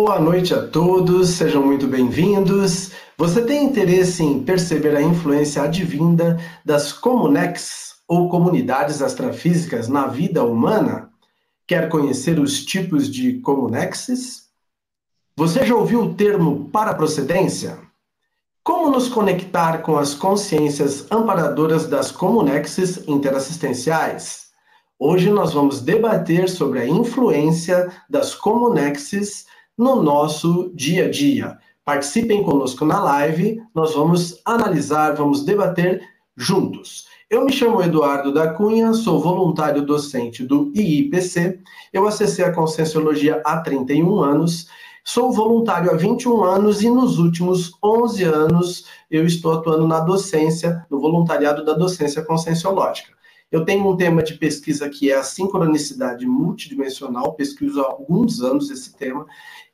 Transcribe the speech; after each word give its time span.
Boa 0.00 0.20
noite 0.20 0.54
a 0.54 0.64
todos, 0.64 1.30
sejam 1.30 1.60
muito 1.60 1.88
bem-vindos. 1.88 2.92
Você 3.16 3.42
tem 3.42 3.64
interesse 3.64 4.22
em 4.22 4.44
perceber 4.44 4.94
a 4.94 5.02
influência 5.02 5.60
advinda 5.60 6.38
das 6.64 6.92
comunex 6.92 7.96
ou 8.06 8.28
comunidades 8.28 9.02
astrafísicas 9.02 9.88
na 9.88 10.06
vida 10.06 10.44
humana? 10.44 11.10
Quer 11.66 11.88
conhecer 11.88 12.38
os 12.38 12.64
tipos 12.64 13.10
de 13.10 13.40
comunexes? 13.40 14.44
Você 15.36 15.66
já 15.66 15.74
ouviu 15.74 16.02
o 16.02 16.14
termo 16.14 16.70
paraprocedência? 16.70 17.76
Como 18.62 18.92
nos 18.92 19.08
conectar 19.08 19.78
com 19.78 19.98
as 19.98 20.14
consciências 20.14 21.10
amparadoras 21.10 21.88
das 21.88 22.12
comunexes 22.12 23.02
interassistenciais? 23.08 24.46
Hoje 24.96 25.28
nós 25.28 25.54
vamos 25.54 25.80
debater 25.80 26.48
sobre 26.48 26.78
a 26.78 26.86
influência 26.86 27.92
das 28.08 28.32
comunexes 28.32 29.47
no 29.78 30.02
nosso 30.02 30.72
dia 30.74 31.06
a 31.06 31.10
dia. 31.10 31.56
Participem 31.84 32.42
conosco 32.42 32.84
na 32.84 33.00
live, 33.02 33.62
nós 33.74 33.94
vamos 33.94 34.42
analisar, 34.44 35.14
vamos 35.14 35.44
debater 35.44 36.02
juntos. 36.36 37.06
Eu 37.30 37.44
me 37.44 37.52
chamo 37.52 37.82
Eduardo 37.82 38.32
da 38.32 38.52
Cunha, 38.52 38.92
sou 38.92 39.20
voluntário 39.20 39.86
docente 39.86 40.44
do 40.44 40.72
IIPC. 40.74 41.60
Eu 41.92 42.06
acessei 42.08 42.44
a 42.44 42.52
Conscienciologia 42.52 43.40
há 43.44 43.60
31 43.60 44.18
anos. 44.20 44.66
Sou 45.04 45.32
voluntário 45.32 45.90
há 45.90 45.94
21 45.94 46.42
anos 46.42 46.82
e 46.82 46.90
nos 46.90 47.18
últimos 47.18 47.72
11 47.82 48.24
anos 48.24 48.84
eu 49.10 49.24
estou 49.24 49.52
atuando 49.52 49.86
na 49.86 50.00
docência, 50.00 50.84
no 50.90 51.00
voluntariado 51.00 51.64
da 51.64 51.72
docência 51.72 52.22
conscienciológica. 52.22 53.17
Eu 53.50 53.64
tenho 53.64 53.88
um 53.88 53.96
tema 53.96 54.22
de 54.22 54.34
pesquisa 54.34 54.90
que 54.90 55.10
é 55.10 55.16
a 55.16 55.22
sincronicidade 55.22 56.26
multidimensional, 56.26 57.32
pesquiso 57.32 57.80
há 57.80 57.86
alguns 57.86 58.42
anos 58.42 58.70
esse 58.70 58.94
tema. 58.94 59.24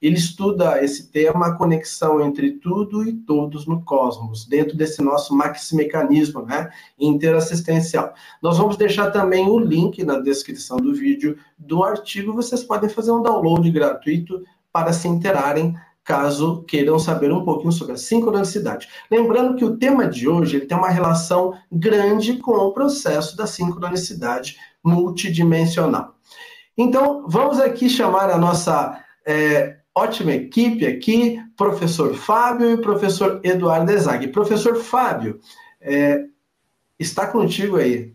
Ele 0.01 0.15
estuda 0.15 0.83
esse 0.85 1.11
tema, 1.11 1.49
a 1.49 1.57
conexão 1.57 2.21
entre 2.21 2.53
tudo 2.53 3.03
e 3.03 3.13
todos 3.13 3.67
no 3.67 3.83
cosmos, 3.83 4.47
dentro 4.47 4.77
desse 4.77 5.03
nosso 5.03 5.35
maximecanismo 5.35 6.43
né, 6.43 6.71
interassistencial. 6.97 8.15
Nós 8.41 8.59
vamos 8.59 8.77
deixar 8.77 9.11
também 9.11 9.49
o 9.49 9.59
link 9.59 10.05
na 10.05 10.21
descrição 10.21 10.77
do 10.77 10.95
vídeo 10.95 11.37
do 11.59 11.83
artigo, 11.83 12.33
vocês 12.33 12.63
podem 12.63 12.89
fazer 12.89 13.11
um 13.11 13.23
download 13.23 13.69
gratuito 13.73 14.45
para 14.73 14.93
se 14.93 15.09
interarem 15.09 15.77
caso 16.05 16.63
queiram 16.69 16.99
saber 16.99 17.33
um 17.33 17.45
pouquinho 17.45 17.73
sobre 17.73 17.95
a 17.95 17.97
sincronicidade. 17.97 18.89
Lembrando 19.11 19.57
que 19.57 19.65
o 19.65 19.77
tema 19.77 20.07
de 20.07 20.29
hoje 20.29 20.57
ele 20.57 20.67
tem 20.67 20.77
uma 20.77 20.91
relação 20.91 21.55
grande 21.73 22.37
com 22.37 22.53
o 22.53 22.73
processo 22.73 23.35
da 23.37 23.47
sincronicidade 23.47 24.59
multidimensional. 24.85 26.15
Então, 26.77 27.25
vamos 27.27 27.59
aqui 27.59 27.89
chamar 27.89 28.31
a 28.31 28.37
nossa 28.37 29.03
é, 29.27 29.79
ótima 29.95 30.33
equipe 30.33 30.87
aqui, 30.87 31.41
professor 31.57 32.15
Fábio 32.15 32.73
e 32.73 32.83
professor 32.83 33.41
Eduardo 33.43 33.91
Ezag. 33.91 34.29
Professor 34.29 34.77
Fábio, 34.77 35.41
é, 35.81 36.25
está 36.99 37.27
contigo 37.27 37.77
aí. 37.77 38.13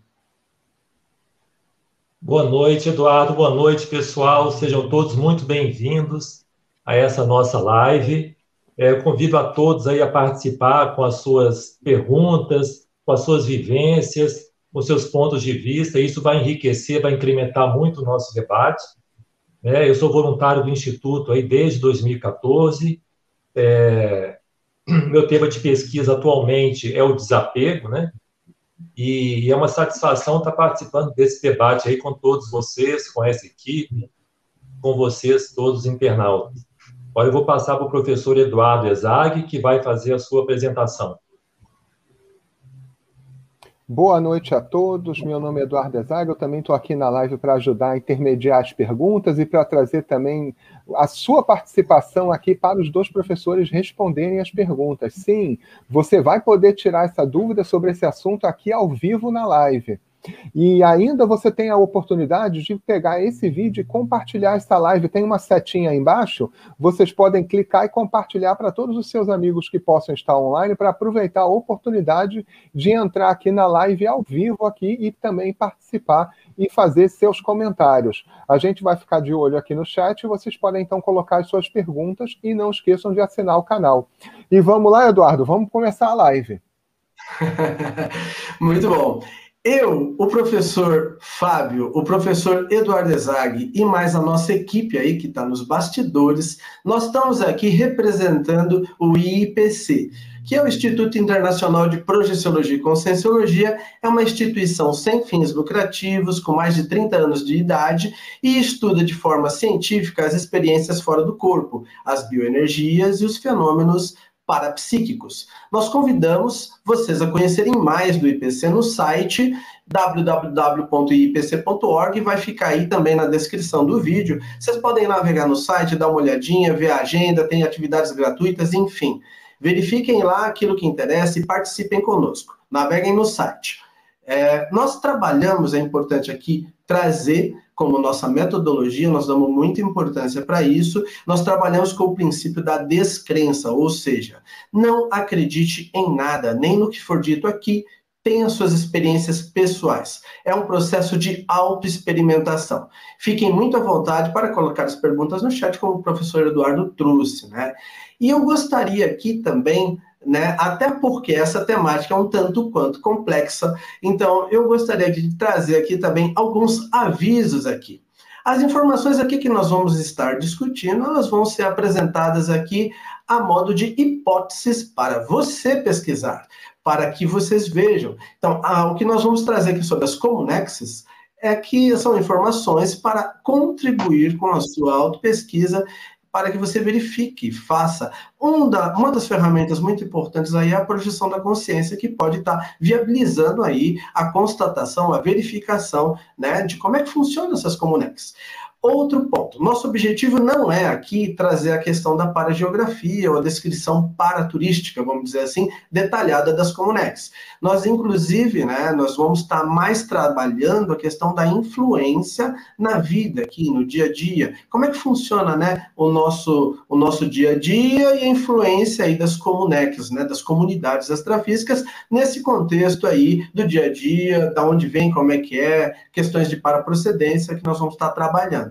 Boa 2.21 2.43
noite, 2.43 2.89
Eduardo. 2.89 3.33
Boa 3.33 3.55
noite, 3.55 3.87
pessoal. 3.87 4.51
Sejam 4.51 4.89
todos 4.89 5.15
muito 5.15 5.45
bem-vindos 5.45 6.47
a 6.89 6.95
essa 6.95 7.23
nossa 7.23 7.59
live. 7.59 8.35
É, 8.75 8.89
eu 8.89 9.03
convido 9.03 9.37
a 9.37 9.53
todos 9.53 9.85
aí 9.85 10.01
a 10.01 10.09
participar 10.09 10.95
com 10.95 11.03
as 11.03 11.21
suas 11.21 11.77
perguntas, 11.83 12.87
com 13.05 13.11
as 13.11 13.19
suas 13.19 13.45
vivências, 13.45 14.45
com 14.73 14.81
seus 14.81 15.05
pontos 15.05 15.43
de 15.43 15.51
vista. 15.51 15.99
Isso 15.99 16.19
vai 16.19 16.37
enriquecer, 16.37 16.99
vai 16.99 17.13
incrementar 17.13 17.77
muito 17.77 18.01
o 18.01 18.03
nosso 18.03 18.33
debate. 18.33 18.81
É, 19.61 19.87
eu 19.87 19.93
sou 19.93 20.11
voluntário 20.11 20.63
do 20.63 20.69
Instituto 20.71 21.31
aí 21.31 21.43
desde 21.43 21.79
2014. 21.79 22.99
É, 23.53 24.39
meu 24.87 25.27
tema 25.27 25.47
de 25.47 25.59
pesquisa 25.59 26.13
atualmente 26.13 26.91
é 26.91 27.03
o 27.03 27.15
desapego, 27.15 27.87
né? 27.87 28.11
E 28.97 29.51
é 29.51 29.55
uma 29.55 29.67
satisfação 29.67 30.39
estar 30.39 30.53
participando 30.53 31.13
desse 31.13 31.39
debate 31.39 31.87
aí 31.87 31.97
com 31.97 32.13
todos 32.13 32.49
vocês, 32.49 33.11
com 33.11 33.23
essa 33.23 33.45
equipe, 33.45 34.09
com 34.81 34.97
vocês, 34.97 35.53
todos 35.53 35.81
os 35.81 35.85
internautas. 35.85 36.68
Agora 37.11 37.27
eu 37.27 37.33
vou 37.33 37.45
passar 37.45 37.75
para 37.75 37.85
o 37.85 37.89
professor 37.89 38.37
Eduardo 38.37 38.87
Ezag, 38.87 39.43
que 39.43 39.59
vai 39.59 39.81
fazer 39.81 40.13
a 40.13 40.19
sua 40.19 40.43
apresentação. 40.43 41.17
Boa 43.91 44.21
noite 44.21 44.53
a 44.53 44.61
todos. 44.61 45.19
Meu 45.23 45.39
nome 45.39 45.59
é 45.59 45.63
Eduardo 45.63 45.97
Ezag. 45.97 46.29
Eu 46.29 46.35
também 46.35 46.59
estou 46.59 46.75
aqui 46.75 46.93
na 46.93 47.09
live 47.09 47.37
para 47.37 47.55
ajudar 47.55 47.91
a 47.91 47.97
intermediar 47.97 48.59
as 48.59 48.71
perguntas 48.71 49.39
e 49.39 49.47
para 49.47 49.65
trazer 49.65 50.03
também 50.03 50.55
a 50.95 51.07
sua 51.07 51.41
participação 51.41 52.31
aqui 52.31 52.53
para 52.53 52.79
os 52.79 52.91
dois 52.91 53.09
professores 53.11 53.71
responderem 53.71 54.39
as 54.39 54.51
perguntas. 54.51 55.15
Sim, 55.15 55.57
você 55.89 56.21
vai 56.21 56.39
poder 56.39 56.73
tirar 56.73 57.05
essa 57.05 57.25
dúvida 57.25 57.63
sobre 57.63 57.89
esse 57.89 58.05
assunto 58.05 58.45
aqui 58.45 58.71
ao 58.71 58.87
vivo 58.89 59.31
na 59.31 59.47
live. 59.47 59.99
E 60.53 60.83
ainda 60.83 61.25
você 61.25 61.51
tem 61.51 61.69
a 61.69 61.77
oportunidade 61.77 62.61
de 62.61 62.75
pegar 62.75 63.21
esse 63.21 63.49
vídeo 63.49 63.81
e 63.81 63.85
compartilhar 63.85 64.55
essa 64.55 64.77
live. 64.77 65.09
Tem 65.09 65.23
uma 65.23 65.39
setinha 65.39 65.91
aí 65.91 65.97
embaixo, 65.97 66.51
vocês 66.77 67.11
podem 67.11 67.43
clicar 67.43 67.85
e 67.85 67.89
compartilhar 67.89 68.55
para 68.55 68.71
todos 68.71 68.97
os 68.97 69.09
seus 69.09 69.29
amigos 69.29 69.69
que 69.69 69.79
possam 69.79 70.13
estar 70.13 70.37
online 70.37 70.75
para 70.75 70.89
aproveitar 70.89 71.41
a 71.41 71.47
oportunidade 71.47 72.45
de 72.73 72.91
entrar 72.91 73.29
aqui 73.29 73.51
na 73.51 73.67
live 73.67 74.07
ao 74.07 74.21
vivo 74.21 74.65
aqui 74.65 74.97
e 74.99 75.11
também 75.11 75.53
participar 75.53 76.29
e 76.57 76.69
fazer 76.69 77.09
seus 77.09 77.39
comentários. 77.41 78.25
A 78.47 78.57
gente 78.57 78.83
vai 78.83 78.95
ficar 78.95 79.19
de 79.21 79.33
olho 79.33 79.57
aqui 79.57 79.73
no 79.73 79.85
chat, 79.85 80.25
vocês 80.27 80.57
podem 80.57 80.81
então 80.81 81.01
colocar 81.01 81.37
as 81.37 81.47
suas 81.47 81.69
perguntas 81.69 82.37
e 82.43 82.53
não 82.53 82.71
esqueçam 82.71 83.13
de 83.13 83.21
assinar 83.21 83.57
o 83.57 83.63
canal. 83.63 84.09
E 84.49 84.59
vamos 84.61 84.91
lá, 84.91 85.09
Eduardo, 85.09 85.45
vamos 85.45 85.69
começar 85.69 86.07
a 86.07 86.13
live. 86.13 86.61
Muito 88.59 88.89
bom. 88.89 89.21
Eu, 89.71 90.15
o 90.17 90.25
professor 90.25 91.19
Fábio, 91.21 91.91
o 91.93 92.03
professor 92.03 92.67
Eduardo 92.71 93.13
Ezag 93.13 93.71
e 93.71 93.85
mais 93.85 94.15
a 94.15 94.19
nossa 94.19 94.51
equipe 94.51 94.97
aí 94.97 95.19
que 95.19 95.27
está 95.27 95.45
nos 95.45 95.61
bastidores, 95.61 96.57
nós 96.83 97.05
estamos 97.05 97.39
aqui 97.39 97.69
representando 97.69 98.89
o 98.97 99.15
IIPC, 99.15 100.09
que 100.43 100.55
é 100.55 100.63
o 100.63 100.67
Instituto 100.67 101.19
Internacional 101.19 101.87
de 101.87 101.97
Projeciologia 101.97 102.77
e 102.77 102.79
Conscienciologia, 102.79 103.77
é 104.01 104.07
uma 104.07 104.23
instituição 104.23 104.91
sem 104.91 105.23
fins 105.23 105.53
lucrativos, 105.53 106.39
com 106.39 106.53
mais 106.53 106.73
de 106.73 106.87
30 106.87 107.17
anos 107.17 107.45
de 107.45 107.55
idade 107.55 108.11
e 108.41 108.59
estuda 108.59 109.03
de 109.03 109.13
forma 109.13 109.51
científica 109.51 110.25
as 110.25 110.33
experiências 110.33 110.99
fora 110.99 111.23
do 111.23 111.35
corpo, 111.35 111.83
as 112.03 112.27
bioenergias 112.27 113.21
e 113.21 113.25
os 113.25 113.37
fenômenos 113.37 114.15
parapsíquicos. 114.49 115.47
Nós 115.71 115.89
convidamos 115.89 116.71
vocês 116.83 117.21
a 117.21 117.29
conhecerem 117.29 117.73
mais 117.73 118.17
do 118.17 118.27
IPC 118.27 118.67
no 118.69 118.81
site 118.81 119.55
www.ipc.org, 119.85 120.91
vai 122.21 122.37
ficar 122.37 122.69
aí 122.69 122.87
também 122.87 123.15
na 123.15 123.27
descrição 123.27 123.85
do 123.85 124.01
vídeo. 124.01 124.41
Vocês 124.59 124.77
podem 124.77 125.07
navegar 125.07 125.47
no 125.47 125.55
site, 125.55 125.95
dar 125.95 126.07
uma 126.07 126.19
olhadinha, 126.19 126.73
ver 126.73 126.89
a 126.89 127.01
agenda, 127.01 127.47
tem 127.47 127.61
atividades 127.61 128.11
gratuitas, 128.11 128.73
enfim. 128.73 129.21
Verifiquem 129.61 130.23
lá 130.23 130.47
aquilo 130.47 130.75
que 130.75 130.87
interessa 130.87 131.37
e 131.37 131.45
participem 131.45 132.01
conosco. 132.01 132.57
Naveguem 132.71 133.15
no 133.15 133.25
site. 133.25 133.79
É, 134.25 134.67
nós 134.71 134.99
trabalhamos, 134.99 135.75
é 135.75 135.79
importante 135.79 136.31
aqui 136.31 136.67
trazer 136.87 137.55
como 137.79 137.97
nossa 137.97 138.27
metodologia, 138.27 139.09
nós 139.09 139.25
damos 139.25 139.49
muita 139.49 139.79
importância 139.79 140.41
para 140.41 140.61
isso. 140.61 141.01
Nós 141.25 141.45
trabalhamos 141.45 141.93
com 141.93 142.03
o 142.03 142.13
princípio 142.13 142.61
da 142.61 142.79
descrença, 142.79 143.71
ou 143.71 143.89
seja, 143.89 144.43
não 144.69 145.07
acredite 145.09 145.89
em 145.95 146.13
nada, 146.13 146.53
nem 146.53 146.77
no 146.77 146.89
que 146.89 147.01
for 147.01 147.21
dito 147.21 147.47
aqui, 147.47 147.85
tenha 148.21 148.49
suas 148.49 148.73
experiências 148.73 149.41
pessoais. 149.41 150.19
É 150.43 150.53
um 150.53 150.65
processo 150.65 151.17
de 151.17 151.45
autoexperimentação. 151.47 152.89
Fiquem 153.17 153.49
muito 153.49 153.77
à 153.77 153.79
vontade 153.79 154.33
para 154.33 154.49
colocar 154.49 154.83
as 154.83 154.97
perguntas 154.97 155.41
no 155.41 155.49
chat, 155.49 155.79
como 155.79 155.93
o 155.93 156.03
professor 156.03 156.47
Eduardo 156.47 156.89
trouxe, 156.89 157.47
né? 157.47 157.73
E 158.19 158.29
eu 158.29 158.43
gostaria 158.43 159.05
aqui 159.05 159.35
também 159.35 159.97
né? 160.25 160.55
Até 160.59 160.91
porque 160.91 161.33
essa 161.33 161.63
temática 161.63 162.13
é 162.13 162.17
um 162.17 162.27
tanto 162.27 162.69
quanto 162.71 162.99
complexa. 163.01 163.73
Então, 164.03 164.49
eu 164.49 164.67
gostaria 164.67 165.11
de 165.11 165.35
trazer 165.37 165.77
aqui 165.77 165.97
também 165.97 166.33
alguns 166.35 166.91
avisos 166.91 167.65
aqui. 167.65 168.03
As 168.43 168.61
informações 168.61 169.19
aqui 169.19 169.37
que 169.37 169.49
nós 169.49 169.69
vamos 169.69 169.99
estar 169.99 170.39
discutindo, 170.39 171.05
elas 171.05 171.29
vão 171.29 171.45
ser 171.45 171.63
apresentadas 171.63 172.49
aqui 172.49 172.91
a 173.27 173.41
modo 173.41 173.75
de 173.75 173.93
hipóteses 173.97 174.83
para 174.83 175.25
você 175.25 175.75
pesquisar, 175.75 176.47
para 176.83 177.11
que 177.11 177.25
vocês 177.25 177.67
vejam. 177.67 178.15
Então, 178.37 178.61
o 178.91 178.95
que 178.95 179.05
nós 179.05 179.23
vamos 179.23 179.43
trazer 179.43 179.71
aqui 179.71 179.83
sobre 179.83 180.05
as 180.05 180.15
comunexes 180.15 181.05
é 181.41 181.55
que 181.55 181.95
são 181.95 182.17
informações 182.17 182.95
para 182.95 183.23
contribuir 183.43 184.35
com 184.37 184.51
a 184.51 184.61
sua 184.61 184.95
autopesquisa 184.95 185.85
para 186.31 186.51
que 186.51 186.57
você 186.57 186.79
verifique, 186.79 187.51
faça. 187.51 188.11
Um 188.39 188.69
da, 188.69 188.95
uma 188.95 189.11
das 189.11 189.27
ferramentas 189.27 189.79
muito 189.79 190.03
importantes 190.03 190.53
aí 190.53 190.71
é 190.71 190.75
a 190.75 190.85
projeção 190.85 191.29
da 191.29 191.39
consciência, 191.39 191.97
que 191.97 192.07
pode 192.07 192.39
estar 192.39 192.75
viabilizando 192.79 193.63
aí 193.63 193.97
a 194.13 194.31
constatação, 194.31 195.13
a 195.13 195.21
verificação, 195.21 196.17
né, 196.37 196.61
de 196.63 196.77
como 196.77 196.95
é 196.95 197.03
que 197.03 197.09
funcionam 197.09 197.53
essas 197.53 197.75
comunex. 197.75 198.33
Outro 198.81 199.25
ponto, 199.25 199.61
nosso 199.61 199.89
objetivo 199.89 200.39
não 200.39 200.71
é 200.71 200.85
aqui 200.85 201.33
trazer 201.33 201.73
a 201.73 201.79
questão 201.79 202.15
da 202.15 202.27
parageografia 202.27 203.29
ou 203.29 203.37
a 203.37 203.41
descrição 203.41 204.13
paraturística, 204.17 205.03
vamos 205.03 205.25
dizer 205.25 205.41
assim, 205.41 205.67
detalhada 205.91 206.53
das 206.53 206.71
Comunex. 206.71 207.29
Nós, 207.61 207.85
inclusive, 207.85 208.63
né, 208.63 208.93
nós 208.93 209.17
vamos 209.17 209.41
estar 209.41 209.65
mais 209.65 210.03
trabalhando 210.03 210.93
a 210.93 210.95
questão 210.95 211.35
da 211.35 211.45
influência 211.45 212.55
na 212.77 212.99
vida 212.99 213.41
aqui, 213.41 213.69
no 213.69 213.85
dia 213.85 214.05
a 214.05 214.13
dia. 214.13 214.53
Como 214.69 214.85
é 214.85 214.87
que 214.91 214.97
funciona, 214.97 215.57
né, 215.57 215.87
o 215.93 216.09
nosso, 216.09 216.81
o 216.87 216.95
nosso 216.95 217.29
dia 217.29 217.51
a 217.51 217.59
dia 217.59 218.15
e 218.15 218.23
a 218.23 218.27
influência 218.27 219.03
aí 219.03 219.17
das 219.17 219.35
Comunex, 219.35 220.09
né, 220.09 220.23
das 220.23 220.41
comunidades 220.41 221.11
astrafísicas, 221.11 221.83
nesse 222.09 222.41
contexto 222.41 223.05
aí 223.05 223.45
do 223.53 223.67
dia 223.67 223.87
a 223.87 223.91
dia, 223.91 224.53
da 224.53 224.65
onde 224.65 224.87
vem, 224.87 225.11
como 225.11 225.33
é 225.33 225.39
que 225.39 225.59
é, 225.59 225.93
questões 226.13 226.47
de 226.47 226.55
paraprocedência 226.55 227.57
que 227.57 227.63
nós 227.65 227.77
vamos 227.77 227.95
estar 227.95 228.11
trabalhando. 228.11 228.69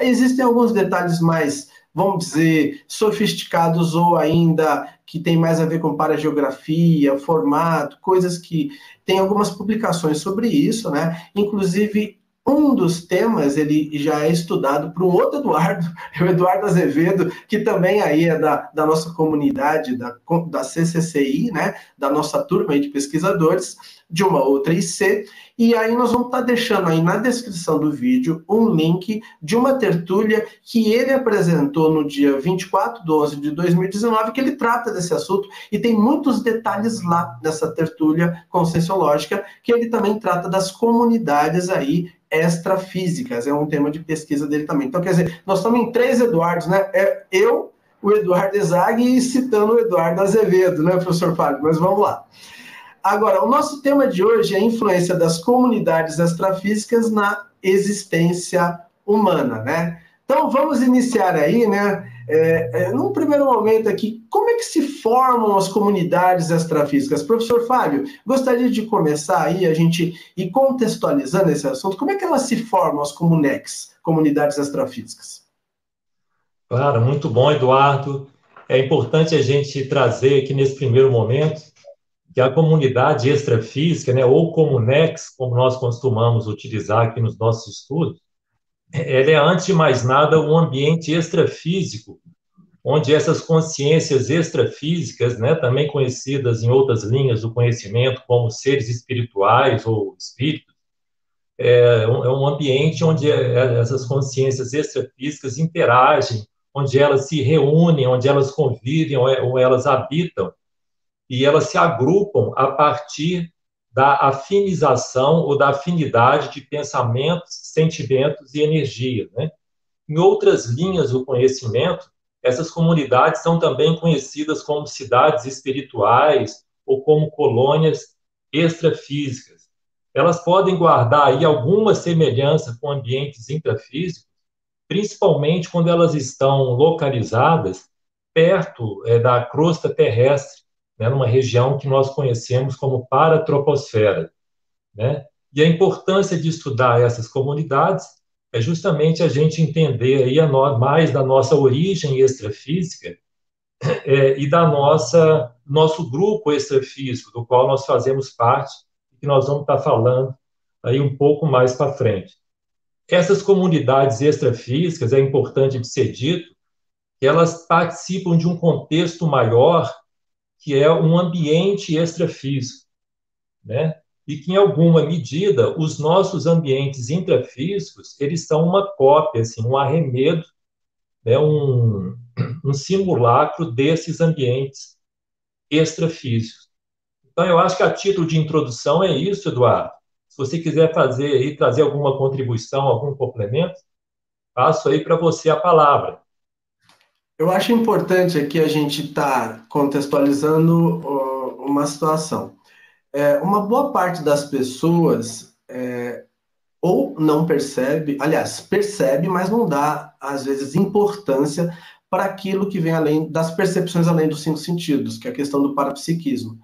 Existem 0.00 0.44
alguns 0.44 0.72
detalhes 0.72 1.20
mais, 1.20 1.68
vamos 1.94 2.26
dizer, 2.26 2.82
sofisticados 2.86 3.94
ou 3.94 4.16
ainda 4.16 4.88
que 5.06 5.18
tem 5.18 5.36
mais 5.36 5.58
a 5.58 5.64
ver 5.64 5.80
com 5.80 5.96
parageografia, 5.96 7.18
formato, 7.18 7.98
coisas 8.00 8.36
que 8.36 8.70
tem 9.06 9.18
algumas 9.18 9.50
publicações 9.50 10.18
sobre 10.18 10.48
isso, 10.48 10.90
né? 10.90 11.28
Inclusive 11.34 12.17
um 12.48 12.74
dos 12.74 13.04
temas 13.04 13.56
ele 13.56 13.90
já 13.98 14.24
é 14.24 14.32
estudado 14.32 14.92
por 14.92 15.02
um 15.02 15.12
outro 15.12 15.40
Eduardo, 15.40 15.86
o 16.20 16.24
Eduardo 16.24 16.66
Azevedo, 16.66 17.30
que 17.46 17.60
também 17.60 18.00
aí 18.00 18.24
é 18.24 18.38
da, 18.38 18.70
da 18.74 18.86
nossa 18.86 19.12
comunidade, 19.12 19.96
da, 19.96 20.16
da 20.48 20.64
CCCI, 20.64 21.50
né, 21.52 21.74
da 21.96 22.10
nossa 22.10 22.42
turma 22.42 22.78
de 22.78 22.88
pesquisadores, 22.88 23.76
de 24.10 24.24
uma 24.24 24.42
outra 24.42 24.72
IC, 24.72 25.26
e 25.58 25.74
aí 25.74 25.94
nós 25.94 26.12
vamos 26.12 26.28
estar 26.28 26.38
tá 26.38 26.44
deixando 26.44 26.88
aí 26.88 27.02
na 27.02 27.16
descrição 27.16 27.78
do 27.78 27.92
vídeo 27.92 28.42
um 28.48 28.70
link 28.70 29.20
de 29.42 29.54
uma 29.56 29.74
tertúlia 29.74 30.46
que 30.62 30.92
ele 30.92 31.12
apresentou 31.12 31.92
no 31.92 32.06
dia 32.06 32.40
24 32.40 33.04
de 33.04 33.10
11 33.10 33.36
de 33.36 33.50
2019, 33.50 34.32
que 34.32 34.40
ele 34.40 34.56
trata 34.56 34.92
desse 34.92 35.12
assunto, 35.12 35.48
e 35.70 35.78
tem 35.78 35.94
muitos 35.94 36.42
detalhes 36.42 37.02
lá 37.04 37.38
nessa 37.42 37.70
tertúlia 37.74 38.44
conscienciológica, 38.48 39.44
que 39.62 39.72
ele 39.72 39.90
também 39.90 40.18
trata 40.18 40.48
das 40.48 40.70
comunidades 40.70 41.68
aí 41.68 42.10
extrafísicas, 42.30 43.46
é 43.46 43.52
um 43.52 43.66
tema 43.66 43.90
de 43.90 44.00
pesquisa 44.00 44.46
dele 44.46 44.64
também. 44.64 44.88
Então, 44.88 45.00
quer 45.00 45.10
dizer, 45.10 45.42
nós 45.46 45.58
estamos 45.58 45.80
em 45.80 45.92
três 45.92 46.20
Eduardos, 46.20 46.66
né? 46.66 46.90
É 46.92 47.24
eu, 47.32 47.72
o 48.02 48.12
Eduardo 48.12 48.62
Zag 48.62 49.02
e 49.02 49.20
citando 49.20 49.74
o 49.74 49.78
Eduardo 49.78 50.20
Azevedo, 50.20 50.82
né, 50.82 50.92
professor 50.92 51.34
Fábio? 51.34 51.62
Mas 51.62 51.78
vamos 51.78 52.00
lá. 52.00 52.24
Agora, 53.02 53.44
o 53.44 53.48
nosso 53.48 53.80
tema 53.82 54.06
de 54.06 54.22
hoje 54.22 54.54
é 54.54 54.58
a 54.58 54.62
influência 54.62 55.14
das 55.14 55.38
comunidades 55.38 56.18
extrafísicas 56.18 57.10
na 57.10 57.46
existência 57.62 58.78
humana, 59.06 59.62
né? 59.62 60.00
Então, 60.24 60.50
vamos 60.50 60.82
iniciar 60.82 61.34
aí, 61.34 61.66
né? 61.66 62.06
É, 62.30 62.70
é, 62.74 62.92
num 62.92 63.10
primeiro 63.10 63.46
momento 63.46 63.88
aqui, 63.88 64.22
como 64.28 64.50
é 64.50 64.54
que 64.54 64.64
se 64.64 64.82
formam 64.82 65.56
as 65.56 65.66
comunidades 65.66 66.50
extrafísicas? 66.50 67.22
Professor 67.22 67.66
Fábio, 67.66 68.04
gostaria 68.26 68.70
de 68.70 68.82
começar 68.82 69.44
aí 69.44 69.64
a 69.64 69.72
gente 69.72 70.12
ir 70.36 70.50
contextualizando 70.50 71.50
esse 71.50 71.66
assunto. 71.66 71.96
Como 71.96 72.10
é 72.10 72.16
que 72.16 72.24
elas 72.24 72.42
se 72.42 72.56
formam, 72.56 73.00
as 73.00 73.12
comunex, 73.12 73.94
comunidades 74.02 74.58
extrafísicas? 74.58 75.42
Claro, 76.68 77.00
muito 77.00 77.30
bom, 77.30 77.50
Eduardo. 77.50 78.28
É 78.68 78.78
importante 78.78 79.34
a 79.34 79.40
gente 79.40 79.86
trazer 79.86 80.42
aqui 80.42 80.52
nesse 80.52 80.74
primeiro 80.74 81.10
momento 81.10 81.62
que 82.34 82.42
a 82.42 82.52
comunidade 82.52 83.30
extrafísica, 83.30 84.12
né, 84.12 84.24
ou 84.24 84.52
comunex, 84.52 85.30
como 85.30 85.56
nós 85.56 85.76
costumamos 85.76 86.46
utilizar 86.46 87.06
aqui 87.06 87.20
nos 87.20 87.38
nossos 87.38 87.80
estudos, 87.80 88.20
ela 88.92 89.30
é, 89.30 89.36
antes 89.36 89.66
de 89.66 89.72
mais 89.72 90.04
nada, 90.04 90.40
um 90.40 90.56
ambiente 90.56 91.12
extrafísico, 91.12 92.20
onde 92.82 93.14
essas 93.14 93.40
consciências 93.40 94.30
extrafísicas, 94.30 95.38
né, 95.38 95.54
também 95.54 95.88
conhecidas 95.88 96.62
em 96.62 96.70
outras 96.70 97.02
linhas 97.02 97.42
do 97.42 97.52
conhecimento 97.52 98.22
como 98.26 98.50
seres 98.50 98.88
espirituais 98.88 99.84
ou 99.86 100.14
espíritos, 100.18 100.74
é 101.58 102.06
um, 102.06 102.24
é 102.24 102.52
ambiente 102.54 103.02
onde 103.04 103.30
é, 103.30 103.80
essas 103.80 104.06
consciências 104.06 104.72
extrafísicas 104.72 105.58
interagem, 105.58 106.46
onde 106.72 106.98
elas 106.98 107.26
se 107.28 107.42
reúnem, 107.42 108.06
onde 108.06 108.28
elas 108.28 108.52
convivem 108.52 109.16
ou 109.16 109.58
elas 109.58 109.86
habitam, 109.86 110.52
e 111.28 111.44
elas 111.44 111.64
se 111.64 111.76
agrupam 111.76 112.52
a 112.56 112.68
partir 112.68 113.52
da 113.98 114.14
afinização 114.14 115.40
ou 115.40 115.58
da 115.58 115.70
afinidade 115.70 116.52
de 116.52 116.60
pensamentos, 116.60 117.48
sentimentos 117.64 118.54
e 118.54 118.62
energia. 118.62 119.28
Né? 119.36 119.50
Em 120.08 120.16
outras 120.16 120.66
linhas 120.66 121.10
do 121.10 121.24
conhecimento, 121.24 122.08
essas 122.40 122.70
comunidades 122.70 123.42
são 123.42 123.58
também 123.58 123.98
conhecidas 123.98 124.62
como 124.62 124.86
cidades 124.86 125.46
espirituais 125.46 126.64
ou 126.86 127.02
como 127.02 127.28
colônias 127.32 128.16
extrafísicas. 128.52 129.68
Elas 130.14 130.44
podem 130.44 130.78
guardar 130.78 131.26
aí 131.26 131.44
alguma 131.44 131.92
semelhança 131.92 132.78
com 132.80 132.92
ambientes 132.92 133.50
intrafísicos, 133.50 134.28
principalmente 134.86 135.68
quando 135.68 135.90
elas 135.90 136.14
estão 136.14 136.66
localizadas 136.76 137.90
perto 138.32 139.02
é, 139.06 139.18
da 139.18 139.44
crosta 139.44 139.92
terrestre, 139.92 140.62
né, 140.98 141.08
numa 141.08 141.26
região 141.26 141.78
que 141.78 141.86
nós 141.86 142.10
conhecemos 142.10 142.74
como 142.74 143.06
paratroposfera. 143.06 144.32
Né? 144.94 145.24
E 145.52 145.62
a 145.62 145.66
importância 145.66 146.38
de 146.38 146.48
estudar 146.48 147.00
essas 147.00 147.28
comunidades 147.28 148.06
é 148.52 148.60
justamente 148.60 149.22
a 149.22 149.28
gente 149.28 149.62
entender 149.62 150.24
aí 150.24 150.40
no, 150.46 150.78
mais 150.78 151.12
da 151.12 151.22
nossa 151.22 151.54
origem 151.54 152.18
extrafísica 152.20 153.16
é, 154.04 154.38
e 154.38 154.48
da 154.48 154.66
nossa 154.66 155.54
nosso 155.64 156.10
grupo 156.10 156.50
extrafísico, 156.50 157.30
do 157.30 157.44
qual 157.44 157.68
nós 157.68 157.84
fazemos 157.84 158.30
parte, 158.30 158.74
que 159.20 159.26
nós 159.26 159.46
vamos 159.46 159.62
estar 159.62 159.78
falando 159.78 160.34
aí 160.82 160.98
um 160.98 161.14
pouco 161.14 161.44
mais 161.44 161.74
para 161.74 161.92
frente. 161.92 162.34
Essas 163.06 163.42
comunidades 163.42 164.22
extrafísicas, 164.22 165.12
é 165.12 165.20
importante 165.20 165.78
de 165.78 165.86
ser 165.86 166.10
dito, 166.10 166.54
elas 167.20 167.66
participam 167.66 168.36
de 168.36 168.48
um 168.48 168.56
contexto 168.56 169.26
maior 169.26 169.92
que 170.58 170.74
é 170.74 170.90
um 170.90 171.18
ambiente 171.18 171.96
extrafísico, 171.96 172.86
né? 173.64 173.94
E 174.26 174.36
que, 174.38 174.52
em 174.52 174.56
alguma 174.56 175.04
medida, 175.06 175.78
os 175.78 175.98
nossos 175.98 176.46
ambientes 176.46 177.08
intrafísicos, 177.08 178.20
eles 178.20 178.46
são 178.46 178.66
uma 178.66 178.86
cópia, 178.94 179.40
assim, 179.40 179.66
um 179.66 179.76
arremedo, 179.76 180.44
né? 181.24 181.38
um, 181.38 182.14
um 182.64 182.74
simulacro 182.74 183.72
desses 183.72 184.20
ambientes 184.20 184.98
extrafísicos. 185.70 186.68
Então, 187.24 187.46
eu 187.46 187.58
acho 187.58 187.76
que 187.76 187.82
a 187.82 187.92
título 187.92 188.26
de 188.26 188.38
introdução 188.38 189.02
é 189.02 189.16
isso, 189.16 189.48
Eduardo. 189.48 189.92
Se 190.28 190.36
você 190.36 190.58
quiser 190.58 190.92
fazer 190.92 191.40
e 191.42 191.56
trazer 191.56 191.82
alguma 191.82 192.18
contribuição, 192.18 192.82
algum 192.82 193.14
complemento, 193.14 193.80
passo 194.54 194.88
aí 194.88 195.02
para 195.02 195.16
você 195.16 195.48
a 195.50 195.56
palavra. 195.56 196.20
Eu 197.38 197.52
acho 197.52 197.70
importante 197.70 198.36
aqui 198.36 198.58
a 198.58 198.66
gente 198.66 199.06
estar 199.06 199.48
tá 199.48 199.64
contextualizando 199.68 200.98
uma 201.56 201.86
situação. 201.86 202.56
É, 203.12 203.38
uma 203.38 203.60
boa 203.60 203.92
parte 203.92 204.22
das 204.24 204.44
pessoas 204.46 205.54
é, 205.68 206.24
ou 206.82 207.14
não 207.18 207.46
percebe, 207.46 208.18
aliás, 208.20 208.60
percebe, 208.60 209.28
mas 209.28 209.48
não 209.50 209.66
dá, 209.66 210.14
às 210.20 210.44
vezes, 210.44 210.74
importância 210.74 211.72
para 212.10 212.24
aquilo 212.24 212.68
que 212.68 212.80
vem 212.80 212.92
além 212.92 213.30
das 213.30 213.52
percepções 213.52 214.08
além 214.08 214.28
dos 214.28 214.42
cinco 214.42 214.58
sentidos, 214.58 215.16
que 215.16 215.28
é 215.28 215.30
a 215.30 215.34
questão 215.34 215.62
do 215.62 215.76
parapsiquismo. 215.76 216.58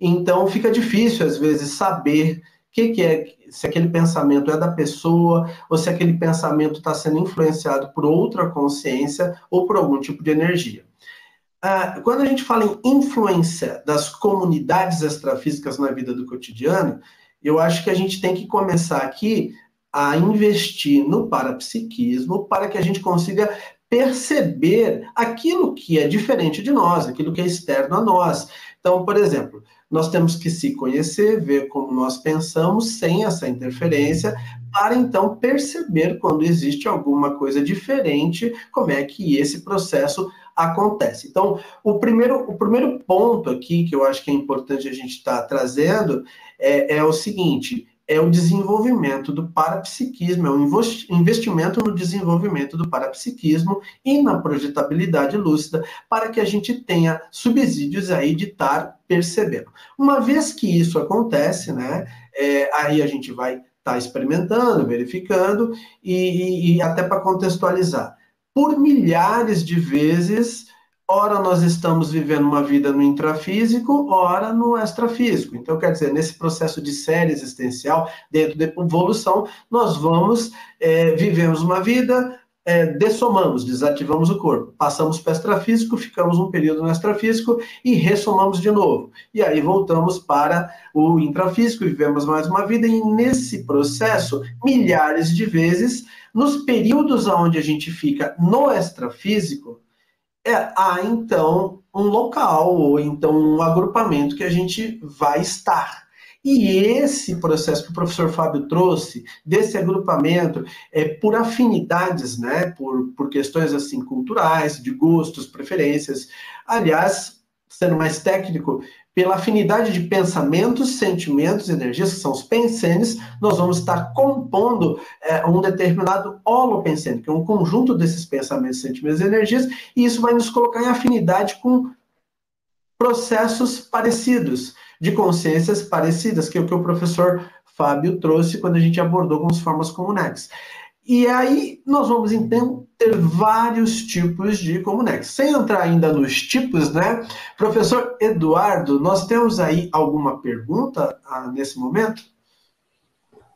Então, 0.00 0.48
fica 0.48 0.68
difícil, 0.68 1.24
às 1.24 1.38
vezes, 1.38 1.74
saber 1.74 2.42
que, 2.72 2.90
que 2.90 3.02
é, 3.02 3.24
se 3.50 3.66
aquele 3.66 3.88
pensamento 3.88 4.50
é 4.50 4.56
da 4.56 4.70
pessoa, 4.70 5.50
ou 5.68 5.76
se 5.76 5.88
aquele 5.88 6.14
pensamento 6.18 6.78
está 6.78 6.94
sendo 6.94 7.18
influenciado 7.18 7.92
por 7.92 8.04
outra 8.04 8.48
consciência 8.50 9.40
ou 9.50 9.66
por 9.66 9.76
algum 9.76 10.00
tipo 10.00 10.22
de 10.22 10.30
energia. 10.30 10.86
Ah, 11.60 12.00
quando 12.04 12.20
a 12.22 12.26
gente 12.26 12.44
fala 12.44 12.64
em 12.84 12.98
influência 12.98 13.82
das 13.84 14.08
comunidades 14.10 15.02
extrafísicas 15.02 15.78
na 15.78 15.90
vida 15.90 16.14
do 16.14 16.24
cotidiano, 16.24 17.00
eu 17.42 17.58
acho 17.58 17.82
que 17.82 17.90
a 17.90 17.94
gente 17.94 18.20
tem 18.20 18.34
que 18.34 18.46
começar 18.46 18.98
aqui 18.98 19.52
a 19.92 20.16
investir 20.16 21.04
no 21.04 21.28
parapsiquismo 21.28 22.44
para 22.44 22.68
que 22.68 22.78
a 22.78 22.80
gente 22.80 23.00
consiga 23.00 23.56
perceber 23.88 25.08
aquilo 25.14 25.74
que 25.74 25.98
é 25.98 26.06
diferente 26.06 26.62
de 26.62 26.70
nós, 26.70 27.06
aquilo 27.06 27.32
que 27.32 27.40
é 27.40 27.46
externo 27.46 27.96
a 27.96 28.00
nós. 28.00 28.48
Então, 28.78 29.04
por 29.04 29.16
exemplo, 29.16 29.62
nós 29.90 30.10
temos 30.10 30.36
que 30.36 30.50
se 30.50 30.74
conhecer, 30.74 31.40
ver 31.40 31.68
como 31.68 31.92
nós 31.92 32.18
pensamos 32.18 32.98
sem 32.98 33.24
essa 33.24 33.48
interferência, 33.48 34.34
para 34.72 34.94
então 34.94 35.36
perceber 35.36 36.18
quando 36.18 36.44
existe 36.44 36.86
alguma 36.86 37.36
coisa 37.36 37.62
diferente, 37.62 38.52
como 38.70 38.90
é 38.90 39.02
que 39.04 39.36
esse 39.36 39.62
processo 39.62 40.30
acontece. 40.54 41.28
Então, 41.28 41.58
o 41.82 41.98
primeiro, 41.98 42.50
o 42.50 42.58
primeiro 42.58 42.98
ponto 43.00 43.48
aqui 43.48 43.84
que 43.84 43.94
eu 43.94 44.04
acho 44.04 44.22
que 44.24 44.30
é 44.30 44.34
importante 44.34 44.88
a 44.88 44.92
gente 44.92 45.16
estar 45.16 45.42
tá 45.42 45.46
trazendo 45.46 46.22
é, 46.58 46.96
é 46.96 47.04
o 47.04 47.12
seguinte: 47.12 47.86
é 48.08 48.18
o 48.18 48.30
desenvolvimento 48.30 49.30
do 49.30 49.48
parapsiquismo, 49.48 50.46
é 50.46 50.50
um 50.50 50.66
investimento 51.10 51.84
no 51.84 51.94
desenvolvimento 51.94 52.74
do 52.74 52.88
parapsiquismo 52.88 53.82
e 54.02 54.22
na 54.22 54.38
projetabilidade 54.38 55.36
lúcida 55.36 55.84
para 56.08 56.30
que 56.30 56.40
a 56.40 56.44
gente 56.44 56.72
tenha 56.72 57.20
subsídios 57.30 58.10
aí 58.10 58.34
de 58.34 58.46
estar 58.46 58.98
percebendo. 59.06 59.70
Uma 59.98 60.20
vez 60.20 60.54
que 60.54 60.66
isso 60.66 60.98
acontece, 60.98 61.70
né, 61.70 62.06
é, 62.34 62.70
aí 62.74 63.02
a 63.02 63.06
gente 63.06 63.30
vai 63.30 63.56
estar 63.56 63.66
tá 63.84 63.98
experimentando, 63.98 64.86
verificando 64.86 65.72
e, 66.02 66.76
e 66.76 66.82
até 66.82 67.02
para 67.02 67.20
contextualizar. 67.20 68.16
Por 68.54 68.78
milhares 68.78 69.62
de 69.62 69.78
vezes 69.78 70.67
ora 71.08 71.40
nós 71.40 71.62
estamos 71.62 72.12
vivendo 72.12 72.44
uma 72.44 72.62
vida 72.62 72.92
no 72.92 73.00
intrafísico, 73.00 74.12
ora 74.12 74.52
no 74.52 74.76
extrafísico. 74.76 75.56
Então, 75.56 75.78
quer 75.78 75.92
dizer, 75.92 76.12
nesse 76.12 76.34
processo 76.34 76.82
de 76.82 76.92
série 76.92 77.32
existencial, 77.32 78.10
dentro 78.30 78.58
da 78.58 78.66
evolução, 78.66 79.48
nós 79.70 79.96
vamos, 79.96 80.52
é, 80.78 81.12
vivemos 81.12 81.62
uma 81.62 81.80
vida, 81.80 82.38
é, 82.62 82.84
dessomamos, 82.84 83.64
desativamos 83.64 84.28
o 84.28 84.36
corpo, 84.36 84.74
passamos 84.76 85.18
para 85.18 85.30
o 85.30 85.36
extrafísico, 85.36 85.96
ficamos 85.96 86.38
um 86.38 86.50
período 86.50 86.82
no 86.82 86.90
extrafísico 86.90 87.58
e 87.82 87.94
ressomamos 87.94 88.60
de 88.60 88.70
novo. 88.70 89.10
E 89.32 89.42
aí 89.42 89.62
voltamos 89.62 90.18
para 90.18 90.70
o 90.92 91.18
intrafísico, 91.18 91.86
vivemos 91.86 92.26
mais 92.26 92.46
uma 92.46 92.66
vida, 92.66 92.86
e 92.86 93.00
nesse 93.00 93.64
processo, 93.64 94.42
milhares 94.62 95.34
de 95.34 95.46
vezes, 95.46 96.04
nos 96.34 96.58
períodos 96.58 97.26
onde 97.26 97.56
a 97.56 97.62
gente 97.62 97.90
fica 97.90 98.36
no 98.38 98.70
extrafísico, 98.70 99.80
é, 100.46 100.54
há 100.76 101.00
então 101.04 101.82
um 101.94 102.02
local 102.02 102.74
ou 102.74 102.98
então 103.00 103.32
um 103.32 103.60
agrupamento 103.60 104.36
que 104.36 104.44
a 104.44 104.50
gente 104.50 105.00
vai 105.02 105.40
estar. 105.40 106.08
E 106.44 106.68
esse 106.78 107.36
processo 107.40 107.84
que 107.84 107.90
o 107.90 107.94
professor 107.94 108.30
Fábio 108.30 108.68
trouxe, 108.68 109.24
desse 109.44 109.76
agrupamento, 109.76 110.64
é 110.92 111.04
por 111.04 111.34
afinidades, 111.34 112.38
né, 112.38 112.70
por, 112.70 113.08
por 113.16 113.28
questões 113.28 113.74
assim 113.74 114.00
culturais, 114.02 114.80
de 114.82 114.90
gostos, 114.92 115.46
preferências. 115.46 116.28
Aliás, 116.66 117.38
sendo 117.68 117.96
mais 117.96 118.20
técnico, 118.20 118.82
pela 119.18 119.34
afinidade 119.34 119.92
de 119.92 120.02
pensamentos, 120.02 120.90
sentimentos, 120.90 121.68
energias, 121.68 122.14
que 122.14 122.20
são 122.20 122.30
os 122.30 122.44
pensenes, 122.44 123.18
nós 123.42 123.58
vamos 123.58 123.78
estar 123.78 124.12
compondo 124.14 125.00
é, 125.20 125.44
um 125.44 125.60
determinado 125.60 126.40
holopensene, 126.44 127.20
que 127.20 127.28
é 127.28 127.32
um 127.32 127.44
conjunto 127.44 127.96
desses 127.96 128.24
pensamentos, 128.24 128.80
sentimentos 128.80 129.20
e 129.20 129.24
energias, 129.24 129.66
e 129.96 130.04
isso 130.04 130.20
vai 130.20 130.34
nos 130.34 130.48
colocar 130.48 130.84
em 130.84 130.86
afinidade 130.86 131.58
com 131.60 131.90
processos 132.96 133.80
parecidos, 133.80 134.76
de 135.00 135.10
consciências 135.10 135.82
parecidas, 135.82 136.48
que 136.48 136.56
é 136.56 136.60
o 136.60 136.66
que 136.66 136.74
o 136.74 136.84
professor 136.84 137.44
Fábio 137.76 138.20
trouxe 138.20 138.58
quando 138.58 138.76
a 138.76 138.80
gente 138.80 139.00
abordou 139.00 139.40
com 139.40 139.48
as 139.50 139.58
formas 139.58 139.90
comunex. 139.90 140.48
E 141.08 141.26
aí 141.26 141.82
nós 141.86 142.06
vamos 142.06 142.32
então 142.32 142.86
ter 142.98 143.16
vários 143.16 144.02
tipos 144.02 144.58
de 144.58 144.80
Comunex. 144.80 145.28
Sem 145.28 145.54
entrar 145.54 145.80
ainda 145.80 146.12
nos 146.12 146.42
tipos, 146.42 146.92
né? 146.92 147.26
Professor 147.56 148.18
Eduardo, 148.20 149.00
nós 149.00 149.26
temos 149.26 149.58
aí 149.58 149.88
alguma 149.90 150.42
pergunta 150.42 151.18
ah, 151.24 151.50
nesse 151.50 151.78
momento? 151.78 152.22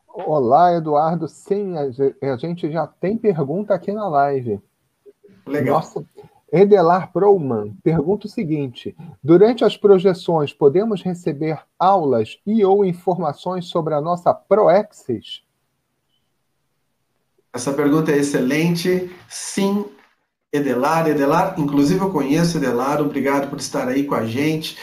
Olá, 0.07 0.73
Eduardo. 0.73 1.27
Sim, 1.27 1.75
a 1.77 2.37
gente 2.37 2.71
já 2.71 2.87
tem 2.87 3.19
pergunta 3.19 3.75
aqui 3.75 3.91
na 3.91 4.07
live. 4.09 4.59
Legal. 5.45 5.75
Nossa, 5.75 6.03
Edelar 6.51 7.13
Prouman 7.13 7.75
pergunta 7.83 8.25
o 8.25 8.29
seguinte: 8.29 8.97
durante 9.23 9.63
as 9.63 9.77
projeções, 9.77 10.51
podemos 10.51 11.03
receber 11.03 11.61
aulas 11.77 12.39
e 12.47 12.65
ou 12.65 12.83
informações 12.83 13.65
sobre 13.65 13.93
a 13.93 14.01
nossa 14.01 14.33
Proexis? 14.33 15.42
Essa 17.53 17.71
pergunta 17.71 18.11
é 18.11 18.17
excelente. 18.17 19.11
Sim, 19.29 19.85
Edelar. 20.51 21.07
Edelar, 21.07 21.53
inclusive 21.59 22.01
eu 22.01 22.09
conheço 22.09 22.57
Edelar, 22.57 22.99
obrigado 22.99 23.47
por 23.47 23.59
estar 23.59 23.87
aí 23.87 24.05
com 24.05 24.15
a 24.15 24.25
gente. 24.25 24.75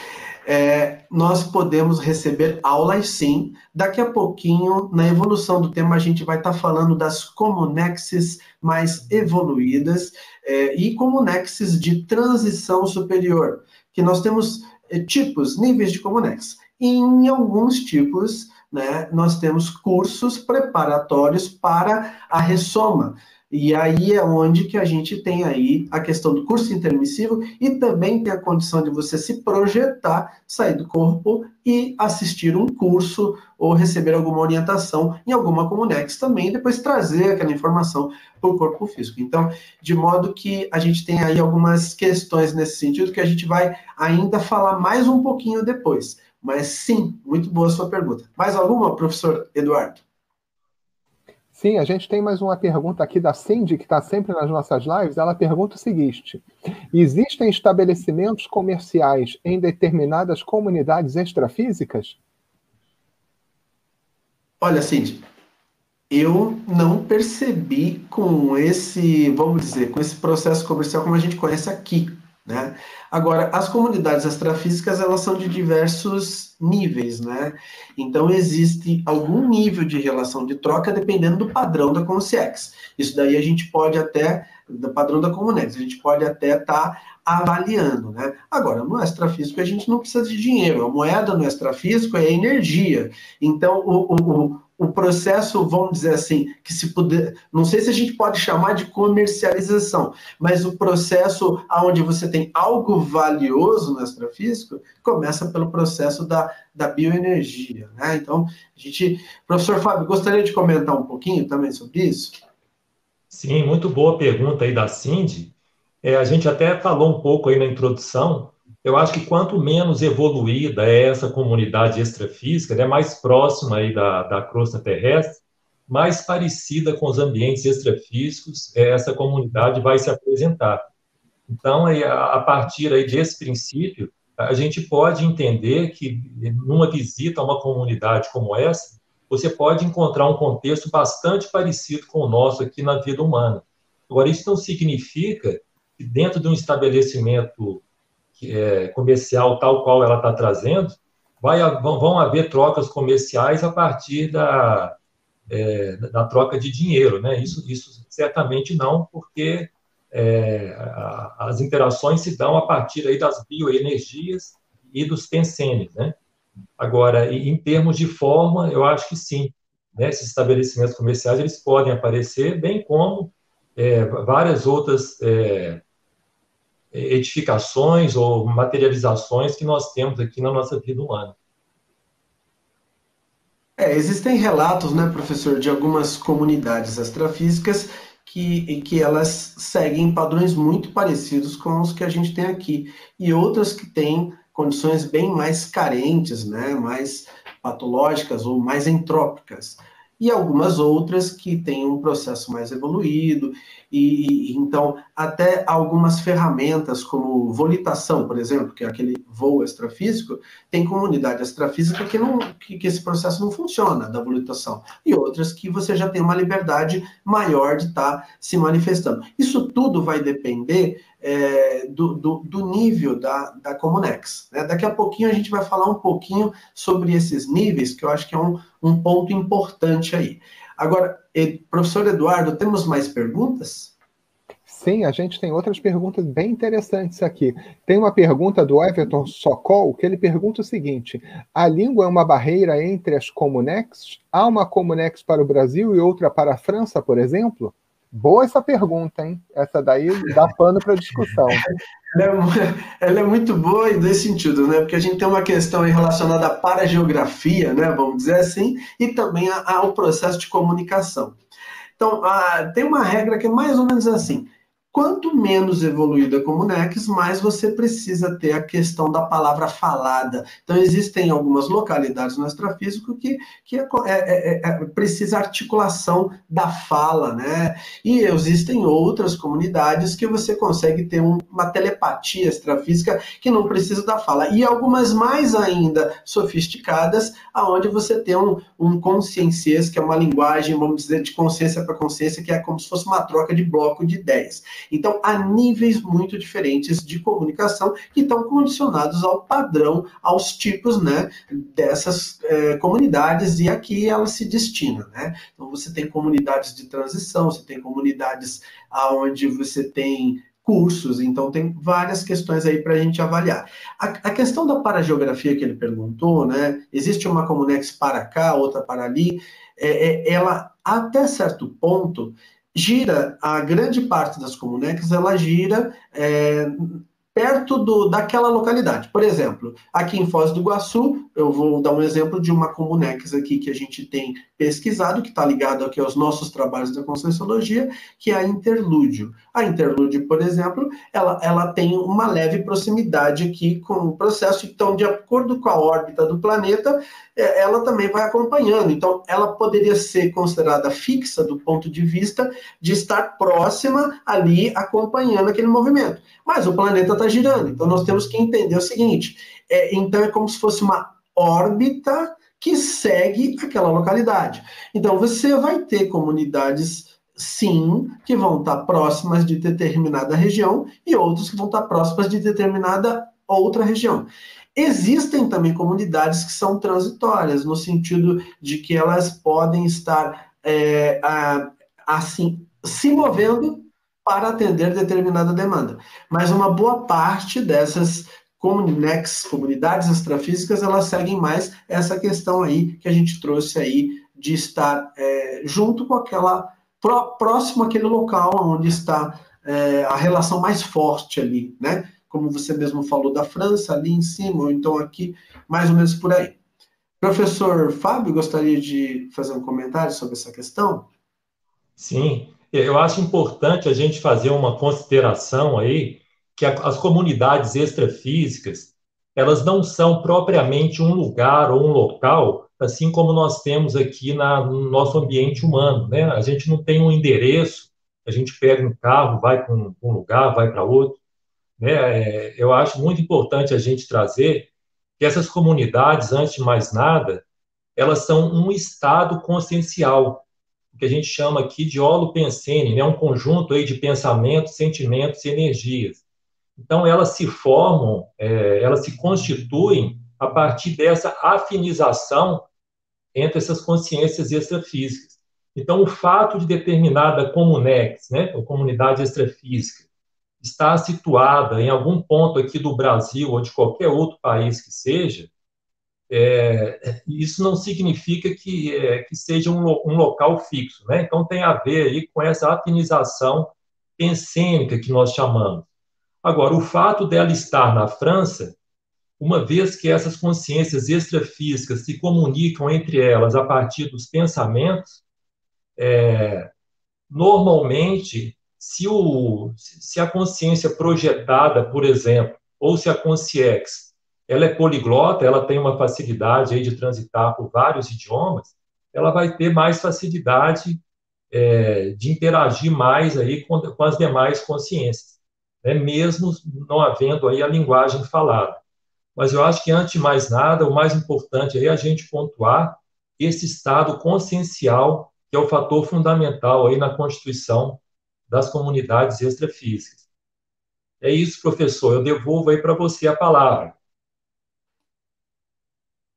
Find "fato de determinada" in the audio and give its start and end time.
456.07-457.53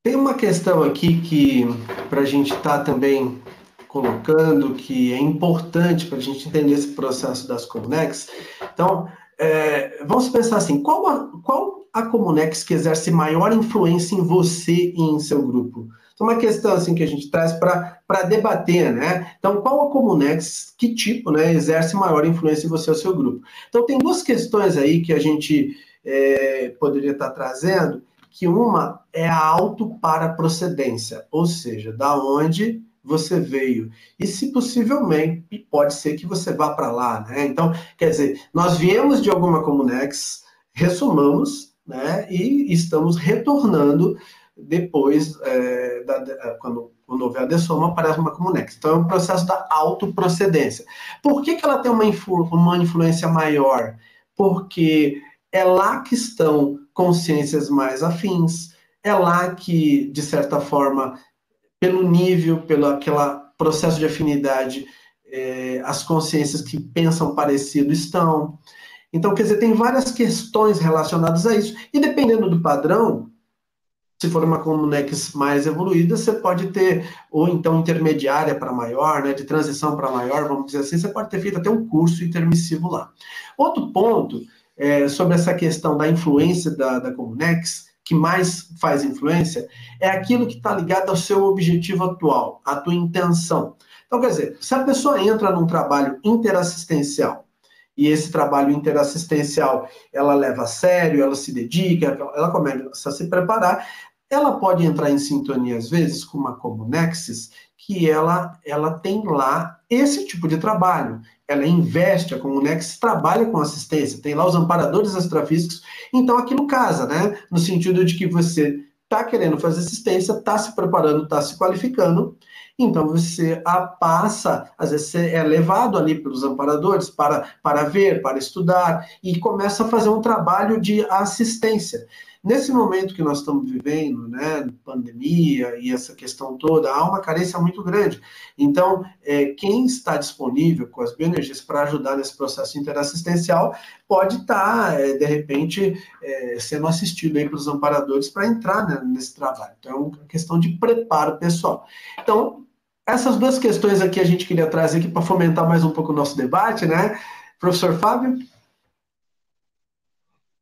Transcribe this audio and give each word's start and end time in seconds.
Tem 0.06 0.16
uma 0.16 0.36
questão 0.36 0.84
aqui 0.84 1.22
que, 1.22 1.64
para 2.10 2.22
a 2.22 2.26
gente 2.26 2.54
estar 2.54 2.80
tá 2.80 2.84
também 2.84 3.42
colocando, 3.88 4.76
que 4.76 5.14
é 5.14 5.20
importante 5.20 6.08
para 6.08 6.18
a 6.18 6.22
gente 6.22 6.48
entender 6.48 6.74
esse 6.74 6.94
processo 6.94 7.48
das 7.48 7.66
Comunex. 7.66 8.30
Então, 8.74 9.08
é, 9.40 10.04
vamos 10.06 10.30
pensar 10.30 10.58
assim: 10.58 10.82
qual 10.82 11.08
a, 11.08 11.32
qual 11.44 11.88
a 11.94 12.04
Comunex 12.04 12.64
que 12.64 12.74
exerce 12.74 13.12
maior 13.12 13.54
influência 13.54 14.16
em 14.16 14.22
você 14.22 14.94
e 14.96 15.02
em 15.02 15.20
seu 15.20 15.46
grupo? 15.46 15.88
Então, 16.14 16.28
uma 16.28 16.38
questão 16.38 16.74
assim 16.74 16.94
que 16.94 17.04
a 17.04 17.08
gente 17.08 17.30
traz 17.32 17.54
para 17.54 18.24
debater, 18.28 18.94
né? 18.94 19.36
Então, 19.40 19.62
qual 19.62 19.88
a 19.88 19.92
Comunex, 19.92 20.74
que 20.78 20.94
tipo, 20.94 21.32
né, 21.32 21.54
exerce 21.54 21.96
maior 21.96 22.26
influência 22.26 22.68
em 22.68 22.70
você 22.70 22.92
e 22.92 22.96
seu 22.96 23.16
grupo? 23.16 23.42
Então, 23.68 23.86
tem 23.86 23.98
duas 23.98 24.22
questões 24.22 24.78
aí 24.78 25.02
que 25.02 25.12
a 25.12 25.20
gente 25.20 25.76
é, 26.06 26.70
poderia 26.80 27.12
estar 27.12 27.30
tá 27.30 27.34
trazendo, 27.34 28.04
que 28.30 28.48
uma 28.48 29.02
é 29.12 29.28
a 29.28 29.44
auto 29.44 29.98
para 30.02 30.34
procedência, 30.34 31.26
ou 31.32 31.46
seja, 31.46 31.92
da 31.92 32.18
onde 32.18 32.82
você 33.04 33.40
veio. 33.40 33.92
E 34.18 34.26
se 34.26 34.52
possivelmente, 34.52 35.68
pode 35.70 35.94
ser 35.94 36.16
que 36.16 36.26
você 36.26 36.54
vá 36.54 36.74
para 36.74 36.92
lá, 36.92 37.22
né? 37.22 37.46
Então, 37.46 37.74
quer 37.98 38.10
dizer, 38.10 38.42
nós 38.54 38.78
viemos 38.78 39.22
de 39.22 39.30
alguma 39.30 39.64
Comunex, 39.64 40.44
ressumamos, 40.72 41.74
né? 41.86 42.26
E 42.32 42.72
estamos 42.72 43.18
retornando 43.18 44.18
depois, 44.56 45.38
é, 45.42 46.04
da, 46.04 46.58
quando, 46.62 46.92
quando 47.06 47.22
houver 47.24 47.42
a 47.42 47.46
dessoma, 47.46 47.94
para 47.94 48.20
uma 48.20 48.32
Comunex. 48.32 48.78
Então, 48.78 48.92
é 48.92 48.98
um 49.00 49.08
processo 49.08 49.46
da 49.46 49.68
autoprocedência. 49.70 50.86
Por 51.22 51.42
que, 51.42 51.56
que 51.56 51.66
ela 51.66 51.80
tem 51.80 51.92
uma, 51.92 52.06
influ, 52.06 52.44
uma 52.46 52.78
influência 52.78 53.28
maior? 53.28 53.98
Porque 54.36 55.22
é 55.52 55.64
lá 55.64 56.02
que 56.02 56.16
estão 56.16 56.80
consciências 56.94 57.70
mais 57.70 58.02
afins, 58.02 58.74
é 59.04 59.14
lá 59.14 59.54
que, 59.54 60.10
de 60.12 60.22
certa 60.22 60.62
forma, 60.62 61.20
pelo 61.84 62.10
nível, 62.10 62.62
pelo 62.62 62.86
aquela 62.86 63.36
processo 63.58 64.00
de 64.00 64.06
afinidade, 64.06 64.86
é, 65.26 65.82
as 65.84 66.02
consciências 66.02 66.62
que 66.62 66.80
pensam 66.80 67.36
parecido 67.36 67.92
estão. 67.92 68.58
Então, 69.12 69.36
quer 69.36 69.44
dizer, 69.44 69.58
tem 69.58 69.74
várias 69.74 70.10
questões 70.10 70.80
relacionadas 70.80 71.46
a 71.46 71.54
isso. 71.58 71.76
E 71.94 72.00
dependendo 72.00 72.50
do 72.50 72.62
padrão, 72.62 73.30
se 74.18 74.30
for 74.30 74.46
uma 74.46 74.60
Comunex 74.60 75.34
mais 75.34 75.68
evoluída, 75.68 76.16
você 76.16 76.32
pode 76.32 76.68
ter, 76.68 77.06
ou 77.30 77.50
então 77.50 77.82
intermediária 77.82 78.56
para 78.56 78.72
maior, 78.72 79.22
né, 79.22 79.34
de 79.34 79.44
transição 79.44 79.98
para 79.98 80.10
maior, 80.10 80.48
vamos 80.48 80.68
dizer 80.68 80.78
assim, 80.78 80.98
você 80.98 81.10
pode 81.10 81.30
ter 81.30 81.42
feito 81.42 81.58
até 81.58 81.70
um 81.70 81.86
curso 81.86 82.24
intermissivo 82.24 82.90
lá. 82.90 83.12
Outro 83.58 83.92
ponto 83.92 84.42
é, 84.78 85.10
sobre 85.10 85.36
essa 85.36 85.54
questão 85.54 85.98
da 85.98 86.08
influência 86.08 86.72
da, 86.72 87.00
da 87.00 87.14
Comunex 87.14 87.93
que 88.04 88.14
mais 88.14 88.70
faz 88.80 89.04
influência 89.04 89.68
é 90.00 90.10
aquilo 90.10 90.48
que 90.48 90.58
está 90.58 90.76
ligado 90.76 91.10
ao 91.10 91.16
seu 91.16 91.44
objetivo 91.44 92.04
atual, 92.04 92.62
à 92.66 92.76
tua 92.76 92.94
intenção. 92.94 93.76
Então, 94.06 94.20
quer 94.20 94.30
dizer, 94.30 94.58
se 94.60 94.76
a 94.76 94.84
pessoa 94.84 95.22
entra 95.22 95.52
num 95.52 95.66
trabalho 95.66 96.20
interassistencial, 96.24 97.48
e 97.96 98.08
esse 98.08 98.32
trabalho 98.32 98.72
interassistencial 98.72 99.88
ela 100.12 100.34
leva 100.34 100.64
a 100.64 100.68
sério, 100.68 101.22
ela 101.22 101.36
se 101.36 101.54
dedica, 101.54 102.18
ela 102.36 102.52
começa 102.52 103.10
a 103.10 103.12
se 103.12 103.28
preparar, 103.30 103.88
ela 104.30 104.60
pode 104.60 104.86
entrar 104.86 105.12
em 105.12 105.20
sintonia, 105.20 105.78
às 105.78 105.90
vezes, 105.90 106.24
com 106.24 106.38
uma 106.38 106.56
Comunexis, 106.56 107.52
que 107.78 108.10
ela, 108.10 108.60
ela 108.66 109.00
tem 109.00 109.24
lá 109.26 109.80
esse 109.90 110.26
tipo 110.26 110.48
de 110.48 110.58
trabalho. 110.58 111.22
Ela 111.54 111.66
investe, 111.66 112.34
a 112.34 112.40
Comunex 112.40 112.98
trabalha 113.00 113.46
com 113.46 113.60
assistência, 113.60 114.22
tem 114.22 114.36
lá 114.36 114.46
os 114.46 114.56
amparadores 114.56 115.16
astrafísicos, 115.16 115.82
então 116.14 116.38
aquilo 116.38 116.68
casa, 116.68 117.06
né? 117.06 117.38
No 117.50 117.58
sentido 117.58 118.04
de 118.04 118.18
que 118.18 118.28
você 118.28 118.80
está 119.04 119.24
querendo 119.24 119.60
fazer 119.60 119.80
assistência, 119.80 120.34
está 120.34 120.58
se 120.58 120.76
preparando, 120.76 121.24
está 121.24 121.42
se 121.42 121.58
qualificando, 121.58 122.36
então 122.78 123.08
você 123.08 123.62
a 123.66 123.82
passa, 123.82 124.72
às 124.78 124.92
vezes 124.92 125.08
você 125.08 125.30
é 125.30 125.44
levado 125.44 125.98
ali 125.98 126.16
pelos 126.16 126.44
amparadores 126.44 127.10
para, 127.10 127.48
para 127.62 127.84
ver, 127.84 128.22
para 128.22 128.40
estudar, 128.40 129.08
e 129.24 129.40
começa 129.40 129.84
a 129.84 129.88
fazer 129.88 130.10
um 130.10 130.22
trabalho 130.22 130.82
de 130.82 131.06
assistência. 131.10 132.08
Nesse 132.44 132.74
momento 132.74 133.16
que 133.16 133.24
nós 133.24 133.40
estamos 133.40 133.72
vivendo, 133.72 134.28
né, 134.28 134.68
pandemia 134.84 135.78
e 135.80 135.94
essa 135.94 136.14
questão 136.14 136.58
toda, 136.58 136.92
há 136.92 137.02
uma 137.08 137.22
carência 137.22 137.58
muito 137.58 137.82
grande. 137.82 138.22
Então, 138.58 139.06
é, 139.24 139.46
quem 139.54 139.86
está 139.86 140.18
disponível 140.18 140.90
com 140.90 141.02
as 141.02 141.16
bioenergias 141.16 141.62
para 141.62 141.84
ajudar 141.84 142.18
nesse 142.18 142.36
processo 142.36 142.78
interassistencial 142.78 143.74
pode 144.06 144.42
estar, 144.42 144.92
tá, 144.92 145.00
é, 145.00 145.14
de 145.14 145.24
repente, 145.24 145.98
é, 146.22 146.58
sendo 146.60 146.86
assistido 146.86 147.38
aí 147.38 147.46
pelos 147.48 147.70
amparadores 147.70 148.28
para 148.28 148.46
entrar 148.46 148.86
né, 148.86 149.02
nesse 149.06 149.34
trabalho. 149.34 149.74
Então, 149.80 149.92
é 149.94 149.96
uma 149.96 150.28
questão 150.28 150.60
de 150.60 150.78
preparo 150.78 151.38
pessoal. 151.38 151.88
Então, 152.20 152.66
essas 153.08 153.38
duas 153.38 153.58
questões 153.58 154.02
aqui 154.02 154.20
a 154.20 154.26
gente 154.26 154.46
queria 154.46 154.68
trazer 154.68 154.98
aqui 154.98 155.08
para 155.08 155.22
fomentar 155.22 155.66
mais 155.66 155.86
um 155.86 155.92
pouco 155.92 156.12
o 156.12 156.16
nosso 156.16 156.36
debate, 156.36 156.86
né? 156.86 157.18
Professor 157.58 157.98
Fábio? 157.98 158.38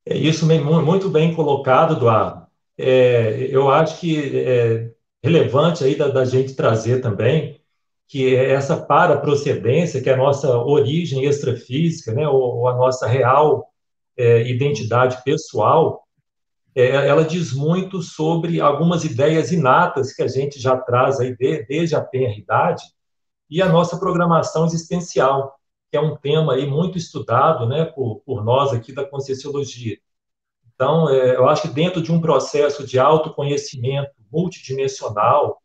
É 0.05 0.17
isso 0.17 0.45
muito 0.45 1.09
bem 1.09 1.33
colocado, 1.33 1.95
Eduardo. 1.95 2.47
É, 2.77 3.47
eu 3.51 3.69
acho 3.69 3.99
que 3.99 4.37
é 4.37 4.91
relevante 5.23 5.83
aí 5.83 5.95
da, 5.95 6.07
da, 6.07 6.25
gente 6.25 6.55
trazer 6.55 6.99
também 6.99 7.61
que 8.07 8.35
essa 8.35 8.75
para-procedência, 8.75 10.01
que 10.01 10.09
é 10.09 10.13
a 10.13 10.17
nossa 10.17 10.57
origem 10.57 11.23
extrafísica, 11.25 12.11
né, 12.11 12.27
ou, 12.27 12.41
ou 12.41 12.67
a 12.67 12.75
nossa 12.75 13.07
real 13.07 13.67
é, 14.17 14.49
identidade 14.49 15.23
pessoal, 15.23 16.03
é, 16.75 17.07
ela 17.07 17.23
diz 17.23 17.53
muito 17.53 18.01
sobre 18.01 18.59
algumas 18.59 19.03
ideias 19.03 19.51
inatas 19.51 20.13
que 20.13 20.23
a 20.23 20.27
gente 20.27 20.59
já 20.59 20.75
traz 20.75 21.19
aí 21.19 21.35
de, 21.35 21.63
desde 21.65 21.95
a 21.95 22.01
tenra-idade 22.01 22.83
e 23.49 23.61
a 23.61 23.69
nossa 23.69 23.99
programação 23.99 24.65
existencial 24.65 25.53
que 25.91 25.97
é 25.97 26.01
um 26.01 26.15
tema 26.15 26.53
aí 26.53 26.65
muito 26.65 26.97
estudado 26.97 27.67
né, 27.67 27.83
por, 27.83 28.21
por 28.21 28.45
nós 28.45 28.71
aqui 28.71 28.93
da 28.93 29.03
Conscienciologia. 29.03 29.97
Então, 30.73 31.09
é, 31.09 31.35
eu 31.35 31.49
acho 31.49 31.63
que 31.63 31.67
dentro 31.67 32.01
de 32.01 32.13
um 32.13 32.21
processo 32.21 32.87
de 32.87 32.97
autoconhecimento 32.97 34.13
multidimensional, 34.31 35.61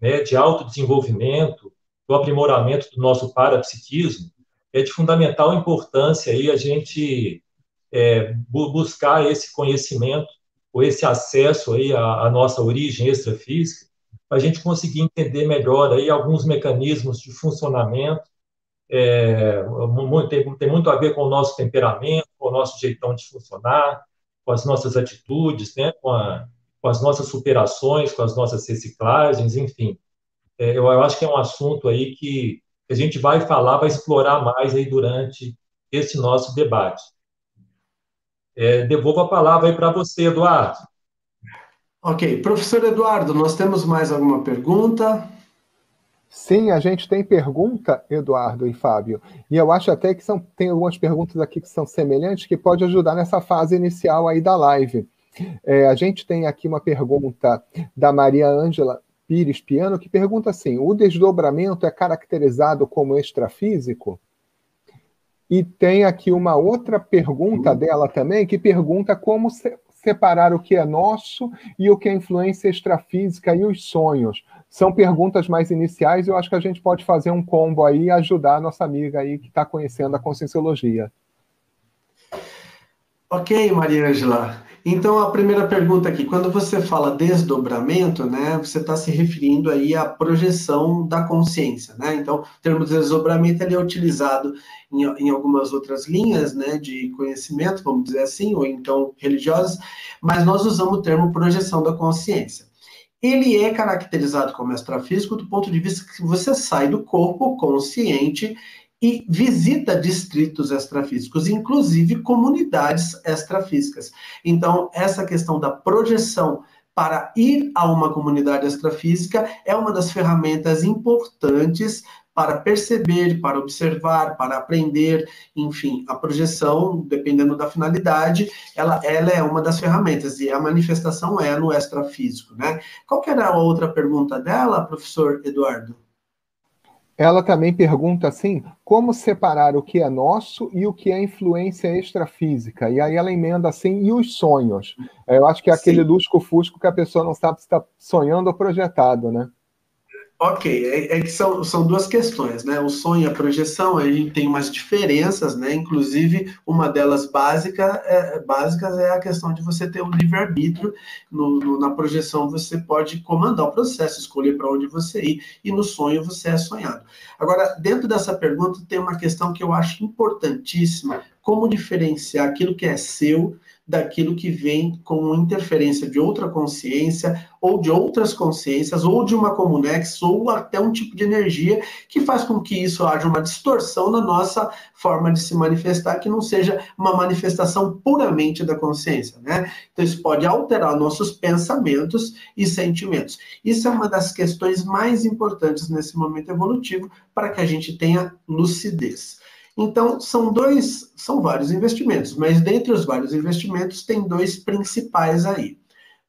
né, 0.00 0.20
de 0.20 0.36
autodesenvolvimento, 0.36 1.72
do 2.08 2.14
aprimoramento 2.16 2.90
do 2.90 3.00
nosso 3.00 3.32
parapsiquismo, 3.32 4.30
é 4.72 4.82
de 4.82 4.90
fundamental 4.90 5.54
importância 5.54 6.32
aí 6.32 6.50
a 6.50 6.56
gente 6.56 7.42
é, 7.92 8.34
buscar 8.48 9.30
esse 9.30 9.52
conhecimento 9.52 10.28
ou 10.72 10.82
esse 10.82 11.06
acesso 11.06 11.74
aí 11.74 11.94
à, 11.94 12.26
à 12.26 12.30
nossa 12.30 12.60
origem 12.60 13.06
extrafísica, 13.06 13.86
para 14.28 14.38
a 14.38 14.40
gente 14.40 14.60
conseguir 14.60 15.02
entender 15.02 15.46
melhor 15.46 15.92
aí 15.92 16.10
alguns 16.10 16.44
mecanismos 16.44 17.20
de 17.20 17.32
funcionamento 17.32 18.28
é, 18.90 19.62
tem, 20.28 20.56
tem, 20.56 20.70
muito 20.70 20.88
a 20.88 20.96
ver 20.96 21.14
com 21.14 21.22
o 21.22 21.28
nosso 21.28 21.56
temperamento, 21.56 22.28
com 22.38 22.48
o 22.48 22.52
nosso 22.52 22.80
jeitão 22.80 23.14
de 23.14 23.28
funcionar, 23.28 24.02
com 24.44 24.52
as 24.52 24.64
nossas 24.64 24.96
atitudes, 24.96 25.74
né, 25.76 25.92
com, 26.00 26.10
a, 26.10 26.48
com 26.80 26.88
as 26.88 27.02
nossas 27.02 27.28
superações, 27.28 28.12
com 28.12 28.22
as 28.22 28.34
nossas 28.34 28.66
reciclagens, 28.66 29.56
enfim. 29.56 29.98
É, 30.58 30.70
eu, 30.70 30.84
eu, 30.84 31.02
acho 31.02 31.18
que 31.18 31.24
é 31.24 31.28
um 31.28 31.36
assunto 31.36 31.88
aí 31.88 32.14
que 32.16 32.62
a 32.90 32.94
gente 32.94 33.18
vai 33.18 33.40
falar, 33.42 33.76
vai 33.76 33.88
explorar 33.88 34.42
mais 34.42 34.74
aí 34.74 34.88
durante 34.88 35.56
esse 35.92 36.16
nosso 36.16 36.54
debate. 36.54 37.02
É, 38.56 38.86
devolvo 38.86 39.20
a 39.20 39.28
palavra 39.28 39.68
aí 39.68 39.74
para 39.74 39.92
você, 39.92 40.26
Eduardo. 40.26 40.78
Ok, 42.02 42.40
professor 42.40 42.82
Eduardo, 42.84 43.34
nós 43.34 43.54
temos 43.54 43.84
mais 43.84 44.10
alguma 44.10 44.42
pergunta? 44.42 45.28
Sim, 46.28 46.70
a 46.70 46.78
gente 46.78 47.08
tem 47.08 47.24
pergunta, 47.24 48.04
Eduardo 48.10 48.66
e 48.66 48.74
Fábio, 48.74 49.20
e 49.50 49.56
eu 49.56 49.72
acho 49.72 49.90
até 49.90 50.14
que 50.14 50.22
são, 50.22 50.38
tem 50.38 50.68
algumas 50.68 50.98
perguntas 50.98 51.40
aqui 51.40 51.60
que 51.60 51.68
são 51.68 51.86
semelhantes 51.86 52.46
que 52.46 52.56
pode 52.56 52.84
ajudar 52.84 53.14
nessa 53.14 53.40
fase 53.40 53.74
inicial 53.76 54.28
aí 54.28 54.40
da 54.40 54.54
live. 54.54 55.08
É, 55.64 55.86
a 55.86 55.94
gente 55.94 56.26
tem 56.26 56.46
aqui 56.46 56.68
uma 56.68 56.80
pergunta 56.80 57.62
da 57.96 58.12
Maria 58.12 58.48
Ângela 58.48 59.00
Pires 59.26 59.60
Piano 59.60 59.98
que 59.98 60.08
pergunta 60.08 60.50
assim: 60.50 60.78
o 60.78 60.94
desdobramento 60.94 61.86
é 61.86 61.90
caracterizado 61.90 62.86
como 62.86 63.16
extrafísico? 63.16 64.20
E 65.50 65.64
tem 65.64 66.04
aqui 66.04 66.30
uma 66.30 66.56
outra 66.56 67.00
pergunta 67.00 67.74
dela 67.74 68.06
também, 68.06 68.46
que 68.46 68.58
pergunta 68.58 69.16
como 69.16 69.48
se, 69.48 69.78
separar 70.02 70.52
o 70.52 70.60
que 70.60 70.76
é 70.76 70.84
nosso 70.84 71.50
e 71.78 71.90
o 71.90 71.96
que 71.96 72.08
é 72.08 72.12
influência 72.12 72.68
extrafísica 72.68 73.54
e 73.54 73.64
os 73.64 73.84
sonhos. 73.84 74.44
São 74.70 74.92
perguntas 74.92 75.48
mais 75.48 75.70
iniciais 75.70 76.26
e 76.26 76.30
eu 76.30 76.36
acho 76.36 76.48
que 76.48 76.54
a 76.54 76.60
gente 76.60 76.80
pode 76.80 77.04
fazer 77.04 77.30
um 77.30 77.42
combo 77.42 77.84
aí 77.84 78.04
e 78.04 78.10
ajudar 78.10 78.56
a 78.56 78.60
nossa 78.60 78.84
amiga 78.84 79.20
aí 79.20 79.38
que 79.38 79.48
está 79.48 79.64
conhecendo 79.64 80.14
a 80.14 80.18
conscienciologia. 80.18 81.10
Ok, 83.30 83.70
Maria 83.72 84.08
Angela. 84.08 84.68
Então, 84.84 85.18
a 85.18 85.30
primeira 85.30 85.66
pergunta 85.66 86.08
aqui, 86.08 86.24
quando 86.24 86.50
você 86.50 86.80
fala 86.80 87.14
desdobramento, 87.14 88.24
né, 88.24 88.56
você 88.56 88.78
está 88.78 88.96
se 88.96 89.10
referindo 89.10 89.70
aí 89.70 89.94
à 89.94 90.06
projeção 90.06 91.06
da 91.06 91.24
consciência, 91.24 91.94
né? 91.98 92.14
Então, 92.14 92.36
o 92.36 92.62
termo 92.62 92.86
desdobramento 92.86 93.62
ele 93.62 93.74
é 93.74 93.78
utilizado 93.78 94.54
em, 94.90 95.04
em 95.22 95.28
algumas 95.28 95.74
outras 95.74 96.08
linhas, 96.08 96.54
né, 96.54 96.78
de 96.78 97.10
conhecimento, 97.16 97.82
vamos 97.82 98.04
dizer 98.04 98.20
assim, 98.20 98.54
ou 98.54 98.64
então 98.64 99.12
religiosas, 99.18 99.78
mas 100.22 100.46
nós 100.46 100.64
usamos 100.64 100.98
o 100.98 101.02
termo 101.02 101.32
projeção 101.32 101.82
da 101.82 101.92
consciência. 101.92 102.67
Ele 103.22 103.56
é 103.56 103.72
caracterizado 103.72 104.52
como 104.52 104.72
extrafísico 104.72 105.36
do 105.36 105.48
ponto 105.48 105.70
de 105.70 105.80
vista 105.80 106.04
que 106.04 106.22
você 106.22 106.54
sai 106.54 106.88
do 106.88 107.02
corpo 107.02 107.56
consciente 107.56 108.56
e 109.00 109.24
visita 109.28 110.00
distritos 110.00 110.70
extrafísicos, 110.70 111.48
inclusive 111.48 112.22
comunidades 112.22 113.14
extrafísicas. 113.24 114.10
Então, 114.44 114.90
essa 114.92 115.24
questão 115.24 115.60
da 115.60 115.70
projeção 115.70 116.64
para 116.94 117.32
ir 117.36 117.70
a 117.76 117.90
uma 117.90 118.12
comunidade 118.12 118.66
extrafísica 118.66 119.48
é 119.64 119.74
uma 119.74 119.92
das 119.92 120.10
ferramentas 120.10 120.82
importantes 120.82 122.02
para 122.38 122.58
perceber, 122.58 123.40
para 123.40 123.58
observar, 123.58 124.36
para 124.36 124.58
aprender, 124.58 125.28
enfim, 125.56 126.04
a 126.08 126.14
projeção, 126.14 127.00
dependendo 127.00 127.56
da 127.56 127.68
finalidade, 127.68 128.48
ela, 128.76 129.00
ela 129.02 129.30
é 129.30 129.42
uma 129.42 129.60
das 129.60 129.80
ferramentas 129.80 130.38
e 130.38 130.48
a 130.48 130.60
manifestação 130.60 131.40
é 131.40 131.58
no 131.58 131.72
extrafísico, 131.72 132.54
né? 132.54 132.78
Qual 133.08 133.20
que 133.20 133.28
era 133.28 133.46
a 133.46 133.58
outra 133.58 133.88
pergunta 133.88 134.38
dela, 134.38 134.84
professor 134.84 135.42
Eduardo? 135.44 135.96
Ela 137.16 137.42
também 137.42 137.74
pergunta 137.74 138.28
assim: 138.28 138.62
como 138.84 139.12
separar 139.12 139.74
o 139.74 139.82
que 139.82 140.00
é 140.00 140.08
nosso 140.08 140.70
e 140.72 140.86
o 140.86 140.92
que 140.92 141.10
é 141.10 141.20
influência 141.20 141.88
extrafísica? 141.98 142.88
E 142.88 143.00
aí 143.00 143.16
ela 143.16 143.32
emenda 143.32 143.68
assim: 143.68 144.04
e 144.04 144.12
os 144.12 144.36
sonhos? 144.36 144.94
Eu 145.26 145.44
acho 145.44 145.60
que 145.60 145.72
é 145.72 145.74
aquele 145.74 146.04
lusco-fusco 146.04 146.78
que 146.78 146.86
a 146.86 146.92
pessoa 146.92 147.24
não 147.24 147.34
sabe 147.34 147.58
se 147.58 147.64
está 147.64 147.84
sonhando 147.98 148.46
ou 148.46 148.54
projetado, 148.54 149.32
né? 149.32 149.50
Ok, 150.40 150.86
é, 150.86 151.18
é, 151.18 151.20
que 151.20 151.32
são, 151.32 151.64
são 151.64 151.84
duas 151.84 152.06
questões, 152.06 152.62
né? 152.62 152.78
O 152.78 152.88
sonho 152.88 153.24
e 153.24 153.26
a 153.26 153.34
projeção, 153.34 153.98
a 153.98 154.04
gente 154.04 154.30
tem 154.30 154.46
umas 154.46 154.70
diferenças, 154.70 155.56
né? 155.56 155.74
Inclusive, 155.74 156.54
uma 156.64 156.88
delas 156.88 157.28
básica, 157.28 158.00
é, 158.06 158.38
básicas 158.38 158.96
é 158.98 159.10
a 159.10 159.18
questão 159.18 159.52
de 159.52 159.62
você 159.62 159.90
ter 159.90 160.00
um 160.00 160.10
livre-arbítrio. 160.10 160.94
Na 161.80 161.90
projeção, 161.90 162.48
você 162.48 162.78
pode 162.78 163.18
comandar 163.22 163.66
o 163.66 163.72
processo, 163.72 164.20
escolher 164.20 164.56
para 164.56 164.70
onde 164.70 164.86
você 164.86 165.20
ir, 165.20 165.42
e 165.64 165.72
no 165.72 165.82
sonho, 165.82 166.22
você 166.22 166.50
é 166.50 166.56
sonhado. 166.56 167.04
Agora, 167.36 167.74
dentro 167.80 168.06
dessa 168.06 168.32
pergunta, 168.32 168.78
tem 168.88 169.00
uma 169.00 169.18
questão 169.18 169.52
que 169.52 169.64
eu 169.64 169.72
acho 169.72 170.04
importantíssima: 170.04 171.20
como 171.42 171.68
diferenciar 171.68 172.46
aquilo 172.46 172.76
que 172.76 172.86
é 172.86 172.96
seu 172.96 173.56
daquilo 173.88 174.36
que 174.36 174.50
vem 174.50 175.00
como 175.02 175.34
interferência 175.34 176.10
de 176.10 176.20
outra 176.20 176.46
consciência, 176.46 177.48
ou 177.58 177.80
de 177.80 177.90
outras 177.90 178.34
consciências, 178.34 179.02
ou 179.02 179.24
de 179.24 179.34
uma 179.34 179.54
comunex, 179.54 180.20
ou 180.22 180.50
até 180.50 180.78
um 180.78 180.92
tipo 180.92 181.16
de 181.16 181.24
energia 181.24 181.82
que 182.06 182.20
faz 182.20 182.44
com 182.44 182.60
que 182.60 182.76
isso 182.80 183.06
haja 183.06 183.26
uma 183.26 183.40
distorção 183.40 184.10
na 184.10 184.20
nossa 184.20 184.70
forma 184.94 185.32
de 185.32 185.40
se 185.40 185.54
manifestar, 185.54 186.16
que 186.16 186.28
não 186.28 186.42
seja 186.42 186.84
uma 186.98 187.16
manifestação 187.16 187.98
puramente 188.04 188.62
da 188.62 188.74
consciência, 188.74 189.40
né? 189.40 189.72
Então, 189.92 190.04
isso 190.04 190.20
pode 190.20 190.46
alterar 190.46 190.94
nossos 190.94 191.32
pensamentos 191.32 192.34
e 192.54 192.66
sentimentos. 192.66 193.38
Isso 193.64 193.88
é 193.88 193.90
uma 193.90 194.08
das 194.08 194.32
questões 194.32 194.84
mais 194.84 195.24
importantes 195.24 195.88
nesse 195.88 196.16
momento 196.16 196.50
evolutivo 196.50 197.10
para 197.34 197.48
que 197.48 197.60
a 197.60 197.66
gente 197.66 197.96
tenha 197.96 198.34
lucidez. 198.46 199.38
Então, 199.78 200.18
são 200.18 200.52
dois, 200.52 201.12
são 201.14 201.40
vários 201.40 201.70
investimentos, 201.70 202.34
mas 202.34 202.60
dentre 202.60 202.92
os 202.92 203.04
vários 203.04 203.32
investimentos, 203.32 204.04
tem 204.04 204.26
dois 204.26 204.56
principais 204.58 205.46
aí. 205.46 205.78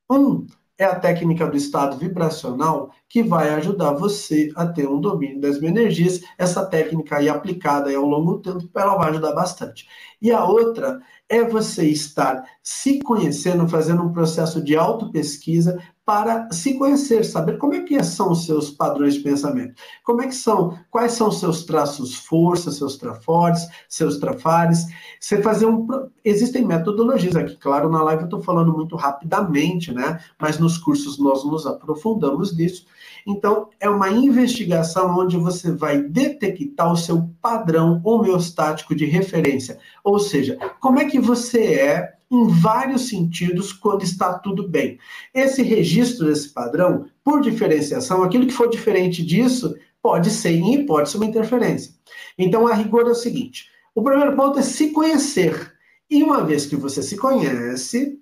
Um 0.08 0.46
é 0.78 0.86
a 0.86 1.00
técnica 1.00 1.48
do 1.48 1.58
estado 1.58 1.98
vibracional, 1.98 2.92
que 3.10 3.24
vai 3.24 3.50
ajudar 3.50 3.94
você 3.94 4.52
a 4.56 4.68
ter 4.68 4.88
um 4.88 5.02
domínio 5.02 5.42
das 5.42 5.62
energias. 5.62 6.22
Essa 6.38 6.66
técnica 6.66 7.18
aí 7.18 7.28
aplicada 7.28 7.90
aí 7.90 7.96
ao 7.96 8.06
longo 8.06 8.34
do 8.34 8.60
tempo, 8.60 8.80
ela 8.80 8.96
vai 8.96 9.10
ajudar 9.10 9.34
bastante. 9.34 9.88
E 10.22 10.32
a 10.32 10.46
outra 10.46 11.02
é 11.28 11.44
você 11.44 11.86
estar 11.88 12.44
se 12.64 13.00
conhecendo, 13.00 13.68
fazendo 13.68 14.04
um 14.04 14.14
processo 14.14 14.64
de 14.64 14.78
autopesquisa 14.78 15.82
para 16.10 16.52
se 16.52 16.74
conhecer, 16.74 17.24
saber 17.24 17.60
como 17.60 17.76
é 17.76 17.82
que 17.82 18.04
são 18.04 18.32
os 18.32 18.44
seus 18.44 18.72
padrões 18.72 19.14
de 19.14 19.20
pensamento, 19.20 19.76
como 20.04 20.24
é 20.24 20.28
que 20.28 20.34
são, 20.34 20.76
quais 20.90 21.12
são 21.12 21.28
os 21.28 21.40
seus 21.40 21.64
traços 21.66 22.16
força, 22.16 22.72
seus 22.72 22.98
trafortes, 22.98 23.68
seus 23.88 24.18
trafares, 24.18 24.88
você 25.20 25.40
fazer 25.40 25.68
um, 25.68 25.88
existem 26.26 26.66
metodologias 26.66 27.36
aqui, 27.36 27.56
claro, 27.58 27.92
na 27.92 28.02
live 28.02 28.24
eu 28.24 28.26
estou 28.26 28.42
falando 28.42 28.74
muito 28.74 28.96
rapidamente, 28.96 29.94
né, 29.94 30.20
mas 30.42 30.58
nos 30.58 30.80
cursos 30.80 31.20
nós 31.20 31.46
nos 31.46 31.68
aprofundamos 31.68 32.58
nisso, 32.58 32.88
então 33.28 33.70
é 33.80 33.88
uma 33.88 34.10
investigação 34.10 35.16
onde 35.16 35.38
você 35.38 35.72
vai 35.72 36.02
detectar 36.02 36.92
o 36.92 36.98
seu 36.98 37.30
padrão 37.40 38.02
homeostático 38.04 38.96
de 38.96 39.06
referência, 39.06 39.78
ou 40.04 40.18
seja, 40.18 40.58
como 40.80 40.98
é 40.98 41.06
que 41.06 41.20
você 41.20 41.76
é 41.76 42.19
em 42.32 42.48
vários 42.48 43.10
sentidos 43.10 43.74
quando 43.74 44.04
está 44.04 44.38
tudo 44.38 44.68
bem. 44.68 45.00
Esse 45.34 45.64
registro 45.64 46.28
desse 46.28 46.50
padrão, 46.50 47.08
por 47.24 47.42
diferenciação, 47.42 48.24
aquilo 48.24 48.46
que 48.46 48.54
for 48.54 48.70
diferente 48.70 49.26
disso 49.26 49.76
pode 50.02 50.30
ser 50.30 50.52
em 50.52 50.76
hipótese 50.76 51.18
uma 51.18 51.26
interferência. 51.26 51.94
Então, 52.38 52.68
a 52.68 52.74
rigor 52.74 53.08
é 53.08 53.12
o 53.12 53.16
seguinte: 53.16 53.70
o 53.96 54.04
primeiro 54.04 54.36
ponto 54.36 54.60
é 54.60 54.62
se 54.62 54.92
conhecer. 54.92 55.74
E 56.10 56.24
uma 56.24 56.44
vez 56.44 56.66
que 56.66 56.76
você 56.76 57.04
se 57.04 57.18
conhece, 57.18 58.20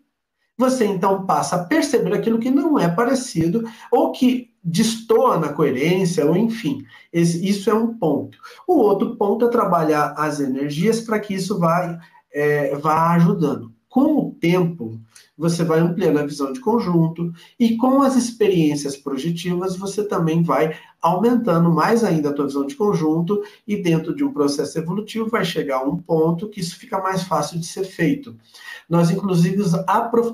você 0.58 0.86
então 0.86 1.26
passa 1.26 1.56
a 1.56 1.64
perceber 1.64 2.14
aquilo 2.14 2.40
que 2.40 2.50
não 2.50 2.78
é 2.78 2.90
parecido 2.90 3.64
ou 3.92 4.12
que 4.12 4.52
destoa 4.62 5.38
na 5.40 5.54
coerência, 5.54 6.26
ou 6.26 6.36
enfim, 6.36 6.84
esse, 7.14 7.48
isso 7.48 7.70
é 7.70 7.74
um 7.74 7.98
ponto. 7.98 8.38
O 8.68 8.78
outro 8.78 9.16
ponto 9.16 9.46
é 9.46 9.50
trabalhar 9.50 10.14
as 10.18 10.42
energias 10.42 11.00
para 11.00 11.20
que 11.20 11.34
isso 11.34 11.58
vá, 11.58 11.98
é, 12.34 12.76
vá 12.76 13.14
ajudando 13.14 13.77
com 13.98 14.28
o 14.28 14.32
tempo, 14.40 15.02
você 15.36 15.64
vai 15.64 15.80
ampliando 15.80 16.20
a 16.20 16.26
visão 16.26 16.54
de 16.54 16.60
conjunto 16.60 17.34
e 17.60 17.76
com 17.78 18.04
as 18.04 18.16
experiências 18.16 18.96
projetivas, 18.96 19.76
você 19.76 20.08
também 20.08 20.44
vai 20.44 20.78
aumentando 21.02 21.72
mais 21.72 22.04
ainda 22.04 22.30
a 22.30 22.34
tua 22.34 22.46
visão 22.46 22.68
de 22.68 22.76
conjunto 22.76 23.42
e 23.68 23.76
dentro 23.76 24.16
de 24.16 24.24
um 24.24 24.32
processo 24.32 24.78
evolutivo 24.78 25.30
vai 25.30 25.44
chegar 25.44 25.78
a 25.78 25.84
um 25.84 25.98
ponto 25.98 26.48
que 26.48 26.60
isso 26.60 26.78
fica 26.78 27.02
mais 27.02 27.24
fácil 27.24 27.60
de 27.60 27.66
ser 27.66 27.86
feito. 27.86 28.36
Nós, 28.88 29.10
inclusive, 29.10 29.58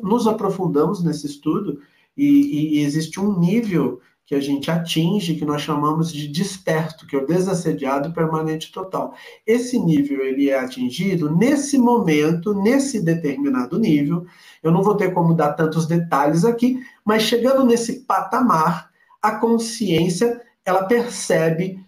nos 0.04 0.28
aprofundamos 0.28 1.02
nesse 1.02 1.26
estudo 1.26 1.80
e, 2.18 2.80
e 2.80 2.84
existe 2.84 3.18
um 3.18 3.40
nível 3.40 4.02
que 4.26 4.34
a 4.34 4.40
gente 4.40 4.72
atinge, 4.72 5.36
que 5.36 5.46
nós 5.46 5.62
chamamos 5.62 6.12
de 6.12 6.28
desperto, 6.28 7.06
que 7.06 7.16
é 7.16 7.20
o 7.20 7.26
desassediado 7.26 8.14
permanente 8.14 8.72
total. 8.72 9.14
Esse 9.46 9.78
nível 9.78 10.22
ele 10.22 10.50
é 10.50 10.58
atingido 10.58 11.36
nesse 11.36 11.78
momento, 11.78 12.54
nesse 12.54 13.02
determinado 13.02 13.78
nível. 13.78 14.26
Eu 14.62 14.72
não 14.72 14.82
vou 14.82 14.96
ter 14.96 15.14
como 15.14 15.34
dar 15.34 15.54
tantos 15.54 15.86
detalhes 15.86 16.46
aqui, 16.46 16.80
mas 17.04 17.24
chegando 17.24 17.66
nesse 17.66 18.02
patamar, 18.02 18.90
a 19.22 19.32
consciência 19.32 20.42
ela 20.66 20.86
percebe 20.86 21.84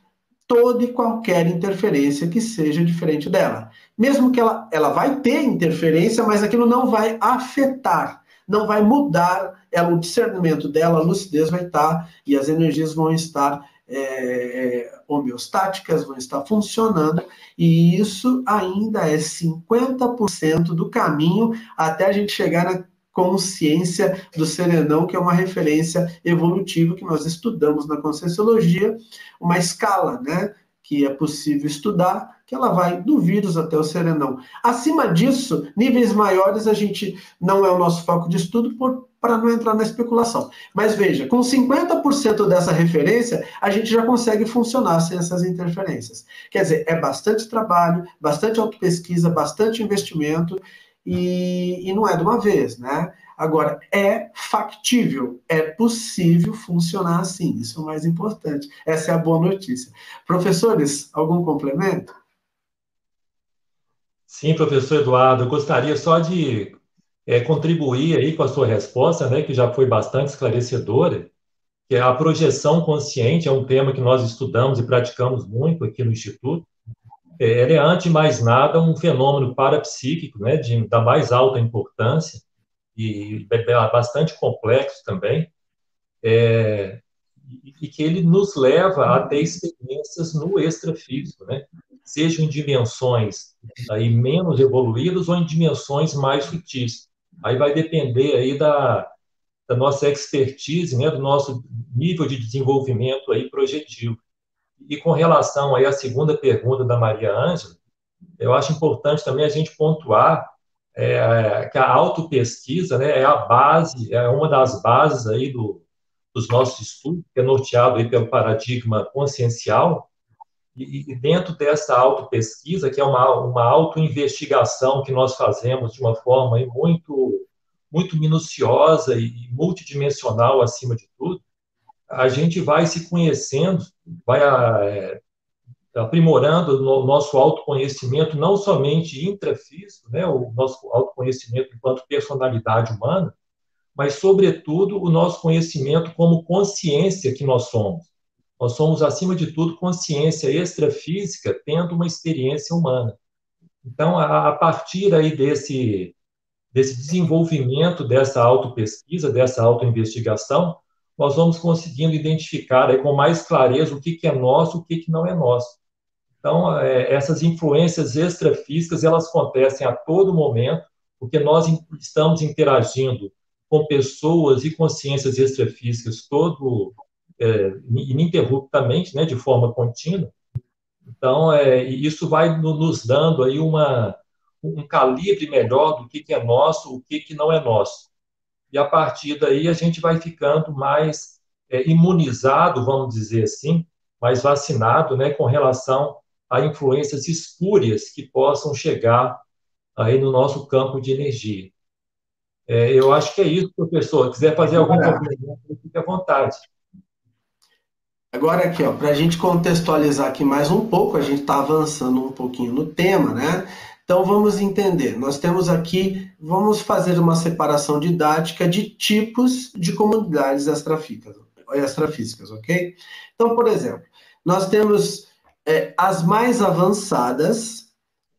toda 0.48 0.84
e 0.84 0.92
qualquer 0.92 1.48
interferência 1.48 2.28
que 2.28 2.42
seja 2.42 2.84
diferente 2.84 3.30
dela. 3.30 3.72
Mesmo 3.98 4.32
que 4.32 4.40
ela, 4.40 4.70
ela 4.72 4.90
vai 4.90 5.22
ter 5.22 5.42
interferência, 5.42 6.24
mas 6.24 6.44
aquilo 6.44 6.66
não 6.66 6.92
vai 6.92 7.18
afetar 7.20 8.25
não 8.48 8.68
vai 8.68 8.82
mudar 8.82 9.66
ela, 9.72 9.94
o 9.94 10.00
discernimento 10.00 10.68
dela, 10.68 11.00
a 11.00 11.04
lucidez 11.04 11.50
vai 11.50 11.66
estar 11.66 12.10
e 12.26 12.38
as 12.38 12.48
energias 12.48 12.94
vão 12.94 13.12
estar 13.12 13.68
é, 13.88 14.00
é 14.00 14.96
homeostáticas, 15.08 16.06
vão 16.06 16.18
estar 16.18 16.44
funcionando, 16.46 17.24
e 17.56 18.00
isso 18.00 18.44
ainda 18.48 19.08
é 19.08 19.18
50% 19.18 20.74
do 20.74 20.90
caminho 20.90 21.52
até 21.78 22.08
a 22.08 22.12
gente 22.12 22.32
chegar 22.32 22.66
na 22.66 22.84
consciência 23.16 24.28
do 24.36 24.46
serenão, 24.46 25.08
que 25.08 25.16
é 25.16 25.20
uma 25.20 25.32
referência 25.32 26.06
evolutiva 26.24 26.96
que 26.96 27.06
nós 27.06 27.26
estudamos 27.26 27.88
na 27.88 27.96
Conscienciologia, 27.96 28.98
uma 29.40 29.58
escala, 29.58 30.20
né? 30.22 30.54
Que 30.88 31.04
é 31.04 31.10
possível 31.10 31.66
estudar, 31.66 32.38
que 32.46 32.54
ela 32.54 32.70
vai 32.70 33.02
do 33.02 33.20
vírus 33.20 33.58
até 33.58 33.76
o 33.76 33.84
serenão. 33.84 34.38
Acima 34.64 35.12
disso, 35.12 35.68
níveis 35.76 36.14
maiores 36.14 36.68
a 36.68 36.74
gente 36.74 37.20
não 37.42 37.66
é 37.66 37.72
o 37.72 37.80
nosso 37.80 38.06
foco 38.06 38.30
de 38.30 38.38
estudo 38.38 38.76
para 39.20 39.38
não 39.40 39.50
entrar 39.50 39.74
na 39.74 39.82
especulação. 39.82 40.52
Mas 40.76 40.94
veja, 40.94 41.26
com 41.26 41.40
50% 41.40 42.48
dessa 42.48 42.72
referência, 42.72 43.48
a 43.60 43.72
gente 43.72 43.88
já 43.88 44.06
consegue 44.06 44.46
funcionar 44.46 45.00
sem 45.00 45.18
essas 45.18 45.44
interferências. 45.44 46.24
Quer 46.52 46.62
dizer, 46.62 46.86
é 46.88 47.00
bastante 47.00 47.50
trabalho, 47.50 48.06
bastante 48.22 48.60
autopesquisa, 48.60 49.28
bastante 49.28 49.82
investimento 49.82 50.56
e, 51.04 51.90
e 51.90 51.94
não 51.96 52.08
é 52.08 52.16
de 52.16 52.22
uma 52.22 52.40
vez, 52.40 52.78
né? 52.78 53.12
Agora, 53.38 53.80
é 53.92 54.30
factível, 54.34 55.42
é 55.48 55.62
possível 55.62 56.54
funcionar 56.54 57.20
assim, 57.20 57.58
isso 57.58 57.80
é 57.80 57.84
o 57.84 57.86
mais 57.86 58.06
importante. 58.06 58.70
Essa 58.86 59.12
é 59.12 59.14
a 59.14 59.18
boa 59.18 59.40
notícia. 59.40 59.92
Professores, 60.26 61.10
algum 61.14 61.44
complemento? 61.44 62.14
Sim, 64.26 64.54
professor 64.56 65.02
Eduardo, 65.02 65.44
eu 65.44 65.50
gostaria 65.50 65.96
só 65.98 66.20
de 66.20 66.76
é, 67.26 67.42
contribuir 67.42 68.18
aí 68.18 68.36
com 68.36 68.44
a 68.44 68.48
sua 68.48 68.68
resposta, 68.68 69.30
né, 69.30 69.42
que 69.42 69.54
já 69.54 69.72
foi 69.72 69.86
bastante 69.86 70.30
esclarecedora, 70.30 71.30
que 71.88 71.96
é 71.96 72.02
a 72.02 72.14
projeção 72.14 72.82
consciente 72.82 73.48
é 73.48 73.52
um 73.52 73.66
tema 73.66 73.94
que 73.94 74.02
nós 74.02 74.24
estudamos 74.24 74.80
e 74.80 74.86
praticamos 74.86 75.48
muito 75.48 75.84
aqui 75.84 76.04
no 76.04 76.12
Instituto. 76.12 76.66
É, 77.40 77.62
ela 77.62 77.72
é, 77.72 77.78
antes 77.78 78.06
de 78.06 78.10
mais 78.10 78.44
nada, 78.44 78.82
um 78.82 78.96
fenômeno 78.96 79.54
parapsíquico, 79.54 80.40
né, 80.40 80.58
de, 80.58 80.88
da 80.88 81.02
mais 81.02 81.32
alta 81.32 81.60
importância, 81.60 82.40
e 82.96 83.46
bastante 83.92 84.38
complexo 84.40 85.04
também, 85.04 85.52
é, 86.24 87.02
e 87.82 87.88
que 87.88 88.02
ele 88.02 88.22
nos 88.22 88.56
leva 88.56 89.16
a 89.16 89.28
ter 89.28 89.42
experiências 89.42 90.34
no 90.34 90.60
extrafísico, 90.60 91.46
né? 91.46 91.66
Seja 92.04 92.42
em 92.42 92.50
dimensões 92.50 93.56
aí 93.90 94.10
menos 94.10 94.60
evoluídas 94.60 95.28
ou 95.28 95.36
em 95.36 95.46
dimensões 95.46 96.14
mais 96.14 96.46
sutis. 96.46 97.08
Aí 97.44 97.58
vai 97.58 97.74
depender 97.74 98.36
aí 98.38 98.58
da, 98.58 99.10
da 99.68 99.76
nossa 99.76 100.10
expertise, 100.10 100.98
né? 100.98 101.10
Do 101.12 101.20
nosso 101.20 101.64
nível 101.96 102.28
de 102.28 102.38
desenvolvimento 102.38 103.32
aí 103.32 103.50
projetivo. 103.50 104.18
E 104.90 104.98
com 104.98 105.12
relação 105.12 105.76
aí 105.76 105.86
à 105.86 105.92
segunda 105.92 106.38
pergunta 106.38 106.84
da 106.84 106.98
Maria 106.98 107.34
Ângela, 107.34 107.76
eu 108.40 108.54
acho 108.54 108.74
importante 108.74 109.24
também 109.24 109.46
a 109.46 109.50
gente 109.50 109.76
pontuar 109.76 110.48
é, 110.96 111.70
que 111.72 111.78
a 111.78 111.90
autopesquisa 111.90 112.98
né, 112.98 113.20
é 113.20 113.26
a 113.26 113.36
base, 113.36 114.14
é 114.14 114.28
uma 114.30 114.48
das 114.48 114.82
bases 114.82 115.28
aí 115.28 115.52
do, 115.52 115.82
dos 116.34 116.48
nossos 116.48 116.88
estudos, 116.88 117.24
que 117.34 117.40
é 117.40 117.44
norteado 117.44 117.98
aí 117.98 118.10
pelo 118.10 118.28
paradigma 118.28 119.06
consciencial, 119.06 120.10
e, 120.76 121.12
e 121.12 121.16
dentro 121.16 121.56
dessa 121.56 121.96
autopesquisa, 121.96 122.90
que 122.90 123.00
é 123.00 123.04
uma, 123.04 123.40
uma 123.42 123.64
autoinvestigação 123.64 125.04
que 125.04 125.12
nós 125.12 125.36
fazemos 125.36 125.94
de 125.94 126.02
uma 126.02 126.16
forma 126.16 126.58
aí 126.58 126.66
muito, 126.68 127.48
muito 127.92 128.18
minuciosa 128.18 129.16
e 129.16 129.50
multidimensional 129.52 130.62
acima 130.62 130.96
de 130.96 131.10
tudo, 131.18 131.42
a 132.10 132.28
gente 132.28 132.60
vai 132.60 132.86
se 132.86 133.10
conhecendo, 133.10 133.84
vai 134.26 134.42
é, 134.42 135.22
aprimorando 135.96 136.78
o 136.78 137.06
nosso 137.06 137.38
autoconhecimento, 137.38 138.38
não 138.38 138.58
somente 138.58 139.26
intrafísico, 139.26 140.10
né, 140.12 140.26
o 140.26 140.52
nosso 140.54 140.88
autoconhecimento 140.92 141.74
enquanto 141.74 142.06
personalidade 142.08 142.94
humana, 142.94 143.34
mas, 143.96 144.16
sobretudo, 144.16 145.02
o 145.02 145.10
nosso 145.10 145.42
conhecimento 145.42 146.14
como 146.16 146.44
consciência 146.44 147.34
que 147.34 147.46
nós 147.46 147.70
somos. 147.70 148.04
Nós 148.60 148.74
somos, 148.74 149.02
acima 149.02 149.36
de 149.36 149.54
tudo, 149.54 149.78
consciência 149.78 150.50
extrafísica, 150.50 151.58
tendo 151.66 151.96
uma 151.96 152.06
experiência 152.06 152.76
humana. 152.76 153.18
Então, 153.86 154.20
a, 154.20 154.52
partir 154.54 155.14
aí 155.16 155.36
desse, 155.36 156.14
desse 156.74 156.98
desenvolvimento 156.98 158.06
dessa 158.06 158.44
autopesquisa, 158.44 159.32
dessa 159.32 159.64
autoinvestigação, 159.64 160.76
nós 161.18 161.36
vamos 161.36 161.58
conseguindo 161.58 162.14
identificar 162.14 162.90
aí 162.90 162.98
com 162.98 163.14
mais 163.14 163.44
clareza 163.44 163.96
o 163.96 164.02
que, 164.02 164.16
que 164.16 164.28
é 164.28 164.34
nosso, 164.34 164.80
o 164.80 164.84
que, 164.84 164.98
que 164.98 165.12
não 165.12 165.26
é 165.26 165.34
nosso. 165.34 165.85
Então, 166.46 166.78
é, 166.78 167.12
essas 167.12 167.42
influências 167.42 168.16
extrafísicas, 168.16 169.04
elas 169.04 169.28
acontecem 169.30 169.88
a 169.88 169.96
todo 169.96 170.32
momento, 170.32 170.86
porque 171.20 171.40
nós 171.40 171.66
estamos 172.00 172.44
interagindo 172.44 173.34
com 173.68 173.88
pessoas 173.88 174.64
e 174.64 174.70
consciências 174.70 175.40
extrafísicas 175.40 176.28
todo 176.28 176.94
é, 177.42 177.74
ininterruptamente, 177.90 179.16
né, 179.16 179.26
de 179.26 179.36
forma 179.36 179.74
contínua. 179.74 180.32
Então, 181.08 181.52
é, 181.52 181.84
isso 181.84 182.30
vai 182.30 182.62
nos 182.62 183.04
dando 183.04 183.44
aí 183.44 183.58
uma, 183.58 184.16
um 184.62 184.86
calibre 184.86 185.50
melhor 185.50 185.94
do 185.94 186.08
que, 186.08 186.20
que 186.20 186.32
é 186.32 186.44
nosso, 186.44 186.96
o 186.96 187.02
que, 187.02 187.22
que 187.22 187.34
não 187.34 187.52
é 187.52 187.60
nosso. 187.60 188.12
E 188.72 188.78
a 188.78 188.86
partir 188.86 189.40
daí 189.40 189.68
a 189.68 189.74
gente 189.74 190.00
vai 190.00 190.22
ficando 190.22 190.72
mais 190.72 191.40
é, 191.72 191.90
imunizado, 191.90 192.86
vamos 192.86 193.16
dizer 193.16 193.46
assim, 193.46 193.84
mais 194.22 194.44
vacinado, 194.44 195.18
né, 195.18 195.32
com 195.32 195.46
relação 195.46 196.24
a 196.50 196.62
influências 196.62 197.28
espúrias 197.28 198.10
que 198.10 198.24
possam 198.24 198.74
chegar 198.74 199.40
aí 199.96 200.20
no 200.20 200.32
nosso 200.32 200.68
campo 200.68 201.00
de 201.00 201.12
energia. 201.12 201.72
É, 202.68 202.92
eu 202.92 203.14
acho 203.14 203.34
que 203.36 203.42
é 203.42 203.48
isso, 203.48 203.72
professor. 203.76 204.26
Se 204.28 204.34
quiser 204.34 204.56
fazer 204.56 204.78
algum 204.78 204.96
complemento, 204.96 205.60
fique 205.82 205.98
à 205.98 206.02
vontade. 206.02 206.58
Agora 208.32 208.66
aqui, 208.66 208.84
ó, 208.84 208.92
para 208.92 209.10
a 209.10 209.14
gente 209.14 209.38
contextualizar 209.38 210.28
aqui 210.28 210.44
mais 210.44 210.70
um 210.70 210.88
pouco, 210.88 211.16
a 211.16 211.22
gente 211.22 211.42
está 211.42 211.60
avançando 211.60 212.26
um 212.26 212.32
pouquinho 212.32 212.74
no 212.74 212.88
tema, 212.88 213.34
né? 213.34 213.66
Então 214.04 214.26
vamos 214.26 214.60
entender. 214.60 215.18
Nós 215.18 215.40
temos 215.40 215.70
aqui, 215.70 216.30
vamos 216.40 216.82
fazer 216.82 217.18
uma 217.18 217.36
separação 217.36 218.00
didática 218.00 218.68
de 218.68 218.90
tipos 218.90 219.72
de 219.74 219.94
comunidades 219.94 220.68
extrafísicas, 220.68 221.38
extrafísicas 221.74 222.52
ok? 222.52 222.96
Então, 223.34 223.56
por 223.56 223.68
exemplo, 223.68 224.04
nós 224.46 224.68
temos 224.68 225.28
é, 225.66 225.94
as 225.98 226.24
mais 226.24 226.62
avançadas, 226.62 227.86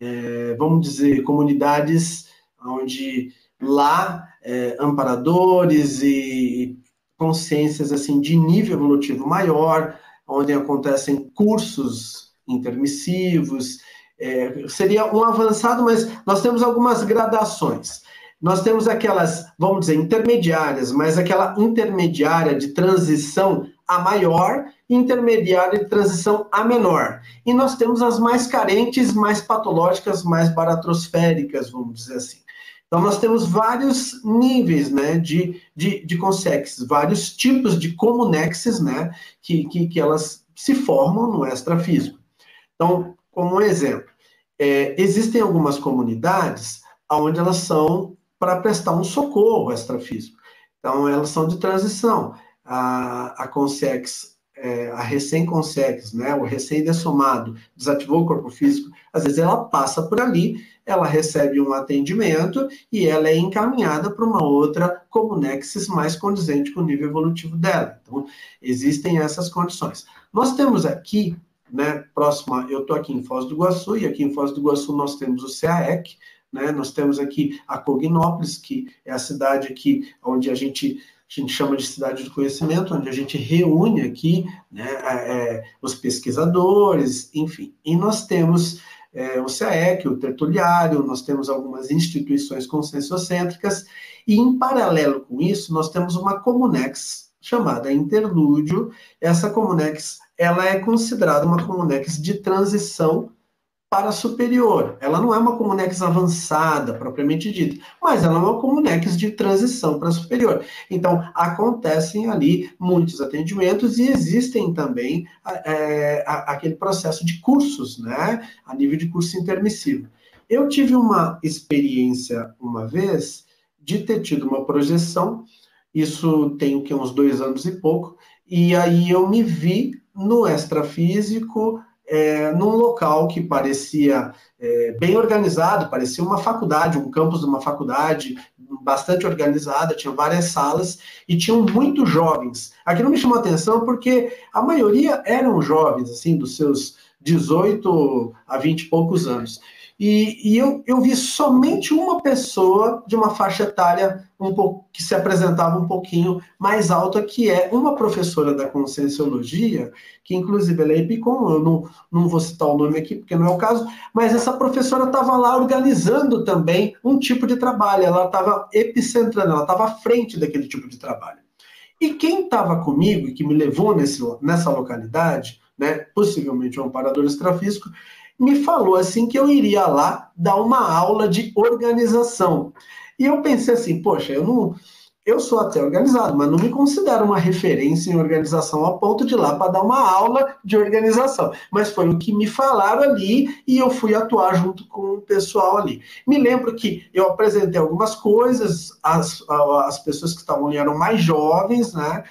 é, 0.01 0.55
vamos 0.55 0.89
dizer, 0.89 1.23
comunidades 1.23 2.27
onde 2.65 3.33
lá 3.61 4.29
é, 4.43 4.77
amparadores 4.79 6.03
e 6.03 6.79
consciências 7.19 7.93
assim 7.93 8.21
de 8.21 8.37
nível 8.37 8.77
evolutivo 8.77 9.27
maior, 9.27 9.99
onde 10.29 10.53
acontecem 10.53 11.31
cursos 11.35 12.33
intermissivos, 12.47 13.79
é, 14.19 14.69
seria 14.69 15.13
um 15.15 15.25
avançado, 15.25 15.83
mas 15.83 16.11
nós 16.27 16.43
temos 16.43 16.63
algumas 16.63 17.03
gradações. 17.03 18.03
Nós 18.41 18.63
temos 18.63 18.87
aquelas, 18.87 19.47
vamos 19.59 19.81
dizer, 19.81 19.95
intermediárias, 19.97 20.93
mas 20.93 21.17
aquela 21.17 21.55
intermediária 21.59 22.55
de 22.55 22.69
transição 22.69 23.67
a 23.87 23.99
maior 23.99 24.67
intermediária 24.89 25.79
de 25.79 25.87
transição 25.87 26.49
a 26.51 26.65
menor. 26.65 27.21
E 27.45 27.53
nós 27.55 27.77
temos 27.77 28.03
as 28.03 28.19
mais 28.19 28.47
carentes, 28.47 29.13
mais 29.13 29.41
patológicas, 29.41 30.23
mais 30.23 30.49
baratrosféricas, 30.49 31.71
vamos 31.71 32.01
dizer 32.01 32.17
assim. 32.17 32.39
Então, 32.87 33.01
nós 33.01 33.19
temos 33.19 33.47
vários 33.47 34.23
níveis 34.25 34.91
né, 34.91 35.19
de, 35.19 35.61
de, 35.75 36.05
de 36.07 36.17
consexes, 36.17 36.87
vários 36.87 37.35
tipos 37.35 37.79
de 37.79 37.93
comunexes 37.95 38.81
né, 38.81 39.11
que, 39.43 39.67
que, 39.69 39.89
que 39.89 40.01
elas 40.01 40.45
se 40.55 40.75
formam 40.75 41.33
no 41.33 41.45
extrafísico. 41.45 42.19
Então, 42.75 43.17
como 43.33 43.57
um 43.57 43.61
exemplo, 43.61 44.09
é, 44.59 45.01
existem 45.01 45.41
algumas 45.41 45.79
comunidades 45.79 46.83
onde 47.11 47.39
elas 47.39 47.57
são 47.57 48.17
para 48.39 48.61
prestar 48.61 48.93
um 48.93 49.05
socorro 49.05 49.73
extrafísico. 49.73 50.37
Então, 50.79 51.09
elas 51.09 51.31
são 51.31 51.49
de 51.49 51.59
transição 51.59 52.35
a, 52.67 53.45
a 53.45 53.49
Consex, 53.49 54.37
é, 54.57 54.91
a 54.91 55.01
recém-Consex, 55.01 56.13
né, 56.13 56.35
o 56.35 56.45
recém-dessomado, 56.45 57.57
desativou 57.77 58.23
o 58.23 58.27
corpo 58.27 58.51
físico, 58.51 58.91
às 59.13 59.25
vezes 59.25 59.39
ela 59.39 59.65
passa 59.65 60.03
por 60.03 60.21
ali, 60.21 60.65
ela 60.85 61.07
recebe 61.07 61.61
um 61.61 61.73
atendimento 61.73 62.69
e 62.91 63.07
ela 63.07 63.29
é 63.29 63.37
encaminhada 63.37 64.11
para 64.11 64.25
uma 64.25 64.43
outra 64.43 65.03
comunexis 65.11 65.89
mais 65.89 66.17
condizente 66.17 66.73
com 66.73 66.81
o 66.81 66.85
nível 66.85 67.09
evolutivo 67.09 67.57
dela. 67.57 67.99
Então, 68.03 68.27
existem 68.63 69.19
essas 69.19 69.49
condições. 69.49 70.07
Nós 70.33 70.55
temos 70.55 70.87
aqui, 70.87 71.37
né, 71.71 72.05
próxima, 72.15 72.67
eu 72.71 72.83
estou 72.83 72.97
aqui 72.97 73.13
em 73.13 73.23
Foz 73.23 73.47
do 73.47 73.55
Iguaçu, 73.55 73.97
e 73.97 74.07
aqui 74.07 74.23
em 74.23 74.33
Foz 74.33 74.53
do 74.53 74.61
Iguaçu 74.61 74.97
nós 74.97 75.17
temos 75.17 75.43
o 75.43 75.61
CAEC, 75.61 76.17
né, 76.53 76.71
nós 76.71 76.93
temos 76.93 77.19
aqui 77.19 77.61
a 77.67 77.79
Cognópolis, 77.79 78.57
que 78.57 78.87
é 79.05 79.13
a 79.13 79.19
cidade 79.19 79.67
aqui 79.67 80.15
onde 80.25 80.49
a 80.49 80.55
gente 80.55 81.03
a 81.29 81.41
gente 81.41 81.53
chama 81.53 81.77
de 81.77 81.87
cidade 81.87 82.23
do 82.23 82.31
conhecimento, 82.31 82.95
onde 82.95 83.09
a 83.09 83.13
gente 83.13 83.37
reúne 83.37 84.03
aqui 84.03 84.47
né, 84.71 84.87
é, 84.89 85.65
os 85.83 85.95
pesquisadores, 85.95 87.31
enfim. 87.35 87.75
E 87.85 87.97
nós 87.97 88.27
temos 88.27 88.81
é, 89.13 89.41
o 89.41 89.47
CAEC, 89.47 90.07
o 90.07 90.19
Tertuliário, 90.19 91.03
nós 91.03 91.23
temos 91.23 91.49
algumas 91.49 91.91
instituições 91.91 92.67
consensocêntricas, 92.67 93.87
e 94.27 94.37
em 94.37 94.57
paralelo 94.57 95.21
com 95.23 95.41
isso, 95.41 95.73
nós 95.75 95.91
temos 95.91 96.17
uma 96.17 96.41
Comunex 96.41 97.31
chamada 97.41 97.93
Interlúdio. 97.93 98.91
Essa 99.21 99.51
Comunex, 99.51 100.19
ela 100.37 100.67
é 100.67 100.79
considerada 100.81 101.47
uma 101.47 101.65
Comunex 101.65 102.21
de 102.21 102.35
transição 102.35 103.31
para 103.97 104.13
superior. 104.13 104.99
Ela 105.01 105.19
não 105.19 105.35
é 105.35 105.39
uma 105.39 105.57
Comunex 105.57 106.03
avançada, 106.03 106.93
propriamente 106.93 107.51
dita, 107.51 107.83
mas 108.01 108.23
ela 108.23 108.35
é 108.35 108.39
uma 108.39 108.61
Comunex 108.61 109.17
de 109.17 109.31
transição 109.31 109.99
para 109.99 110.11
superior. 110.11 110.63
Então, 110.91 111.27
acontecem 111.35 112.29
ali 112.29 112.71
muitos 112.79 113.23
atendimentos 113.23 113.99
e 113.99 114.11
existem 114.11 114.75
também 114.75 115.27
é, 115.65 116.23
aquele 116.27 116.75
processo 116.75 117.25
de 117.25 117.41
cursos, 117.41 117.99
né, 117.99 118.47
a 118.67 118.75
nível 118.75 118.99
de 118.99 119.09
curso 119.09 119.39
intermissivo. 119.39 120.09
Eu 120.47 120.69
tive 120.69 120.95
uma 120.95 121.39
experiência 121.43 122.55
uma 122.61 122.87
vez 122.87 123.47
de 123.81 124.01
ter 124.01 124.21
tido 124.21 124.47
uma 124.47 124.67
projeção, 124.67 125.45
isso 125.95 126.51
tem 126.59 126.83
que 126.83 126.93
uns 126.93 127.13
dois 127.13 127.41
anos 127.41 127.65
e 127.65 127.81
pouco, 127.81 128.19
e 128.47 128.77
aí 128.77 129.09
eu 129.09 129.27
me 129.27 129.43
vi 129.43 129.93
no 130.15 130.47
extrafísico 130.47 131.81
é, 132.07 132.53
num 132.53 132.71
local 132.71 133.29
que 133.29 133.41
parecia 133.41 134.33
é, 134.59 134.93
bem 134.93 135.17
organizado, 135.17 135.91
parecia 135.91 136.23
uma 136.23 136.39
faculdade, 136.39 136.99
um 136.99 137.11
campus 137.11 137.41
de 137.41 137.47
uma 137.47 137.61
faculdade 137.61 138.37
bastante 138.83 139.27
organizada, 139.27 139.95
tinha 139.95 140.13
várias 140.13 140.47
salas 140.47 140.99
e 141.29 141.37
tinham 141.37 141.63
muitos 141.63 142.09
jovens. 142.09 142.73
Aqui 142.85 143.03
não 143.03 143.11
me 143.11 143.19
chamou 143.19 143.37
a 143.37 143.41
atenção 143.41 143.85
porque 143.85 144.33
a 144.53 144.63
maioria 144.63 145.23
eram 145.27 145.61
jovens, 145.61 146.11
assim, 146.11 146.37
dos 146.37 146.57
seus 146.57 146.97
18 147.21 148.33
a 148.47 148.59
20 148.59 148.83
e 148.83 148.89
poucos 148.89 149.27
anos. 149.27 149.61
E, 149.99 150.53
e 150.53 150.59
eu, 150.59 150.85
eu, 150.87 151.01
vi 151.01 151.17
somente 151.17 151.95
uma 151.95 152.21
pessoa 152.21 153.03
de 153.07 153.17
uma 153.17 153.31
faixa 153.31 153.63
etária 153.63 154.29
um 154.39 154.55
pouco, 154.55 154.87
que 154.93 155.03
se 155.03 155.15
apresentava 155.15 155.79
um 155.79 155.87
pouquinho 155.87 156.39
mais 156.59 156.91
alta, 156.91 157.23
que 157.23 157.51
é 157.51 157.71
uma 157.73 157.95
professora 157.95 158.55
da 158.55 158.69
Conscienciologia, 158.69 159.91
que 160.23 160.35
inclusive 160.35 160.83
ela 160.83 160.93
é 160.93 160.99
Epicom, 160.99 161.51
eu 161.51 161.61
não, 161.61 161.89
não 162.13 162.29
vou 162.29 162.41
citar 162.41 162.69
o 162.69 162.77
nome 162.77 162.99
aqui 162.99 163.15
porque 163.15 163.35
não 163.35 163.47
é 163.47 163.51
o 163.51 163.57
caso, 163.57 163.87
mas 164.13 164.35
essa 164.35 164.53
professora 164.53 165.05
estava 165.05 165.35
lá 165.39 165.57
organizando 165.57 166.45
também 166.45 166.95
um 167.03 167.19
tipo 167.19 167.47
de 167.47 167.57
trabalho, 167.57 168.05
ela 168.05 168.27
estava 168.27 168.69
epicentrando, 168.75 169.53
ela 169.53 169.63
estava 169.63 169.85
à 169.85 169.91
frente 169.93 170.39
daquele 170.39 170.69
tipo 170.69 170.89
de 170.89 170.99
trabalho. 170.99 171.39
E 171.99 172.13
quem 172.13 172.45
estava 172.45 172.85
comigo 172.85 173.29
e 173.29 173.33
que 173.33 173.43
me 173.43 173.55
levou 173.55 173.97
nesse, 173.97 174.21
nessa 174.43 174.69
localidade, 174.69 175.59
né, 175.79 176.07
possivelmente 176.15 176.79
um 176.79 176.85
amparador 176.85 177.25
extrafísico, 177.25 177.89
me 178.39 178.63
falou 178.63 178.97
assim 178.97 179.27
que 179.27 179.39
eu 179.39 179.49
iria 179.49 179.87
lá 179.87 180.31
dar 180.37 180.57
uma 180.57 180.79
aula 180.79 181.29
de 181.29 181.53
organização. 181.55 182.73
E 183.19 183.25
eu 183.25 183.41
pensei 183.43 183.75
assim, 183.75 184.03
poxa, 184.03 184.33
eu 184.33 184.45
não 184.45 184.75
eu 185.27 185.41
sou 185.41 185.59
até 185.59 185.83
organizado, 185.83 186.39
mas 186.39 186.49
não 186.49 186.57
me 186.57 186.69
considero 186.69 187.25
uma 187.25 187.37
referência 187.37 188.13
em 188.13 188.17
organização 188.17 188.87
a 188.87 188.97
ponto 188.97 189.27
de 189.27 189.35
ir 189.35 189.37
lá 189.37 189.57
para 189.57 189.73
dar 189.73 189.83
uma 189.83 189.99
aula 190.09 190.55
de 190.65 190.77
organização. 190.77 191.53
Mas 191.69 191.91
foi 191.91 192.09
o 192.09 192.17
que 192.17 192.33
me 192.33 192.47
falaram 192.47 193.03
ali 193.03 193.49
e 193.67 193.77
eu 193.77 193.91
fui 193.91 194.15
atuar 194.15 194.55
junto 194.55 194.87
com 194.87 195.15
o 195.15 195.21
pessoal 195.21 195.79
ali. 195.79 196.01
Me 196.25 196.39
lembro 196.39 196.77
que 196.77 197.11
eu 197.13 197.27
apresentei 197.27 197.81
algumas 197.81 198.15
coisas, 198.15 198.97
as, 199.03 199.43
as 199.51 199.99
pessoas 199.99 200.33
que 200.33 200.41
estavam 200.43 200.69
ali 200.69 200.77
eram 200.77 200.97
mais 200.97 201.21
jovens, 201.21 201.93
né? 201.93 202.23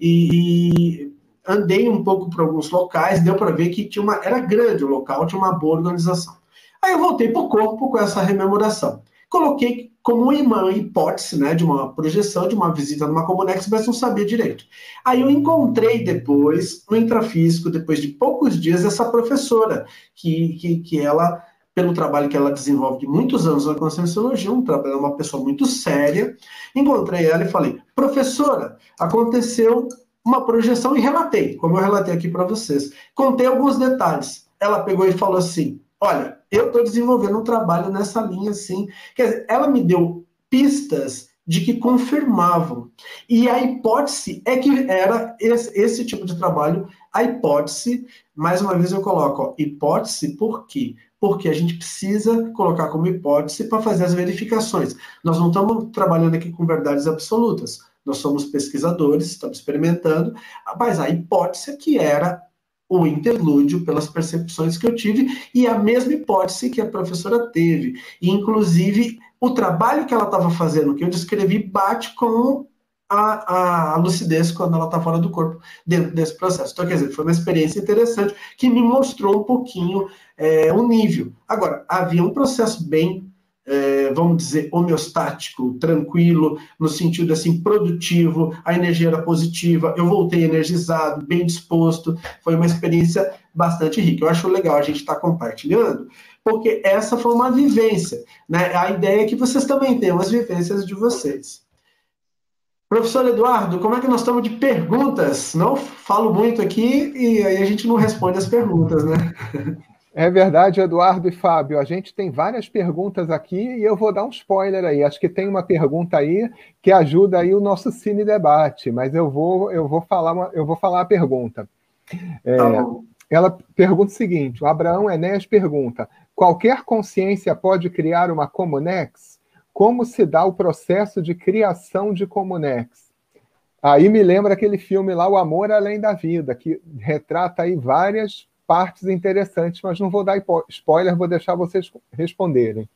E, 0.00 1.12
andei 1.46 1.88
um 1.88 2.02
pouco 2.02 2.30
por 2.30 2.40
alguns 2.40 2.70
locais, 2.70 3.22
deu 3.22 3.36
para 3.36 3.50
ver 3.50 3.70
que 3.70 3.84
tinha 3.84 4.02
uma, 4.02 4.16
era 4.24 4.40
grande 4.40 4.84
o 4.84 4.88
local, 4.88 5.26
tinha 5.26 5.38
uma 5.38 5.52
boa 5.52 5.76
organização. 5.76 6.36
Aí 6.82 6.92
eu 6.92 6.98
voltei 6.98 7.28
para 7.30 7.42
o 7.42 7.48
corpo 7.48 7.90
com 7.90 7.98
essa 7.98 8.20
rememoração. 8.20 9.02
Coloquei 9.28 9.90
como 10.04 10.30
uma 10.30 10.70
hipótese, 10.70 11.40
né, 11.40 11.54
de 11.54 11.64
uma 11.64 11.92
projeção, 11.94 12.46
de 12.46 12.54
uma 12.54 12.72
visita 12.74 13.06
numa 13.06 13.26
Comunex, 13.26 13.66
mas 13.68 13.86
não 13.86 13.94
sabia 13.94 14.26
direito. 14.26 14.64
Aí 15.02 15.22
eu 15.22 15.30
encontrei 15.30 16.04
depois, 16.04 16.84
no 16.90 16.96
intrafísico, 16.96 17.70
depois 17.70 18.02
de 18.02 18.08
poucos 18.08 18.60
dias, 18.60 18.84
essa 18.84 19.06
professora, 19.06 19.86
que, 20.14 20.58
que, 20.60 20.80
que 20.80 21.00
ela, 21.00 21.42
pelo 21.74 21.94
trabalho 21.94 22.28
que 22.28 22.36
ela 22.36 22.52
desenvolve 22.52 22.98
de 23.00 23.06
muitos 23.06 23.46
anos 23.46 23.64
na 23.64 23.74
Conscienciologia, 23.74 24.52
um 24.52 24.62
trabalho, 24.62 24.98
uma 24.98 25.16
pessoa 25.16 25.42
muito 25.42 25.64
séria, 25.64 26.36
encontrei 26.76 27.24
ela 27.24 27.44
e 27.44 27.48
falei, 27.48 27.78
professora, 27.96 28.76
aconteceu 29.00 29.88
uma 30.24 30.44
projeção 30.44 30.96
e 30.96 31.00
relatei, 31.00 31.56
como 31.56 31.76
eu 31.76 31.82
relatei 31.82 32.14
aqui 32.14 32.28
para 32.28 32.44
vocês. 32.44 32.92
Contei 33.14 33.46
alguns 33.46 33.78
detalhes. 33.78 34.48
Ela 34.58 34.82
pegou 34.82 35.06
e 35.06 35.12
falou 35.12 35.36
assim: 35.36 35.80
Olha, 36.00 36.38
eu 36.50 36.68
estou 36.68 36.82
desenvolvendo 36.82 37.38
um 37.38 37.44
trabalho 37.44 37.92
nessa 37.92 38.22
linha 38.22 38.50
assim. 38.50 38.88
Quer 39.14 39.24
dizer, 39.24 39.46
ela 39.48 39.68
me 39.68 39.82
deu 39.82 40.24
pistas 40.48 41.28
de 41.46 41.60
que 41.60 41.74
confirmavam. 41.74 42.90
E 43.28 43.48
a 43.48 43.62
hipótese 43.62 44.42
é 44.46 44.56
que 44.56 44.90
era 44.90 45.36
esse, 45.38 45.78
esse 45.78 46.04
tipo 46.06 46.24
de 46.24 46.36
trabalho. 46.38 46.88
A 47.12 47.22
hipótese, 47.22 48.06
mais 48.34 48.62
uma 48.62 48.76
vez 48.76 48.92
eu 48.92 49.02
coloco, 49.02 49.42
ó, 49.42 49.54
hipótese 49.58 50.36
por 50.36 50.66
quê? 50.66 50.94
Porque 51.20 51.48
a 51.48 51.52
gente 51.52 51.74
precisa 51.74 52.50
colocar 52.52 52.88
como 52.88 53.06
hipótese 53.06 53.64
para 53.64 53.82
fazer 53.82 54.04
as 54.04 54.14
verificações. 54.14 54.96
Nós 55.22 55.38
não 55.38 55.48
estamos 55.48 55.90
trabalhando 55.92 56.34
aqui 56.34 56.50
com 56.50 56.66
verdades 56.66 57.06
absolutas 57.06 57.80
nós 58.04 58.18
somos 58.18 58.44
pesquisadores, 58.44 59.26
estamos 59.26 59.58
experimentando, 59.58 60.34
mas 60.78 61.00
a 61.00 61.08
hipótese 61.08 61.70
é 61.70 61.76
que 61.76 61.98
era 61.98 62.42
o 62.88 63.06
interlúdio 63.06 63.84
pelas 63.84 64.08
percepções 64.08 64.76
que 64.76 64.86
eu 64.86 64.94
tive 64.94 65.26
e 65.54 65.66
a 65.66 65.78
mesma 65.78 66.12
hipótese 66.12 66.70
que 66.70 66.80
a 66.80 66.86
professora 66.86 67.50
teve. 67.50 67.94
E, 68.20 68.30
inclusive, 68.30 69.18
o 69.40 69.50
trabalho 69.50 70.06
que 70.06 70.14
ela 70.14 70.24
estava 70.24 70.50
fazendo, 70.50 70.94
que 70.94 71.02
eu 71.02 71.08
descrevi, 71.08 71.58
bate 71.58 72.14
com 72.14 72.66
a, 73.08 73.94
a, 73.94 73.96
lucidez 73.96 74.50
quando 74.50 74.74
ela 74.74 74.86
está 74.86 75.00
fora 75.00 75.18
do 75.18 75.30
corpo 75.30 75.60
dentro 75.86 76.14
desse 76.14 76.36
processo. 76.36 76.72
Então, 76.72 76.86
quer 76.86 76.94
dizer, 76.94 77.10
foi 77.10 77.24
uma 77.24 77.32
experiência 77.32 77.80
interessante 77.80 78.34
que 78.56 78.68
me 78.68 78.82
mostrou 78.82 79.40
um 79.40 79.44
pouquinho 79.44 80.08
é, 80.36 80.72
o 80.72 80.86
nível. 80.86 81.32
Agora, 81.48 81.84
havia 81.88 82.22
um 82.22 82.32
processo 82.32 82.86
bem 82.88 83.32
é, 83.66 84.12
vamos 84.12 84.36
dizer, 84.36 84.68
homeostático, 84.70 85.74
tranquilo, 85.74 86.58
no 86.78 86.88
sentido 86.88 87.32
assim, 87.32 87.60
produtivo, 87.62 88.54
a 88.64 88.74
energia 88.74 89.08
era 89.08 89.22
positiva, 89.22 89.94
eu 89.96 90.06
voltei 90.06 90.44
energizado, 90.44 91.26
bem 91.26 91.46
disposto, 91.46 92.18
foi 92.42 92.54
uma 92.54 92.66
experiência 92.66 93.32
bastante 93.54 94.00
rica. 94.00 94.24
Eu 94.24 94.28
acho 94.28 94.48
legal 94.48 94.76
a 94.76 94.82
gente 94.82 95.00
estar 95.00 95.14
tá 95.14 95.20
compartilhando, 95.20 96.08
porque 96.42 96.82
essa 96.84 97.16
foi 97.16 97.32
uma 97.32 97.50
vivência, 97.50 98.22
né? 98.48 98.74
A 98.74 98.90
ideia 98.90 99.22
é 99.22 99.26
que 99.26 99.36
vocês 99.36 99.64
também 99.64 99.98
tenham 99.98 100.20
as 100.20 100.30
vivências 100.30 100.86
de 100.86 100.94
vocês. 100.94 101.64
Professor 102.86 103.26
Eduardo, 103.26 103.80
como 103.80 103.94
é 103.96 104.00
que 104.00 104.06
nós 104.06 104.20
estamos 104.20 104.42
de 104.42 104.50
perguntas? 104.50 105.54
Não 105.54 105.74
falo 105.74 106.32
muito 106.32 106.60
aqui 106.60 107.12
e 107.16 107.42
aí 107.42 107.62
a 107.62 107.64
gente 107.64 107.88
não 107.88 107.96
responde 107.96 108.38
as 108.38 108.46
perguntas, 108.46 109.04
né? 109.04 109.16
É 110.16 110.30
verdade, 110.30 110.80
Eduardo 110.80 111.28
e 111.28 111.32
Fábio. 111.32 111.76
A 111.76 111.84
gente 111.84 112.14
tem 112.14 112.30
várias 112.30 112.68
perguntas 112.68 113.30
aqui 113.30 113.56
e 113.56 113.82
eu 113.82 113.96
vou 113.96 114.12
dar 114.12 114.24
um 114.24 114.30
spoiler 114.30 114.84
aí. 114.84 115.02
Acho 115.02 115.18
que 115.18 115.28
tem 115.28 115.48
uma 115.48 115.64
pergunta 115.64 116.16
aí 116.16 116.48
que 116.80 116.92
ajuda 116.92 117.40
aí 117.40 117.52
o 117.52 117.60
nosso 117.60 117.90
cine 117.90 118.24
debate, 118.24 118.92
mas 118.92 119.12
eu 119.12 119.28
vou 119.28 119.72
eu 119.72 119.88
vou 119.88 120.00
falar 120.00 120.32
uma, 120.32 120.50
eu 120.54 120.64
vou 120.64 120.76
falar 120.76 121.00
a 121.00 121.04
pergunta. 121.04 121.68
É, 122.44 122.56
tá 122.56 122.86
ela 123.28 123.58
pergunta 123.74 124.12
o 124.12 124.14
seguinte: 124.14 124.62
o 124.62 124.68
Abraão 124.68 125.10
Enéas 125.10 125.46
pergunta: 125.46 126.08
qualquer 126.32 126.84
consciência 126.84 127.52
pode 127.56 127.90
criar 127.90 128.30
uma 128.30 128.46
Comunex? 128.46 129.40
Como 129.72 130.04
se 130.04 130.24
dá 130.24 130.44
o 130.44 130.52
processo 130.52 131.20
de 131.20 131.34
criação 131.34 132.14
de 132.14 132.24
Comunex? 132.24 133.12
Aí 133.82 134.08
me 134.08 134.22
lembra 134.22 134.54
aquele 134.54 134.78
filme 134.78 135.12
lá, 135.12 135.28
O 135.28 135.36
Amor 135.36 135.72
Além 135.72 135.98
da 135.98 136.12
Vida, 136.12 136.54
que 136.54 136.80
retrata 137.00 137.64
aí 137.64 137.74
várias 137.74 138.46
partes 138.66 139.04
interessantes, 139.04 139.80
mas 139.82 140.00
não 140.00 140.10
vou 140.10 140.24
dar 140.24 140.42
spoiler, 140.68 141.16
vou 141.16 141.28
deixar 141.28 141.54
vocês 141.54 141.90
responderem. 142.12 142.88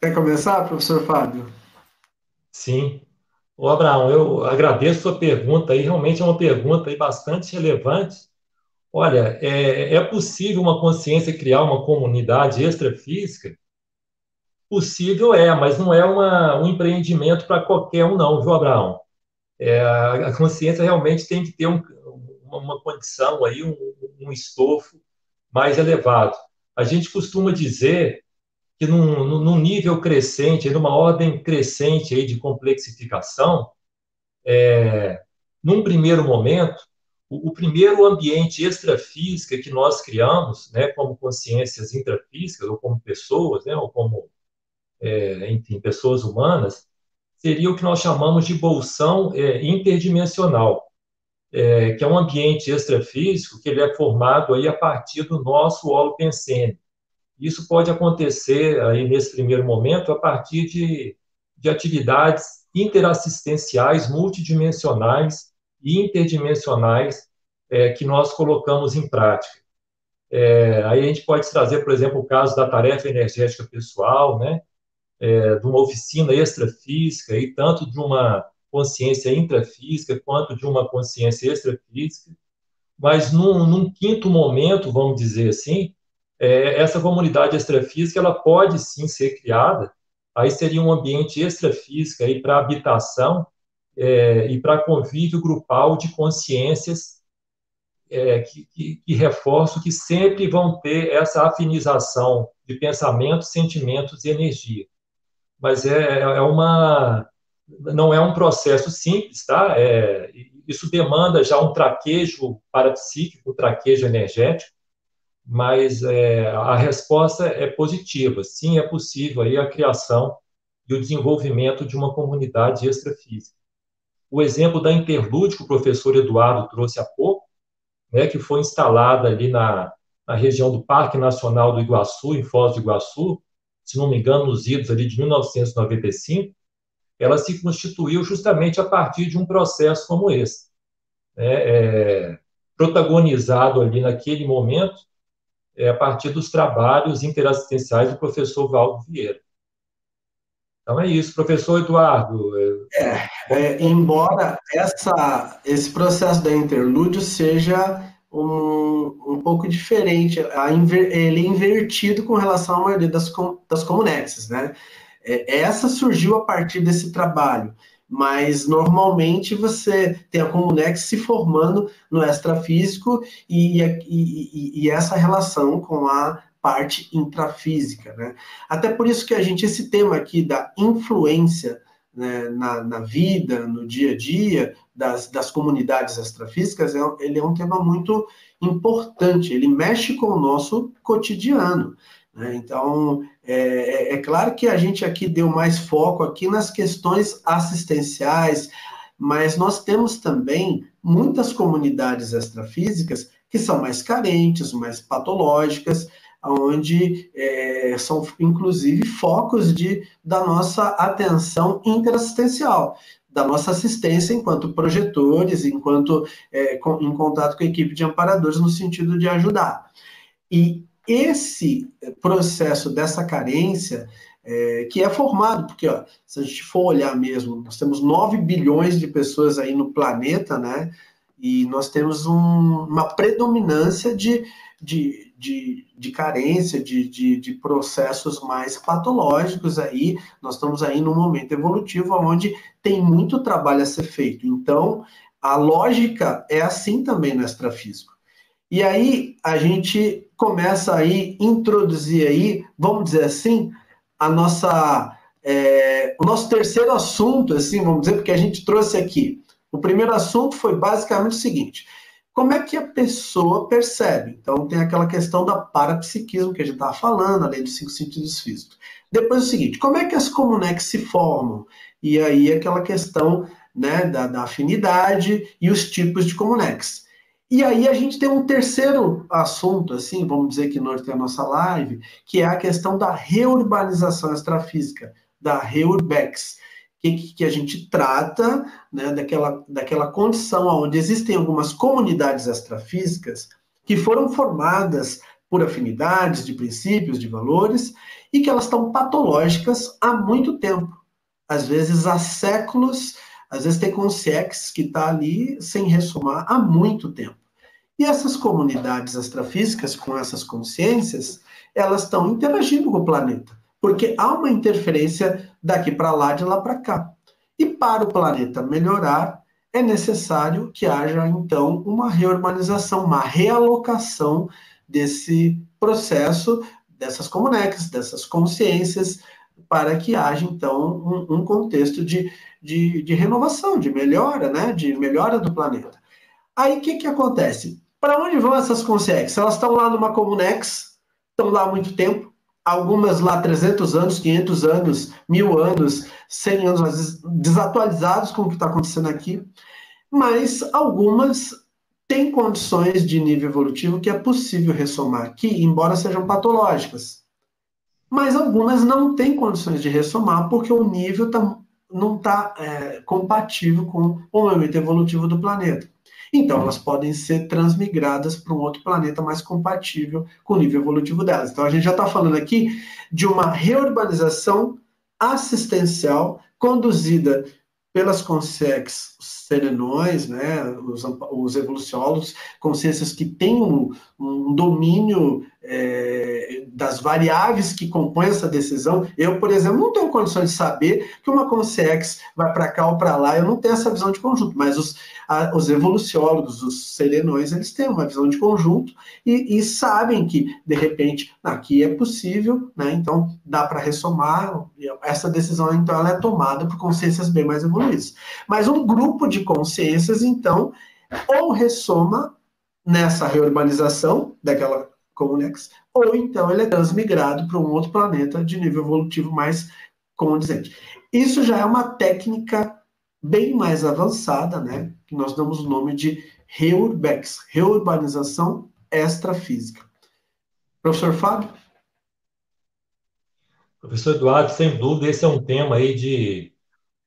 Quer 0.00 0.14
começar, 0.14 0.66
professor 0.66 1.04
Fábio? 1.06 1.46
Sim. 2.50 3.00
O 3.56 3.68
Abraão, 3.68 4.10
eu 4.10 4.44
agradeço 4.44 4.98
a 4.98 5.02
sua 5.02 5.18
pergunta 5.18 5.72
aí, 5.72 5.82
realmente 5.82 6.20
é 6.20 6.24
uma 6.24 6.36
pergunta 6.36 6.90
aí 6.90 6.96
bastante 6.96 7.54
relevante. 7.54 8.16
Olha, 8.92 9.38
é, 9.40 9.94
é 9.94 10.04
possível 10.04 10.60
uma 10.60 10.80
consciência 10.80 11.36
criar 11.36 11.62
uma 11.62 11.84
comunidade 11.84 12.62
extrafísica? 12.64 13.56
Possível 14.68 15.32
é, 15.34 15.54
mas 15.54 15.78
não 15.78 15.94
é 15.94 16.04
uma, 16.04 16.60
um 16.60 16.66
empreendimento 16.66 17.46
para 17.46 17.62
qualquer 17.62 18.04
um, 18.04 18.16
não, 18.16 18.40
viu, 18.42 18.52
Abraão? 18.52 19.00
É, 19.58 19.80
a 19.80 20.36
consciência 20.36 20.82
realmente 20.82 21.28
tem 21.28 21.44
que 21.44 21.52
ter 21.52 21.66
um, 21.66 21.80
uma 22.58 22.80
condição 22.80 23.44
aí, 23.44 23.62
um, 23.62 23.76
um 24.20 24.32
estofo 24.32 25.00
mais 25.52 25.78
elevado. 25.78 26.36
A 26.74 26.84
gente 26.84 27.10
costuma 27.10 27.52
dizer 27.52 28.24
que 28.78 28.86
num, 28.86 29.24
num 29.40 29.58
nível 29.58 30.00
crescente, 30.00 30.70
numa 30.70 30.94
ordem 30.94 31.42
crescente 31.42 32.14
aí 32.14 32.26
de 32.26 32.38
complexificação, 32.38 33.70
é, 34.44 35.22
num 35.62 35.82
primeiro 35.84 36.24
momento, 36.24 36.82
o, 37.28 37.50
o 37.50 37.52
primeiro 37.52 38.04
ambiente 38.04 38.64
extrafísica 38.64 39.56
que 39.58 39.70
nós 39.70 40.02
criamos, 40.02 40.70
né, 40.72 40.88
como 40.88 41.16
consciências 41.16 41.94
intrafísicas, 41.94 42.68
ou 42.68 42.76
como 42.76 43.00
pessoas, 43.00 43.64
né, 43.64 43.74
ou 43.76 43.88
como, 43.88 44.28
é, 45.00 45.50
enfim, 45.50 45.80
pessoas 45.80 46.24
humanas, 46.24 46.88
seria 47.36 47.70
o 47.70 47.76
que 47.76 47.82
nós 47.82 48.00
chamamos 48.00 48.46
de 48.46 48.54
bolsão 48.54 49.32
é, 49.34 49.64
interdimensional, 49.64 50.91
é, 51.52 51.92
que 51.92 52.02
é 52.02 52.06
um 52.06 52.16
ambiente 52.16 52.70
extrafísico 52.70 53.60
que 53.60 53.68
ele 53.68 53.82
é 53.82 53.94
formado 53.94 54.54
aí 54.54 54.66
a 54.66 54.72
partir 54.72 55.24
do 55.24 55.42
nosso 55.42 55.88
holopensene. 55.88 56.78
Isso 57.38 57.68
pode 57.68 57.90
acontecer 57.90 58.80
aí 58.82 59.08
nesse 59.08 59.32
primeiro 59.32 59.64
momento 59.64 60.12
a 60.12 60.18
partir 60.18 60.66
de, 60.66 61.16
de 61.56 61.68
atividades 61.68 62.62
interassistenciais 62.74 64.08
multidimensionais 64.08 65.52
e 65.82 66.00
interdimensionais 66.00 67.28
é, 67.68 67.92
que 67.92 68.04
nós 68.04 68.32
colocamos 68.32 68.94
em 68.94 69.08
prática. 69.08 69.60
É, 70.30 70.82
aí 70.84 71.00
a 71.00 71.02
gente 71.02 71.22
pode 71.22 71.50
trazer, 71.50 71.84
por 71.84 71.92
exemplo, 71.92 72.20
o 72.20 72.24
caso 72.24 72.56
da 72.56 72.68
tarefa 72.68 73.08
energética 73.08 73.64
pessoal, 73.64 74.38
né, 74.38 74.62
é, 75.20 75.56
de 75.56 75.66
uma 75.66 75.80
oficina 75.82 76.32
extrafísica, 76.32 77.36
e 77.36 77.52
tanto 77.54 77.90
de 77.90 77.98
uma 77.98 78.44
consciência 78.72 79.30
intrafísica 79.30 80.18
quanto 80.18 80.56
de 80.56 80.66
uma 80.66 80.88
consciência 80.88 81.52
extrafísica. 81.52 82.34
Mas 82.98 83.32
num, 83.32 83.66
num 83.66 83.92
quinto 83.92 84.30
momento, 84.30 84.90
vamos 84.90 85.20
dizer 85.20 85.50
assim, 85.50 85.94
é, 86.40 86.80
essa 86.80 87.00
comunidade 87.00 87.56
extrafísica 87.56 88.18
ela 88.18 88.34
pode 88.34 88.78
sim 88.78 89.06
ser 89.06 89.40
criada. 89.40 89.92
Aí 90.34 90.50
seria 90.50 90.80
um 90.80 90.90
ambiente 90.90 91.40
extrafísico 91.40 92.24
aí 92.24 92.40
para 92.40 92.58
habitação 92.58 93.46
é, 93.96 94.46
e 94.46 94.60
para 94.60 94.82
convívio 94.82 95.40
grupal 95.40 95.96
de 95.98 96.10
consciências 96.12 97.20
é, 98.10 98.40
que, 98.40 98.66
que, 98.66 98.96
que 99.04 99.14
reforço 99.14 99.82
que 99.82 99.92
sempre 99.92 100.48
vão 100.48 100.80
ter 100.80 101.10
essa 101.12 101.46
afinização 101.46 102.48
de 102.66 102.76
pensamentos, 102.76 103.50
sentimentos 103.50 104.24
e 104.24 104.30
energia. 104.30 104.86
Mas 105.60 105.84
é, 105.86 106.20
é 106.20 106.40
uma 106.40 107.28
não 107.80 108.12
é 108.12 108.20
um 108.20 108.34
processo 108.34 108.90
simples, 108.90 109.44
tá? 109.46 109.74
É, 109.78 110.30
isso 110.66 110.90
demanda 110.90 111.42
já 111.42 111.60
um 111.60 111.72
traquejo 111.72 112.60
parapsíquico, 112.70 113.50
um 113.50 113.54
traquejo 113.54 114.06
energético, 114.06 114.72
mas 115.44 116.02
é, 116.02 116.48
a 116.50 116.76
resposta 116.76 117.46
é 117.46 117.66
positiva. 117.66 118.44
Sim, 118.44 118.78
é 118.78 118.82
possível 118.86 119.42
aí 119.42 119.56
a 119.56 119.68
criação 119.68 120.36
e 120.88 120.94
o 120.94 121.00
desenvolvimento 121.00 121.84
de 121.84 121.96
uma 121.96 122.14
comunidade 122.14 122.88
extrafísica 122.88 123.62
o 124.32 124.40
exemplo 124.40 124.80
da 124.80 124.90
Interlude 124.90 125.58
que 125.58 125.62
o 125.62 125.66
professor 125.66 126.16
Eduardo 126.16 126.66
trouxe 126.68 126.98
há 126.98 127.04
pouco, 127.04 127.46
né, 128.10 128.26
que 128.26 128.38
foi 128.38 128.60
instalada 128.60 129.28
ali 129.28 129.48
na, 129.48 129.92
na 130.26 130.34
região 130.34 130.72
do 130.72 130.82
Parque 130.82 131.18
Nacional 131.18 131.74
do 131.74 131.80
Iguaçu, 131.80 132.34
em 132.34 132.42
Foz 132.42 132.74
do 132.74 132.80
Iguaçu, 132.80 133.42
se 133.84 133.98
não 133.98 134.08
me 134.08 134.16
engano, 134.16 134.46
nos 134.46 134.66
idos 134.66 134.90
ali 134.90 135.06
de 135.06 135.18
1995, 135.18 136.54
ela 137.22 137.38
se 137.38 137.62
constituiu 137.62 138.24
justamente 138.24 138.80
a 138.80 138.84
partir 138.84 139.26
de 139.26 139.38
um 139.38 139.46
processo 139.46 140.06
como 140.06 140.30
esse, 140.30 140.66
né, 141.36 141.54
é, 141.54 142.38
protagonizado 142.76 143.80
ali 143.80 144.00
naquele 144.00 144.46
momento 144.46 144.96
é, 145.76 145.88
a 145.88 145.94
partir 145.94 146.30
dos 146.30 146.50
trabalhos 146.50 147.22
interassistenciais 147.22 148.10
do 148.10 148.18
professor 148.18 148.68
Valdo 148.68 149.04
Vieira. 149.08 149.40
Então 150.82 150.98
é 150.98 151.06
isso, 151.06 151.34
professor 151.34 151.80
Eduardo. 151.80 152.50
É, 152.94 153.28
é, 153.50 153.82
embora 153.82 154.58
essa, 154.74 155.60
esse 155.64 155.90
processo 155.90 156.42
da 156.42 156.50
interlúdio 156.50 157.20
seja 157.20 158.02
um, 158.32 159.16
um 159.28 159.40
pouco 159.42 159.68
diferente, 159.68 160.40
inver, 160.72 161.16
ele 161.16 161.46
é 161.46 161.48
invertido 161.48 162.24
com 162.24 162.34
relação 162.34 162.76
à 162.76 162.80
maioria 162.80 163.08
das, 163.08 163.32
das 163.68 163.84
né? 164.48 164.74
É, 165.24 165.60
essa 165.60 165.88
surgiu 165.88 166.36
a 166.36 166.44
partir 166.44 166.80
desse 166.80 167.12
trabalho, 167.12 167.74
mas 168.08 168.68
normalmente 168.68 169.54
você 169.54 170.18
tem 170.30 170.40
a 170.40 170.46
Comunex 170.46 171.00
se 171.00 171.16
formando 171.16 171.90
no 172.10 172.22
extrafísico 172.22 173.22
e, 173.48 173.82
e, 173.82 174.84
e, 174.84 174.90
essa 174.90 175.16
relação 175.16 175.80
com 175.80 176.06
a 176.06 176.42
parte 176.60 177.08
intrafísica, 177.12 178.14
né? 178.14 178.34
Até 178.68 178.92
por 178.92 179.06
isso 179.06 179.26
que 179.26 179.34
a 179.34 179.42
gente, 179.42 179.64
esse 179.64 179.88
tema 179.90 180.16
aqui 180.16 180.42
da 180.42 180.72
influência 180.78 181.80
né, 182.14 182.50
na, 182.50 182.84
na, 182.84 183.00
vida, 183.00 183.66
no 183.66 183.86
dia 183.86 184.12
a 184.12 184.16
dia 184.16 184.76
das, 184.94 185.30
das 185.30 185.50
comunidades 185.50 186.18
extrafísicas, 186.18 186.94
é, 186.94 187.00
ele 187.20 187.38
é 187.38 187.44
um 187.44 187.54
tema 187.54 187.82
muito 187.82 188.26
importante, 188.60 189.52
ele 189.52 189.66
mexe 189.66 190.14
com 190.14 190.26
o 190.26 190.38
nosso 190.38 190.92
cotidiano. 191.02 191.96
Né? 192.34 192.54
Então, 192.54 193.22
é, 193.44 193.54
é, 193.54 194.14
é 194.14 194.18
claro 194.18 194.54
que 194.54 194.66
a 194.66 194.76
gente 194.76 195.04
aqui 195.04 195.28
deu 195.28 195.48
mais 195.48 195.78
foco 195.78 196.22
aqui 196.22 196.48
nas 196.48 196.70
questões 196.70 197.40
assistenciais, 197.44 198.70
mas 199.18 199.56
nós 199.56 199.84
temos 199.84 200.18
também 200.18 200.86
muitas 201.02 201.52
comunidades 201.52 202.32
extrafísicas 202.32 203.30
que 203.50 203.58
são 203.58 203.80
mais 203.80 204.02
carentes, 204.02 204.72
mais 204.72 205.00
patológicas, 205.00 206.08
onde 206.44 207.30
é, 207.34 207.96
são 207.98 208.26
inclusive 208.40 209.06
focos 209.06 209.72
de, 209.72 210.08
da 210.24 210.44
nossa 210.44 210.88
atenção 210.88 211.80
interassistencial, 211.84 212.96
da 213.28 213.46
nossa 213.46 213.70
assistência 213.70 214.34
enquanto 214.34 214.72
projetores, 214.72 215.64
enquanto 215.64 216.26
é, 216.50 216.76
com, 216.78 217.00
em 217.00 217.14
contato 217.14 217.56
com 217.56 217.62
a 217.62 217.66
equipe 217.66 217.94
de 217.94 218.04
amparadores 218.04 218.58
no 218.58 218.68
sentido 218.68 219.18
de 219.18 219.28
ajudar. 219.28 219.86
E 220.50 220.84
esse 221.06 221.90
processo 222.20 222.90
dessa 222.90 223.24
carência 223.24 224.08
é, 224.44 224.88
que 224.90 225.02
é 225.02 225.08
formado, 225.08 225.66
porque 225.68 225.86
ó, 225.86 226.04
se 226.26 226.40
a 226.40 226.42
gente 226.42 226.62
for 226.64 226.86
olhar 226.86 227.16
mesmo, 227.16 227.56
nós 227.56 227.78
temos 227.78 228.02
9 228.02 228.38
bilhões 228.38 228.98
de 228.98 229.06
pessoas 229.06 229.58
aí 229.58 229.74
no 229.74 229.92
planeta, 229.92 230.58
né? 230.58 230.90
E 231.38 231.66
nós 231.66 231.88
temos 231.88 232.26
um, 232.26 232.84
uma 232.84 233.14
predominância 233.14 234.14
de, 234.16 234.44
de, 234.80 235.32
de, 235.36 235.86
de 235.96 236.10
carência, 236.12 236.82
de, 236.82 237.08
de, 237.08 237.36
de, 237.36 237.54
processos 237.54 238.40
mais 238.42 238.76
patológicos 238.76 239.78
aí. 239.78 240.16
Nós 240.40 240.54
estamos 240.54 240.82
aí 240.82 241.00
num 241.00 241.14
momento 241.14 241.52
evolutivo 241.52 242.14
onde 242.14 242.54
tem 242.80 243.02
muito 243.02 243.42
trabalho 243.42 243.82
a 243.82 243.86
ser 243.86 244.04
feito. 244.04 244.46
Então, 244.46 245.04
a 245.40 245.56
lógica 245.56 246.46
é 246.48 246.60
assim 246.60 247.02
também 247.02 247.34
no 247.34 247.44
extrafísico. 247.44 248.11
E 248.72 248.82
aí 248.82 249.36
a 249.44 249.58
gente 249.58 250.26
começa 250.34 250.96
aí 250.96 251.36
introduzir 251.38 252.26
aí, 252.26 252.64
vamos 252.78 253.04
dizer 253.04 253.24
assim, 253.24 253.70
a 254.18 254.30
nossa 254.30 255.14
é, 255.44 256.16
o 256.18 256.24
nosso 256.24 256.48
terceiro 256.48 256.90
assunto, 256.90 257.54
assim, 257.54 257.82
vamos 257.84 258.00
dizer, 258.00 258.14
porque 258.14 258.32
a 258.32 258.36
gente 258.36 258.64
trouxe 258.64 258.96
aqui. 258.96 259.42
O 259.70 259.76
primeiro 259.76 260.14
assunto 260.14 260.56
foi 260.56 260.74
basicamente 260.74 261.32
o 261.32 261.38
seguinte: 261.38 261.86
como 262.32 262.54
é 262.54 262.62
que 262.62 262.74
a 262.74 262.86
pessoa 262.86 263.68
percebe? 263.68 264.38
Então, 264.40 264.66
tem 264.66 264.78
aquela 264.80 265.06
questão 265.06 265.44
da 265.44 265.58
parapsiquismo 265.58 266.54
que 266.54 266.62
a 266.62 266.64
gente 266.64 266.76
estava 266.76 266.94
falando, 266.94 267.44
além 267.44 267.62
dos 267.62 267.76
cinco 267.76 267.90
sentidos 267.90 268.40
físicos. 268.40 268.78
Depois, 269.12 269.42
o 269.42 269.46
seguinte: 269.46 269.76
como 269.76 269.98
é 269.98 270.06
que 270.06 270.14
as 270.14 270.30
comunex 270.30 270.84
se 270.84 271.04
formam? 271.04 271.66
E 272.02 272.18
aí, 272.18 272.50
aquela 272.50 272.80
questão 272.80 273.46
né, 273.76 274.06
da, 274.06 274.26
da 274.26 274.44
afinidade 274.44 275.46
e 275.60 275.70
os 275.70 275.90
tipos 275.90 276.24
de 276.24 276.34
comunex. 276.34 277.02
E 277.54 277.62
aí, 277.62 277.86
a 277.86 277.92
gente 277.92 278.18
tem 278.18 278.30
um 278.30 278.46
terceiro 278.46 279.26
assunto, 279.30 279.92
assim, 279.92 280.26
vamos 280.26 280.48
dizer 280.48 280.70
que 280.70 280.80
norte 280.80 281.12
a 281.12 281.14
nossa 281.16 281.42
live, 281.42 282.00
que 282.24 282.40
é 282.40 282.46
a 282.46 282.56
questão 282.56 282.96
da 282.96 283.12
reurbanização 283.12 284.32
extrafísica, 284.32 285.12
da 285.38 285.58
reurbex 285.58 286.56
que, 286.98 287.34
que 287.34 287.44
a 287.44 287.50
gente 287.50 287.90
trata 287.90 288.64
né, 288.90 289.12
daquela, 289.12 289.62
daquela 289.68 290.06
condição 290.10 290.66
onde 290.66 290.96
existem 290.96 291.36
algumas 291.36 291.74
comunidades 291.74 292.46
extrafísicas 292.46 293.50
que 293.84 293.98
foram 293.98 294.30
formadas 294.30 295.20
por 295.50 295.62
afinidades 295.62 296.46
de 296.46 296.54
princípios, 296.54 297.18
de 297.18 297.28
valores, 297.28 297.92
e 298.32 298.40
que 298.40 298.48
elas 298.48 298.64
estão 298.64 298.90
patológicas 298.90 299.98
há 300.00 300.14
muito 300.14 300.58
tempo. 300.58 300.96
Às 301.46 301.68
vezes 301.68 302.06
há 302.06 302.18
séculos, 302.18 303.18
às 303.50 303.64
vezes 303.64 303.78
tem 303.78 303.92
consciex 303.92 304.70
que 304.70 304.84
está 304.84 305.10
ali 305.10 305.60
sem 305.60 305.84
ressumar 305.84 306.46
há 306.48 306.58
muito 306.58 307.12
tempo. 307.12 307.41
E 308.02 308.04
essas 308.04 308.36
comunidades 308.36 309.14
extrafísicas, 309.14 309.96
com 309.96 310.18
essas 310.18 310.42
consciências, 310.42 311.40
elas 311.72 312.02
estão 312.02 312.32
interagindo 312.32 312.90
com 312.90 312.98
o 312.98 313.04
planeta 313.04 313.56
porque 313.82 314.14
há 314.16 314.32
uma 314.32 314.48
interferência 314.48 315.50
daqui 315.60 315.90
para 315.90 316.12
lá, 316.12 316.32
de 316.34 316.44
lá 316.44 316.60
para 316.60 316.78
cá. 316.78 317.12
E 317.58 317.66
para 317.66 318.04
o 318.04 318.12
planeta 318.12 318.62
melhorar, 318.62 319.42
é 319.72 319.82
necessário 319.82 320.70
que 320.72 320.86
haja, 320.86 321.26
então, 321.26 321.82
uma 321.84 322.08
reurbanização, 322.08 323.04
uma 323.04 323.20
realocação 323.20 324.48
desse 324.88 325.60
processo, 325.80 326.64
dessas 326.88 327.26
comunex, 327.26 327.90
dessas 327.90 328.24
consciências, 328.24 329.20
para 329.68 329.96
que 329.96 330.14
haja, 330.14 330.44
então, 330.44 331.26
um, 331.28 331.38
um 331.38 331.44
contexto 331.44 332.04
de, 332.04 332.30
de, 332.62 333.02
de, 333.02 333.14
renovação, 333.14 333.80
de 333.80 333.90
melhora, 333.90 334.48
né? 334.48 334.72
de 334.72 334.94
melhora 334.94 335.40
do 335.40 335.52
planeta. 335.52 336.00
Aí 336.54 336.78
o 336.78 336.80
que, 336.80 336.96
que 336.98 337.06
acontece? 337.06 337.81
Para 338.02 338.20
onde 338.20 338.36
vão 338.36 338.56
essas 338.56 338.82
consciências? 338.82 339.38
Elas 339.38 339.54
estão 339.54 339.70
lá 339.70 339.88
numa 339.88 340.12
Comunex, 340.12 340.98
estão 341.30 341.52
lá 341.52 341.62
há 341.62 341.70
muito 341.70 341.94
tempo, 341.94 342.34
algumas 342.64 343.20
lá 343.20 343.40
300 343.40 343.94
anos, 343.94 344.18
500 344.18 344.64
anos, 344.64 345.12
mil 345.28 345.56
anos, 345.56 346.08
100 346.28 346.66
anos, 346.66 346.82
às 346.82 346.96
vezes 346.96 347.22
desatualizados 347.22 348.32
com 348.32 348.42
o 348.42 348.48
que 348.48 348.54
está 348.54 348.66
acontecendo 348.66 349.08
aqui, 349.08 349.46
mas 350.10 350.64
algumas 350.72 351.54
têm 352.08 352.32
condições 352.32 353.06
de 353.06 353.20
nível 353.20 353.50
evolutivo 353.50 354.00
que 354.00 354.10
é 354.10 354.18
possível 354.18 354.74
ressomar 354.74 355.22
aqui, 355.22 355.62
embora 355.62 355.94
sejam 355.94 356.26
patológicas. 356.26 357.22
Mas 358.10 358.34
algumas 358.34 358.82
não 358.82 359.14
têm 359.14 359.36
condições 359.36 359.80
de 359.80 359.88
ressomar 359.88 360.48
porque 360.48 360.72
o 360.72 360.82
nível 360.82 361.30
tá, 361.30 361.56
não 361.88 362.16
está 362.16 362.52
é, 362.58 363.00
compatível 363.02 363.86
com 363.86 364.18
o 364.32 364.50
momento 364.50 364.74
evolutivo 364.74 365.28
do 365.28 365.40
planeta. 365.40 365.91
Então, 366.32 366.62
elas 366.62 366.78
podem 366.78 367.12
ser 367.12 367.46
transmigradas 367.46 368.36
para 368.36 368.54
um 368.54 368.58
outro 368.58 368.82
planeta 368.82 369.20
mais 369.20 369.42
compatível 369.42 370.26
com 370.42 370.54
o 370.54 370.58
nível 370.58 370.80
evolutivo 370.80 371.22
delas. 371.22 371.50
Então, 371.50 371.64
a 371.64 371.70
gente 371.70 371.84
já 371.84 371.90
está 371.90 372.06
falando 372.06 372.36
aqui 372.36 372.82
de 373.12 373.26
uma 373.26 373.50
reurbanização 373.50 374.78
assistencial 375.20 376.40
conduzida 376.58 377.44
pelas 377.92 378.22
consex 378.22 379.16
serenões, 379.20 380.26
né, 380.26 380.64
os, 380.64 381.04
os 381.04 381.56
evoluciólogos, 381.56 382.34
consciências 382.58 383.12
que 383.12 383.26
têm 383.26 383.60
um, 383.60 383.90
um 384.18 384.54
domínio 384.54 385.44
é, 385.64 386.64
das 386.72 387.00
variáveis 387.00 387.72
que 387.72 387.88
compõem 387.88 388.28
essa 388.28 388.48
decisão. 388.48 389.06
Eu, 389.16 389.38
por 389.38 389.50
exemplo, 389.50 389.78
não 389.78 389.92
tenho 389.92 390.08
condições 390.08 390.50
de 390.50 390.56
saber 390.56 391.10
que 391.22 391.30
uma 391.30 391.48
consex 391.48 392.20
vai 392.36 392.52
para 392.52 392.68
cá 392.68 392.86
ou 392.88 392.98
para 392.98 393.16
lá, 393.16 393.36
eu 393.36 393.44
não 393.44 393.56
tenho 393.56 393.74
essa 393.74 393.90
visão 393.90 394.10
de 394.10 394.20
conjunto, 394.20 394.56
mas 394.56 394.76
os, 394.78 394.96
a, 395.28 395.54
os 395.56 395.68
evoluciólogos, 395.68 396.62
os 396.62 396.94
serenões, 396.94 397.52
eles 397.52 397.72
têm 397.72 397.88
uma 397.88 398.06
visão 398.06 398.28
de 398.28 398.38
conjunto 398.38 398.92
e, 399.24 399.56
e 399.58 399.62
sabem 399.62 400.26
que, 400.26 400.46
de 400.66 400.74
repente, 400.74 401.34
aqui 401.42 401.82
é 401.82 401.94
possível, 401.94 402.70
né, 402.76 402.92
então 402.92 403.28
dá 403.44 403.66
para 403.66 403.80
ressomar, 403.80 404.66
essa 405.02 405.30
decisão, 405.30 405.72
então, 405.74 405.98
ela 405.98 406.10
é 406.10 406.20
tomada 406.20 406.66
por 406.66 406.76
consciências 406.76 407.28
bem 407.28 407.44
mais 407.44 407.62
evoluídas. 407.62 408.14
Mas 408.48 408.68
um 408.68 408.86
grupo 408.86 409.28
de 409.28 409.44
consciências, 409.44 410.22
então, 410.22 410.72
ou 411.28 411.52
ressoma 411.52 412.36
nessa 412.84 413.26
reurbanização 413.26 414.34
daquela 414.42 414.91
Comunex, 415.22 415.70
ou 415.94 416.14
então 416.16 416.50
ele 416.50 416.62
é 416.62 416.66
transmigrado 416.66 417.46
para 417.46 417.58
um 417.58 417.70
outro 417.70 417.90
planeta 417.90 418.44
de 418.44 418.58
nível 418.58 418.82
evolutivo 418.82 419.30
mais 419.30 419.70
condizente. 420.16 420.76
Isso 421.12 421.44
já 421.44 421.58
é 421.58 421.64
uma 421.64 421.90
técnica 421.90 422.78
bem 423.22 423.54
mais 423.54 423.84
avançada, 423.84 424.60
né? 424.60 424.92
Que 425.06 425.14
nós 425.14 425.34
damos 425.34 425.60
o 425.60 425.68
nome 425.68 425.94
de 425.94 426.24
reurbex, 426.46 427.46
reurbanização 427.50 428.70
extrafísica. 428.90 429.82
Professor 430.82 431.12
Fábio? 431.12 431.50
Professor 433.80 434.16
Eduardo, 434.16 434.52
sem 434.52 434.76
dúvida, 434.76 435.08
esse 435.08 435.24
é 435.24 435.28
um 435.28 435.42
tema 435.42 435.76
aí 435.76 435.94
de 435.94 436.52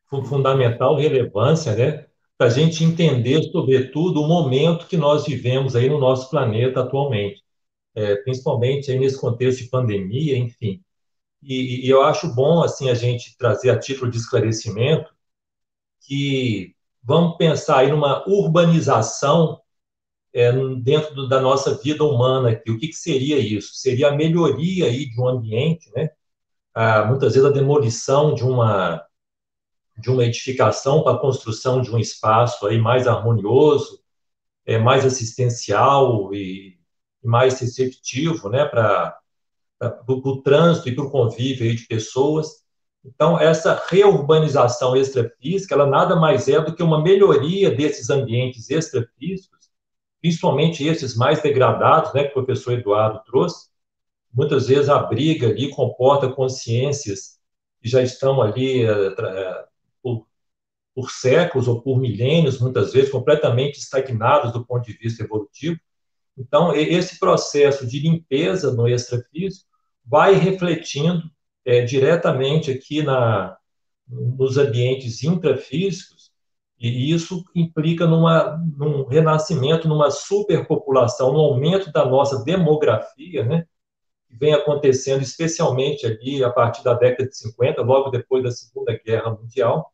fundamental 0.08 0.96
relevância, 0.96 1.76
né? 1.76 2.06
Para 2.38 2.48
a 2.48 2.50
gente 2.50 2.84
entender, 2.84 3.42
sobretudo, 3.52 4.22
o 4.22 4.28
momento 4.28 4.88
que 4.88 4.98
nós 4.98 5.26
vivemos 5.26 5.76
aí 5.76 5.90
no 5.90 6.00
nosso 6.00 6.30
planeta 6.30 6.82
atualmente 6.82 7.45
é, 7.96 8.16
principalmente 8.18 8.94
nesse 8.98 9.20
contexto 9.20 9.64
de 9.64 9.70
pandemia, 9.70 10.38
enfim. 10.38 10.84
E, 11.42 11.86
e, 11.88 11.90
eu 11.90 12.02
acho 12.04 12.34
bom 12.34 12.64
assim 12.64 12.90
a 12.90 12.96
gente 12.96 13.38
trazer 13.38 13.70
a 13.70 13.80
título 13.80 14.12
de 14.12 14.18
esclarecimento 14.18 15.14
que 16.02 16.76
vamos 17.04 17.38
pensar 17.38 17.80
aí 17.80 17.92
numa 17.92 18.28
urbanização 18.28 19.62
é, 20.34 20.52
dentro 20.82 21.16
do, 21.16 21.30
da 21.30 21.40
nossa 21.42 21.76
vida 21.78 22.04
humana 22.04 22.52
aqui. 22.52 22.72
O 22.72 22.80
que, 22.80 22.90
que, 22.90 22.96
seria 22.96 23.38
isso? 23.40 23.76
Seria 23.76 24.10
a 24.10 24.16
melhoria 24.16 24.86
aí 24.88 25.10
de 25.10 25.20
um 25.22 25.28
ambiente, 25.28 25.92
né? 25.96 26.10
Ah, 26.74 27.06
muitas 27.06 27.34
vezes 27.36 27.48
a 27.50 27.54
demolição 27.54 28.34
de 28.36 28.44
uma 28.44 29.06
de 29.98 30.10
uma 30.10 30.26
edificação 30.26 31.04
para 31.04 31.14
a 31.16 31.20
construção 31.20 31.82
de 31.82 31.90
um 31.92 31.98
espaço 31.98 32.68
aí 32.68 32.78
mais 32.78 33.08
harmonioso, 33.08 34.02
é, 34.66 34.78
mais 34.78 35.06
assistencial 35.06 36.34
e, 36.34 36.75
mais 37.26 37.60
receptivo 37.60 38.50
né, 38.50 38.66
para 38.66 39.20
o 40.08 40.42
trânsito 40.42 40.90
e 40.90 40.96
para 40.96 41.06
o 41.06 41.12
convívio 41.12 41.76
de 41.76 41.86
pessoas. 41.88 42.64
Então, 43.04 43.40
essa 43.40 43.84
reurbanização 43.90 44.96
extrafísica, 44.96 45.76
ela 45.76 45.86
nada 45.86 46.16
mais 46.16 46.48
é 46.48 46.60
do 46.60 46.76
que 46.76 46.82
uma 46.82 47.02
melhoria 47.02 47.70
desses 47.70 48.10
ambientes 48.10 48.70
extrafísicos, 48.70 49.70
principalmente 50.22 50.86
esses 50.86 51.16
mais 51.16 51.42
degradados, 51.42 52.14
né, 52.14 52.24
que 52.24 52.32
o 52.32 52.44
professor 52.44 52.74
Eduardo 52.74 53.22
trouxe. 53.26 53.70
Muitas 54.34 54.68
vezes 54.68 54.90
a 54.90 55.00
briga 55.00 55.48
ali 55.48 55.70
comporta 55.70 56.28
consciências 56.30 57.40
que 57.82 57.88
já 57.88 58.02
estão 58.02 58.42
ali 58.42 58.90
uh, 58.90 59.16
por, 60.02 60.28
por 60.96 61.12
séculos 61.12 61.68
ou 61.68 61.82
por 61.82 62.00
milênios, 62.00 62.60
muitas 62.60 62.92
vezes, 62.92 63.12
completamente 63.12 63.78
estagnados 63.78 64.52
do 64.52 64.66
ponto 64.66 64.86
de 64.86 64.94
vista 64.94 65.24
evolutivo, 65.24 65.80
então, 66.38 66.76
esse 66.76 67.18
processo 67.20 67.88
de 67.88 68.00
limpeza 68.00 68.72
no 68.74 68.88
extrafísico 68.88 69.66
vai 70.06 70.34
refletindo 70.34 71.24
é, 71.64 71.82
diretamente 71.82 72.72
aqui 72.72 73.02
na, 73.02 73.58
nos 74.08 74.58
ambientes 74.58 75.24
intrafísicos, 75.24 76.32
e 76.78 77.12
isso 77.12 77.44
implica 77.56 78.06
numa, 78.06 78.58
num 78.78 79.06
renascimento, 79.06 79.88
numa 79.88 80.12
superpopulação, 80.12 81.32
no 81.32 81.40
aumento 81.40 81.92
da 81.92 82.06
nossa 82.06 82.44
demografia, 82.44 83.44
né, 83.46 83.66
que 84.28 84.38
vem 84.38 84.54
acontecendo 84.54 85.22
especialmente 85.22 86.06
ali 86.06 86.44
a 86.44 86.50
partir 86.50 86.84
da 86.84 86.94
década 86.94 87.30
de 87.30 87.38
50, 87.38 87.82
logo 87.82 88.10
depois 88.10 88.44
da 88.44 88.52
Segunda 88.52 89.00
Guerra 89.04 89.32
Mundial, 89.32 89.90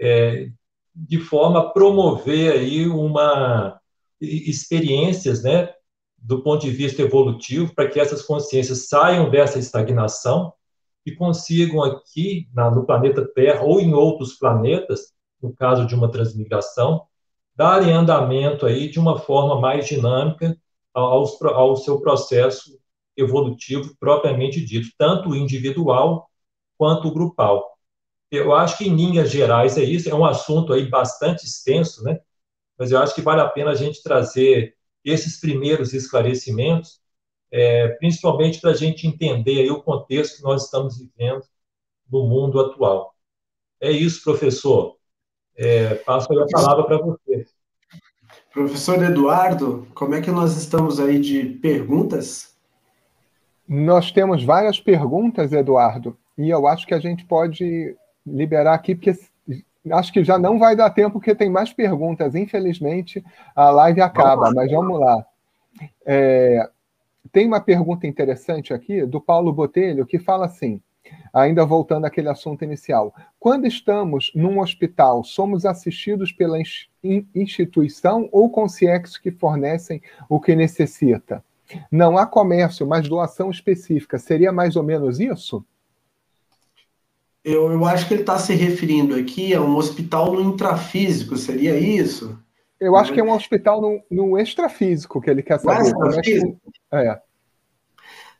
é, 0.00 0.48
de 0.94 1.20
forma 1.20 1.60
a 1.60 1.70
promover 1.70 2.52
aí 2.52 2.88
uma 2.88 3.79
experiências, 4.20 5.42
né, 5.42 5.72
do 6.18 6.42
ponto 6.42 6.62
de 6.62 6.70
vista 6.70 7.02
evolutivo, 7.02 7.74
para 7.74 7.88
que 7.88 7.98
essas 7.98 8.22
consciências 8.22 8.88
saiam 8.88 9.30
dessa 9.30 9.58
estagnação 9.58 10.52
e 11.04 11.12
consigam 11.12 11.82
aqui, 11.82 12.48
na, 12.52 12.70
no 12.70 12.84
planeta 12.84 13.26
Terra 13.34 13.62
ou 13.62 13.80
em 13.80 13.94
outros 13.94 14.34
planetas, 14.34 15.14
no 15.42 15.54
caso 15.54 15.86
de 15.86 15.94
uma 15.94 16.10
transmigração, 16.10 17.06
darem 17.56 17.92
andamento 17.92 18.66
aí 18.66 18.90
de 18.90 18.98
uma 18.98 19.18
forma 19.18 19.60
mais 19.60 19.86
dinâmica 19.86 20.56
ao, 20.92 21.24
ao 21.46 21.76
seu 21.76 22.00
processo 22.00 22.78
evolutivo 23.16 23.94
propriamente 23.98 24.64
dito, 24.64 24.88
tanto 24.98 25.34
individual 25.34 26.28
quanto 26.76 27.12
grupal. 27.12 27.70
Eu 28.30 28.54
acho 28.54 28.78
que, 28.78 28.88
em 28.88 28.94
linhas 28.94 29.30
gerais, 29.30 29.76
é 29.76 29.82
isso. 29.82 30.08
É 30.08 30.14
um 30.14 30.24
assunto 30.24 30.72
aí 30.72 30.88
bastante 30.88 31.44
extenso, 31.44 32.02
né? 32.04 32.20
Mas 32.80 32.90
eu 32.90 32.98
acho 32.98 33.14
que 33.14 33.20
vale 33.20 33.42
a 33.42 33.48
pena 33.48 33.72
a 33.72 33.74
gente 33.74 34.02
trazer 34.02 34.74
esses 35.04 35.38
primeiros 35.38 35.92
esclarecimentos, 35.92 36.98
é, 37.52 37.88
principalmente 37.88 38.58
para 38.58 38.70
a 38.70 38.74
gente 38.74 39.06
entender 39.06 39.60
aí 39.60 39.70
o 39.70 39.82
contexto 39.82 40.38
que 40.38 40.42
nós 40.42 40.64
estamos 40.64 40.96
vivendo 40.98 41.42
no 42.10 42.26
mundo 42.26 42.58
atual. 42.58 43.14
É 43.78 43.90
isso, 43.90 44.24
professor. 44.24 44.96
É, 45.54 45.94
passo 45.96 46.32
a 46.32 46.46
palavra 46.46 46.84
para 46.84 46.96
você. 46.96 47.46
Professor 48.50 49.02
Eduardo, 49.02 49.86
como 49.94 50.14
é 50.14 50.22
que 50.22 50.30
nós 50.30 50.56
estamos 50.56 50.98
aí 50.98 51.20
de 51.20 51.44
perguntas? 51.44 52.56
Nós 53.68 54.10
temos 54.10 54.42
várias 54.42 54.80
perguntas, 54.80 55.52
Eduardo, 55.52 56.16
e 56.36 56.48
eu 56.48 56.66
acho 56.66 56.86
que 56.86 56.94
a 56.94 56.98
gente 56.98 57.26
pode 57.26 57.94
liberar 58.26 58.72
aqui, 58.72 58.94
porque 58.94 59.12
acho 59.92 60.12
que 60.12 60.22
já 60.22 60.38
não 60.38 60.58
vai 60.58 60.76
dar 60.76 60.90
tempo, 60.90 61.12
porque 61.12 61.34
tem 61.34 61.48
mais 61.48 61.72
perguntas. 61.72 62.34
Infelizmente, 62.34 63.24
a 63.54 63.70
live 63.70 64.00
acaba, 64.00 64.52
mas 64.52 64.70
vamos 64.70 64.98
lá. 64.98 65.24
É, 66.04 66.68
tem 67.32 67.46
uma 67.46 67.60
pergunta 67.60 68.06
interessante 68.06 68.74
aqui 68.74 69.04
do 69.06 69.20
Paulo 69.20 69.52
Botelho, 69.52 70.06
que 70.06 70.18
fala 70.18 70.46
assim, 70.46 70.80
ainda 71.32 71.64
voltando 71.64 72.04
àquele 72.04 72.28
assunto 72.28 72.64
inicial. 72.64 73.14
Quando 73.38 73.66
estamos 73.66 74.32
num 74.34 74.60
hospital, 74.60 75.24
somos 75.24 75.64
assistidos 75.64 76.32
pela 76.32 76.58
instituição 77.34 78.28
ou 78.32 78.50
concierges 78.50 79.16
que 79.16 79.30
fornecem 79.30 80.02
o 80.28 80.40
que 80.40 80.54
necessita? 80.54 81.42
Não 81.90 82.18
há 82.18 82.26
comércio, 82.26 82.86
mas 82.86 83.08
doação 83.08 83.50
específica. 83.50 84.18
Seria 84.18 84.52
mais 84.52 84.74
ou 84.74 84.82
menos 84.82 85.20
isso? 85.20 85.64
Eu, 87.50 87.72
eu 87.72 87.84
acho 87.84 88.06
que 88.06 88.14
ele 88.14 88.22
está 88.22 88.38
se 88.38 88.54
referindo 88.54 89.14
aqui 89.14 89.54
a 89.54 89.60
um 89.60 89.76
hospital 89.76 90.32
no 90.32 90.40
intrafísico, 90.40 91.36
seria 91.36 91.78
isso? 91.78 92.38
Eu 92.78 92.96
acho 92.96 93.12
que 93.12 93.20
é 93.20 93.24
um 93.24 93.32
hospital 93.32 93.80
no, 93.80 94.00
no 94.10 94.38
extrafísico 94.38 95.20
que 95.20 95.28
ele 95.28 95.42
quer 95.42 95.58
saber. 95.58 95.82
Extrafísico? 95.82 96.60
É. 96.92 97.20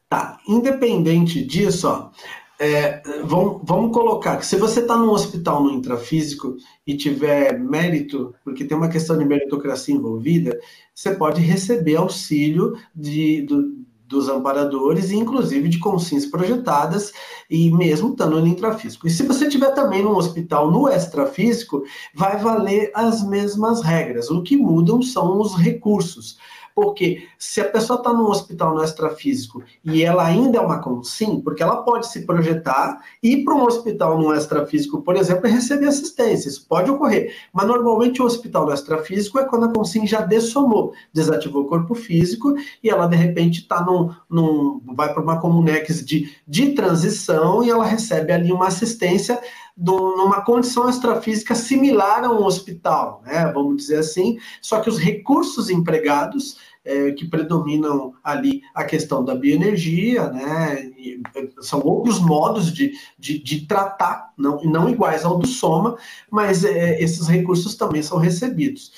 Tá, 0.09 0.39
independente 0.49 1.45
disso, 1.45 1.89
ó, 1.89 2.11
é, 2.59 3.01
vamos, 3.25 3.63
vamos 3.65 3.93
colocar 3.93 4.37
que 4.37 4.45
se 4.45 4.57
você 4.57 4.81
está 4.81 4.95
num 4.95 5.11
hospital 5.11 5.63
no 5.63 5.71
intrafísico 5.71 6.57
e 6.87 6.95
tiver 6.95 7.59
mérito, 7.59 8.35
porque 8.45 8.65
tem 8.65 8.77
uma 8.77 8.89
questão 8.89 9.17
de 9.17 9.25
meritocracia 9.25 9.95
envolvida, 9.95 10.61
você 10.95 11.15
pode 11.15 11.41
receber 11.41 11.97
auxílio 11.97 12.77
de, 12.95 13.43
do, 13.43 13.75
dos 14.11 14.29
amparadores, 14.29 15.13
inclusive 15.13 15.69
de 15.69 15.79
consciências 15.79 16.29
projetadas, 16.29 17.13
e 17.49 17.71
mesmo 17.71 18.11
estando 18.11 18.41
no 18.41 18.47
intrafísico. 18.47 19.07
E 19.07 19.11
se 19.11 19.23
você 19.23 19.49
tiver 19.49 19.71
também 19.71 20.03
num 20.03 20.17
hospital 20.17 20.69
no 20.69 20.89
extrafísico, 20.89 21.85
vai 22.13 22.37
valer 22.37 22.91
as 22.93 23.23
mesmas 23.23 23.83
regras. 23.83 24.29
O 24.29 24.43
que 24.43 24.57
mudam 24.57 25.01
são 25.01 25.41
os 25.41 25.55
recursos. 25.55 26.37
Porque 26.75 27.27
se 27.39 27.61
a 27.61 27.69
pessoa 27.69 27.99
está 27.99 28.13
num 28.13 28.29
hospital 28.29 28.75
no 28.75 28.83
extrafísico 28.83 29.63
e 29.85 30.03
ela 30.03 30.25
ainda 30.25 30.59
é 30.59 30.61
uma 30.61 30.81
consim, 30.81 31.41
porque 31.41 31.63
ela 31.63 31.83
pode 31.83 32.09
se 32.09 32.27
projetar 32.27 33.01
ir 33.23 33.45
para 33.45 33.55
um 33.55 33.65
hospital 33.65 34.19
no 34.19 34.35
extrafísico, 34.35 35.03
por 35.03 35.17
exemplo, 35.17 35.47
e 35.47 35.51
receber 35.51 35.87
assistência. 35.87 36.49
Isso 36.49 36.67
pode 36.69 36.91
ocorrer. 36.91 37.35
Mas 37.53 37.67
normalmente 37.67 38.23
o 38.23 38.25
hospital 38.25 38.67
no 38.67 38.73
extrafísico 38.73 39.39
é 39.39 39.45
quando 39.45 39.67
a 39.67 39.73
consim 39.73 40.07
já 40.07 40.21
dessomou, 40.21 40.93
desativou 41.13 41.63
o 41.63 41.69
corpo 41.69 41.95
físico 41.95 42.55
e 42.83 42.89
ela 42.89 43.07
de 43.07 43.17
repente 43.17 43.61
está 43.61 43.83
num, 43.83 44.15
num. 44.29 44.81
vai 44.95 45.13
para 45.13 45.23
uma 45.23 45.41
comunex 45.41 46.05
de, 46.05 46.35
de 46.47 46.73
transição 46.73 47.63
e 47.63 47.71
ela 47.71 47.85
recebe 47.85 48.33
ali 48.33 48.53
uma 48.53 48.69
assistência 48.69 49.41
numa 49.81 50.43
condição 50.43 50.89
extrafísica 50.89 51.55
similar 51.55 52.23
a 52.25 52.31
um 52.31 52.45
hospital, 52.45 53.23
né? 53.25 53.51
Vamos 53.53 53.77
dizer 53.79 53.97
assim, 53.97 54.39
só 54.61 54.81
que 54.81 54.91
os 54.91 54.99
recursos 54.99 55.71
empregados 55.71 56.59
é, 56.85 57.13
que 57.13 57.27
predominam 57.27 58.15
ali 58.23 58.63
a 58.75 58.85
questão 58.85 59.25
da 59.25 59.35
bioenergia, 59.35 60.29
né? 60.31 60.91
E, 60.99 61.21
é, 61.35 61.49
são 61.61 61.81
outros 61.81 62.21
modos 62.21 62.73
de, 62.73 62.93
de, 63.19 63.39
de, 63.39 63.67
tratar, 63.67 64.33
não, 64.37 64.63
não 64.65 64.89
iguais 64.89 65.25
ao 65.25 65.39
do 65.39 65.47
soma, 65.47 65.97
mas 66.31 66.63
é, 66.65 67.03
esses 67.03 67.27
recursos 67.27 67.75
também 67.75 68.03
são 68.03 68.19
recebidos. 68.19 68.89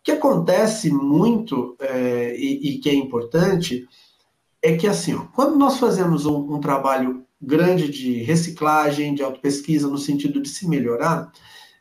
O 0.00 0.04
que 0.04 0.12
acontece 0.12 0.90
muito 0.90 1.76
é, 1.78 2.34
e, 2.36 2.70
e, 2.70 2.78
que 2.78 2.88
é 2.88 2.94
importante 2.94 3.86
é 4.62 4.76
que 4.76 4.86
assim, 4.86 5.14
ó, 5.14 5.24
quando 5.34 5.56
nós 5.56 5.78
fazemos 5.78 6.24
um, 6.24 6.54
um 6.54 6.60
trabalho 6.60 7.24
grande 7.42 7.90
de 7.90 8.22
reciclagem, 8.22 9.14
de 9.14 9.22
autopesquisa, 9.22 9.88
no 9.88 9.98
sentido 9.98 10.40
de 10.40 10.48
se 10.48 10.68
melhorar, 10.68 11.32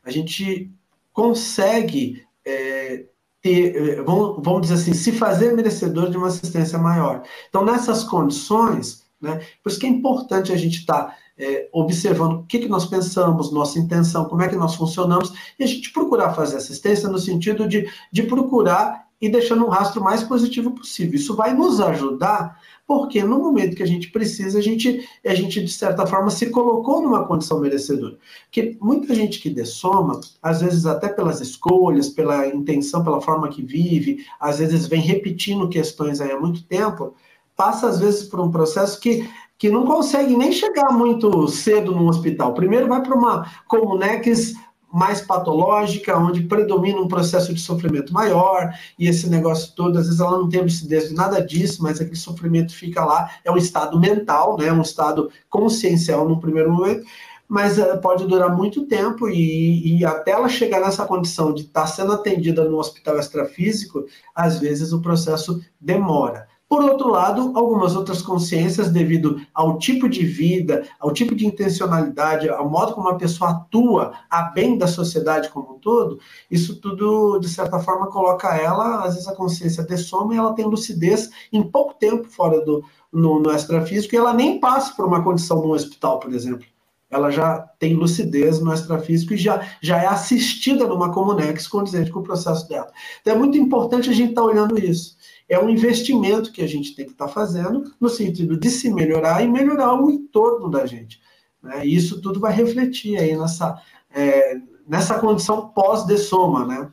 a 0.04 0.10
gente 0.10 0.72
consegue 1.14 2.24
é, 2.44 3.06
ter, 3.42 3.76
é, 3.76 4.02
vamos, 4.02 4.44
vamos 4.44 4.62
dizer 4.62 4.76
assim, 4.76 4.94
se 4.94 5.12
fazer 5.12 5.54
merecedor 5.54 6.10
de 6.10 6.18
uma 6.18 6.28
assistência 6.28 6.80
maior. 6.80 7.24
Então, 7.50 7.64
nessas 7.64 8.04
condições, 8.04 9.04
né, 9.22 9.40
por 9.64 9.70
isso 9.70 9.80
que 9.80 9.86
é 9.86 9.90
importante 9.90 10.52
a 10.52 10.58
gente 10.58 10.80
estar 10.80 11.06
tá, 11.06 11.16
é, 11.38 11.70
observando 11.72 12.40
o 12.40 12.44
que, 12.46 12.60
que 12.60 12.68
nós 12.68 12.86
pensamos, 12.86 13.52
nossa 13.52 13.78
intenção, 13.78 14.26
como 14.26 14.42
é 14.42 14.50
que 14.50 14.56
nós 14.56 14.76
funcionamos, 14.76 15.32
e 15.60 15.64
a 15.64 15.68
gente 15.68 15.92
procurar 15.92 16.34
fazer 16.34 16.58
assistência 16.58 17.08
no 17.08 17.20
sentido 17.20 17.68
de, 17.68 17.88
de 18.12 18.24
procurar 18.24 19.08
e 19.22 19.30
deixando 19.30 19.66
um 19.66 19.70
rastro 19.70 20.04
mais 20.04 20.24
positivo 20.24 20.72
possível. 20.72 21.16
Isso 21.16 21.36
vai 21.36 21.54
nos 21.54 21.80
ajudar 21.80 22.60
porque 22.92 23.24
no 23.24 23.40
momento 23.40 23.74
que 23.74 23.84
a 23.84 23.88
gente 23.88 24.12
precisa, 24.12 24.60
a 24.60 24.62
gente, 24.62 25.08
a 25.26 25.34
gente 25.34 25.64
de 25.64 25.72
certa 25.72 26.06
forma, 26.06 26.30
se 26.30 26.50
colocou 26.50 27.02
numa 27.02 27.26
condição 27.26 27.62
merecedora. 27.62 28.18
Porque 28.44 28.78
muita 28.82 29.16
gente 29.16 29.40
que 29.40 29.50
dessoma, 29.50 30.20
às 30.44 30.60
vezes 30.60 30.86
até 30.86 31.08
pelas 31.08 31.40
escolhas, 31.40 32.10
pela 32.10 32.46
intenção, 32.48 33.02
pela 33.02 33.22
forma 33.22 33.48
que 33.48 33.62
vive, 33.62 34.26
às 34.38 34.60
vezes 34.60 34.88
vem 34.88 35.00
repetindo 35.00 35.70
questões 35.70 36.20
aí 36.20 36.34
há 36.34 36.38
muito 36.38 36.66
tempo, 36.66 37.14
passa 37.56 37.88
às 37.88 37.98
vezes 37.98 38.24
por 38.24 38.42
um 38.42 38.52
processo 38.52 39.00
que 39.00 39.26
que 39.58 39.70
não 39.70 39.86
consegue 39.86 40.36
nem 40.36 40.52
chegar 40.52 40.92
muito 40.92 41.48
cedo 41.48 41.92
no 41.92 42.10
hospital. 42.10 42.56
Primeiro 42.56 42.88
vai 42.88 43.00
para 43.04 43.16
uma 43.16 43.46
comunex 43.68 44.56
mais 44.92 45.22
patológica, 45.22 46.18
onde 46.18 46.44
predomina 46.44 47.00
um 47.00 47.08
processo 47.08 47.54
de 47.54 47.62
sofrimento 47.62 48.14
maior, 48.14 48.74
e 48.98 49.08
esse 49.08 49.30
negócio 49.30 49.74
todo, 49.76 49.98
às 49.98 50.06
vezes 50.06 50.20
ela 50.20 50.38
não 50.38 50.50
tem 50.50 50.62
lucidez 50.62 51.10
de 51.10 51.16
nada 51.16 51.40
disso, 51.40 51.82
mas 51.82 52.00
aquele 52.00 52.16
sofrimento 52.16 52.76
fica 52.76 53.04
lá, 53.04 53.30
é 53.44 53.52
um 53.52 53.58
estado 53.58 54.00
mental, 54.00 54.58
né, 54.58 54.72
um 54.72 54.82
estado 54.82 55.32
consciencial 55.50 56.28
no 56.28 56.40
primeiro 56.40 56.72
momento, 56.72 57.06
mas 57.48 57.78
uh, 57.78 57.98
pode 58.02 58.26
durar 58.28 58.56
muito 58.56 58.86
tempo 58.86 59.28
e, 59.28 59.98
e, 59.98 60.06
até 60.06 60.32
ela 60.32 60.48
chegar 60.48 60.80
nessa 60.80 61.06
condição 61.06 61.54
de 61.54 61.64
estar 61.64 61.82
tá 61.82 61.88
sendo 61.88 62.14
atendida 62.14 62.64
no 62.64 62.78
hospital 62.78 63.20
extrafísico, 63.20 64.06
às 64.34 64.58
vezes 64.58 64.94
o 64.94 65.02
processo 65.02 65.62
demora. 65.80 66.48
Por 66.72 66.86
outro 66.86 67.10
lado, 67.10 67.52
algumas 67.54 67.98
outras 67.98 68.22
consciências, 68.22 68.90
devido 68.90 69.42
ao 69.54 69.78
tipo 69.78 70.08
de 70.08 70.26
vida, 70.26 70.88
ao 71.02 71.12
tipo 71.12 71.36
de 71.36 71.46
intencionalidade, 71.46 72.48
ao 72.48 72.70
modo 72.70 72.94
como 72.94 73.10
a 73.10 73.16
pessoa 73.16 73.50
atua 73.50 74.14
a 74.30 74.44
bem 74.44 74.78
da 74.78 74.88
sociedade 74.88 75.50
como 75.50 75.74
um 75.74 75.80
todo, 75.80 76.18
isso 76.50 76.80
tudo, 76.80 77.40
de 77.40 77.50
certa 77.50 77.78
forma, 77.80 78.08
coloca 78.08 78.56
ela, 78.56 79.04
às 79.04 79.16
vezes 79.16 79.28
a 79.28 79.36
consciência 79.36 79.84
dessoma 79.84 80.34
e 80.34 80.38
ela 80.38 80.54
tem 80.54 80.64
lucidez 80.64 81.30
em 81.52 81.62
pouco 81.62 81.96
tempo 81.96 82.30
fora 82.30 82.64
do 82.64 82.82
no, 83.12 83.42
no 83.42 83.52
extrafísico 83.52 84.16
e 84.16 84.18
ela 84.18 84.34
nem 84.34 84.58
passa 84.58 84.96
por 84.96 85.04
uma 85.04 85.22
condição 85.22 85.62
no 85.62 85.74
hospital, 85.74 86.22
por 86.22 86.34
exemplo. 86.34 86.66
Ela 87.10 87.30
já 87.32 87.60
tem 87.78 87.96
lucidez 87.96 88.62
no 88.62 88.74
extrafísico 88.74 89.34
e 89.34 89.38
já, 89.38 89.62
já 89.82 90.02
é 90.02 90.08
assistida 90.08 90.88
numa 90.88 91.12
comunex 91.12 91.68
condizente 91.68 92.10
com 92.10 92.22
o 92.22 92.24
processo 92.24 92.70
dela. 92.70 92.88
Então 93.20 93.34
é 93.34 93.38
muito 93.38 93.58
importante 93.58 94.10
a 94.10 94.14
gente 94.14 94.30
estar 94.30 94.44
tá 94.44 94.48
olhando 94.48 94.80
isso 94.80 95.20
é 95.52 95.60
um 95.60 95.70
investimento 95.70 96.50
que 96.50 96.62
a 96.62 96.68
gente 96.68 96.96
tem 96.96 97.06
que 97.06 97.12
estar 97.12 97.28
tá 97.28 97.32
fazendo 97.32 97.94
no 98.00 98.08
sentido 98.08 98.58
de 98.58 98.70
se 98.70 98.90
melhorar 98.90 99.44
e 99.44 99.50
melhorar 99.50 99.94
o 99.94 100.10
entorno 100.10 100.72
da 100.72 100.86
gente. 100.86 101.22
Né? 101.62 101.86
E 101.86 101.94
isso 101.94 102.22
tudo 102.22 102.40
vai 102.40 102.54
refletir 102.54 103.18
aí 103.18 103.38
nessa, 103.38 103.82
é, 104.10 104.58
nessa 104.88 105.20
condição 105.20 105.68
pós-dessoma, 105.68 106.66
né? 106.66 106.92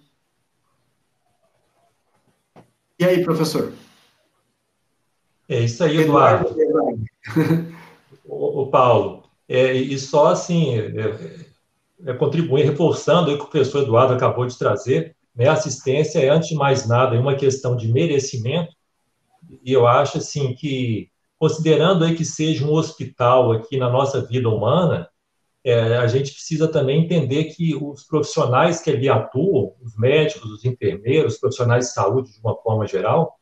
E 2.98 3.04
aí, 3.04 3.22
professor? 3.22 3.72
É 5.48 5.60
isso 5.60 5.84
aí, 5.84 5.98
Eduardo. 5.98 6.60
Eduardo. 6.60 7.04
o, 8.26 8.62
o, 8.62 8.70
Paulo, 8.70 9.22
é, 9.48 9.72
e 9.72 9.96
só 10.00 10.32
assim, 10.32 10.76
é, 10.76 12.10
é, 12.10 12.12
contribuir, 12.14 12.64
reforçando 12.64 13.32
o 13.32 13.38
que 13.38 13.44
o 13.44 13.46
professor 13.46 13.84
Eduardo 13.84 14.14
acabou 14.14 14.44
de 14.46 14.58
trazer, 14.58 15.16
né? 15.38 15.48
Assistência 15.48 16.18
é, 16.18 16.28
antes 16.28 16.48
de 16.48 16.56
mais 16.56 16.86
nada, 16.86 17.18
uma 17.18 17.36
questão 17.36 17.76
de 17.76 17.86
merecimento, 17.86 18.74
e 19.62 19.72
eu 19.72 19.86
acho 19.86 20.18
assim 20.18 20.52
que, 20.52 21.08
considerando 21.38 22.04
aí 22.04 22.16
que 22.16 22.24
seja 22.24 22.66
um 22.66 22.72
hospital 22.72 23.52
aqui 23.52 23.76
na 23.78 23.88
nossa 23.88 24.20
vida 24.20 24.48
humana, 24.48 25.08
é, 25.64 25.96
a 25.96 26.06
gente 26.08 26.32
precisa 26.32 26.66
também 26.66 27.04
entender 27.04 27.44
que 27.44 27.74
os 27.76 28.02
profissionais 28.04 28.80
que 28.80 28.90
ali 28.90 29.08
atuam, 29.08 29.74
os 29.80 29.96
médicos, 29.96 30.50
os 30.50 30.64
enfermeiros, 30.64 31.34
os 31.34 31.40
profissionais 31.40 31.86
de 31.86 31.92
saúde 31.92 32.32
de 32.32 32.40
uma 32.40 32.56
forma 32.56 32.86
geral, 32.86 33.38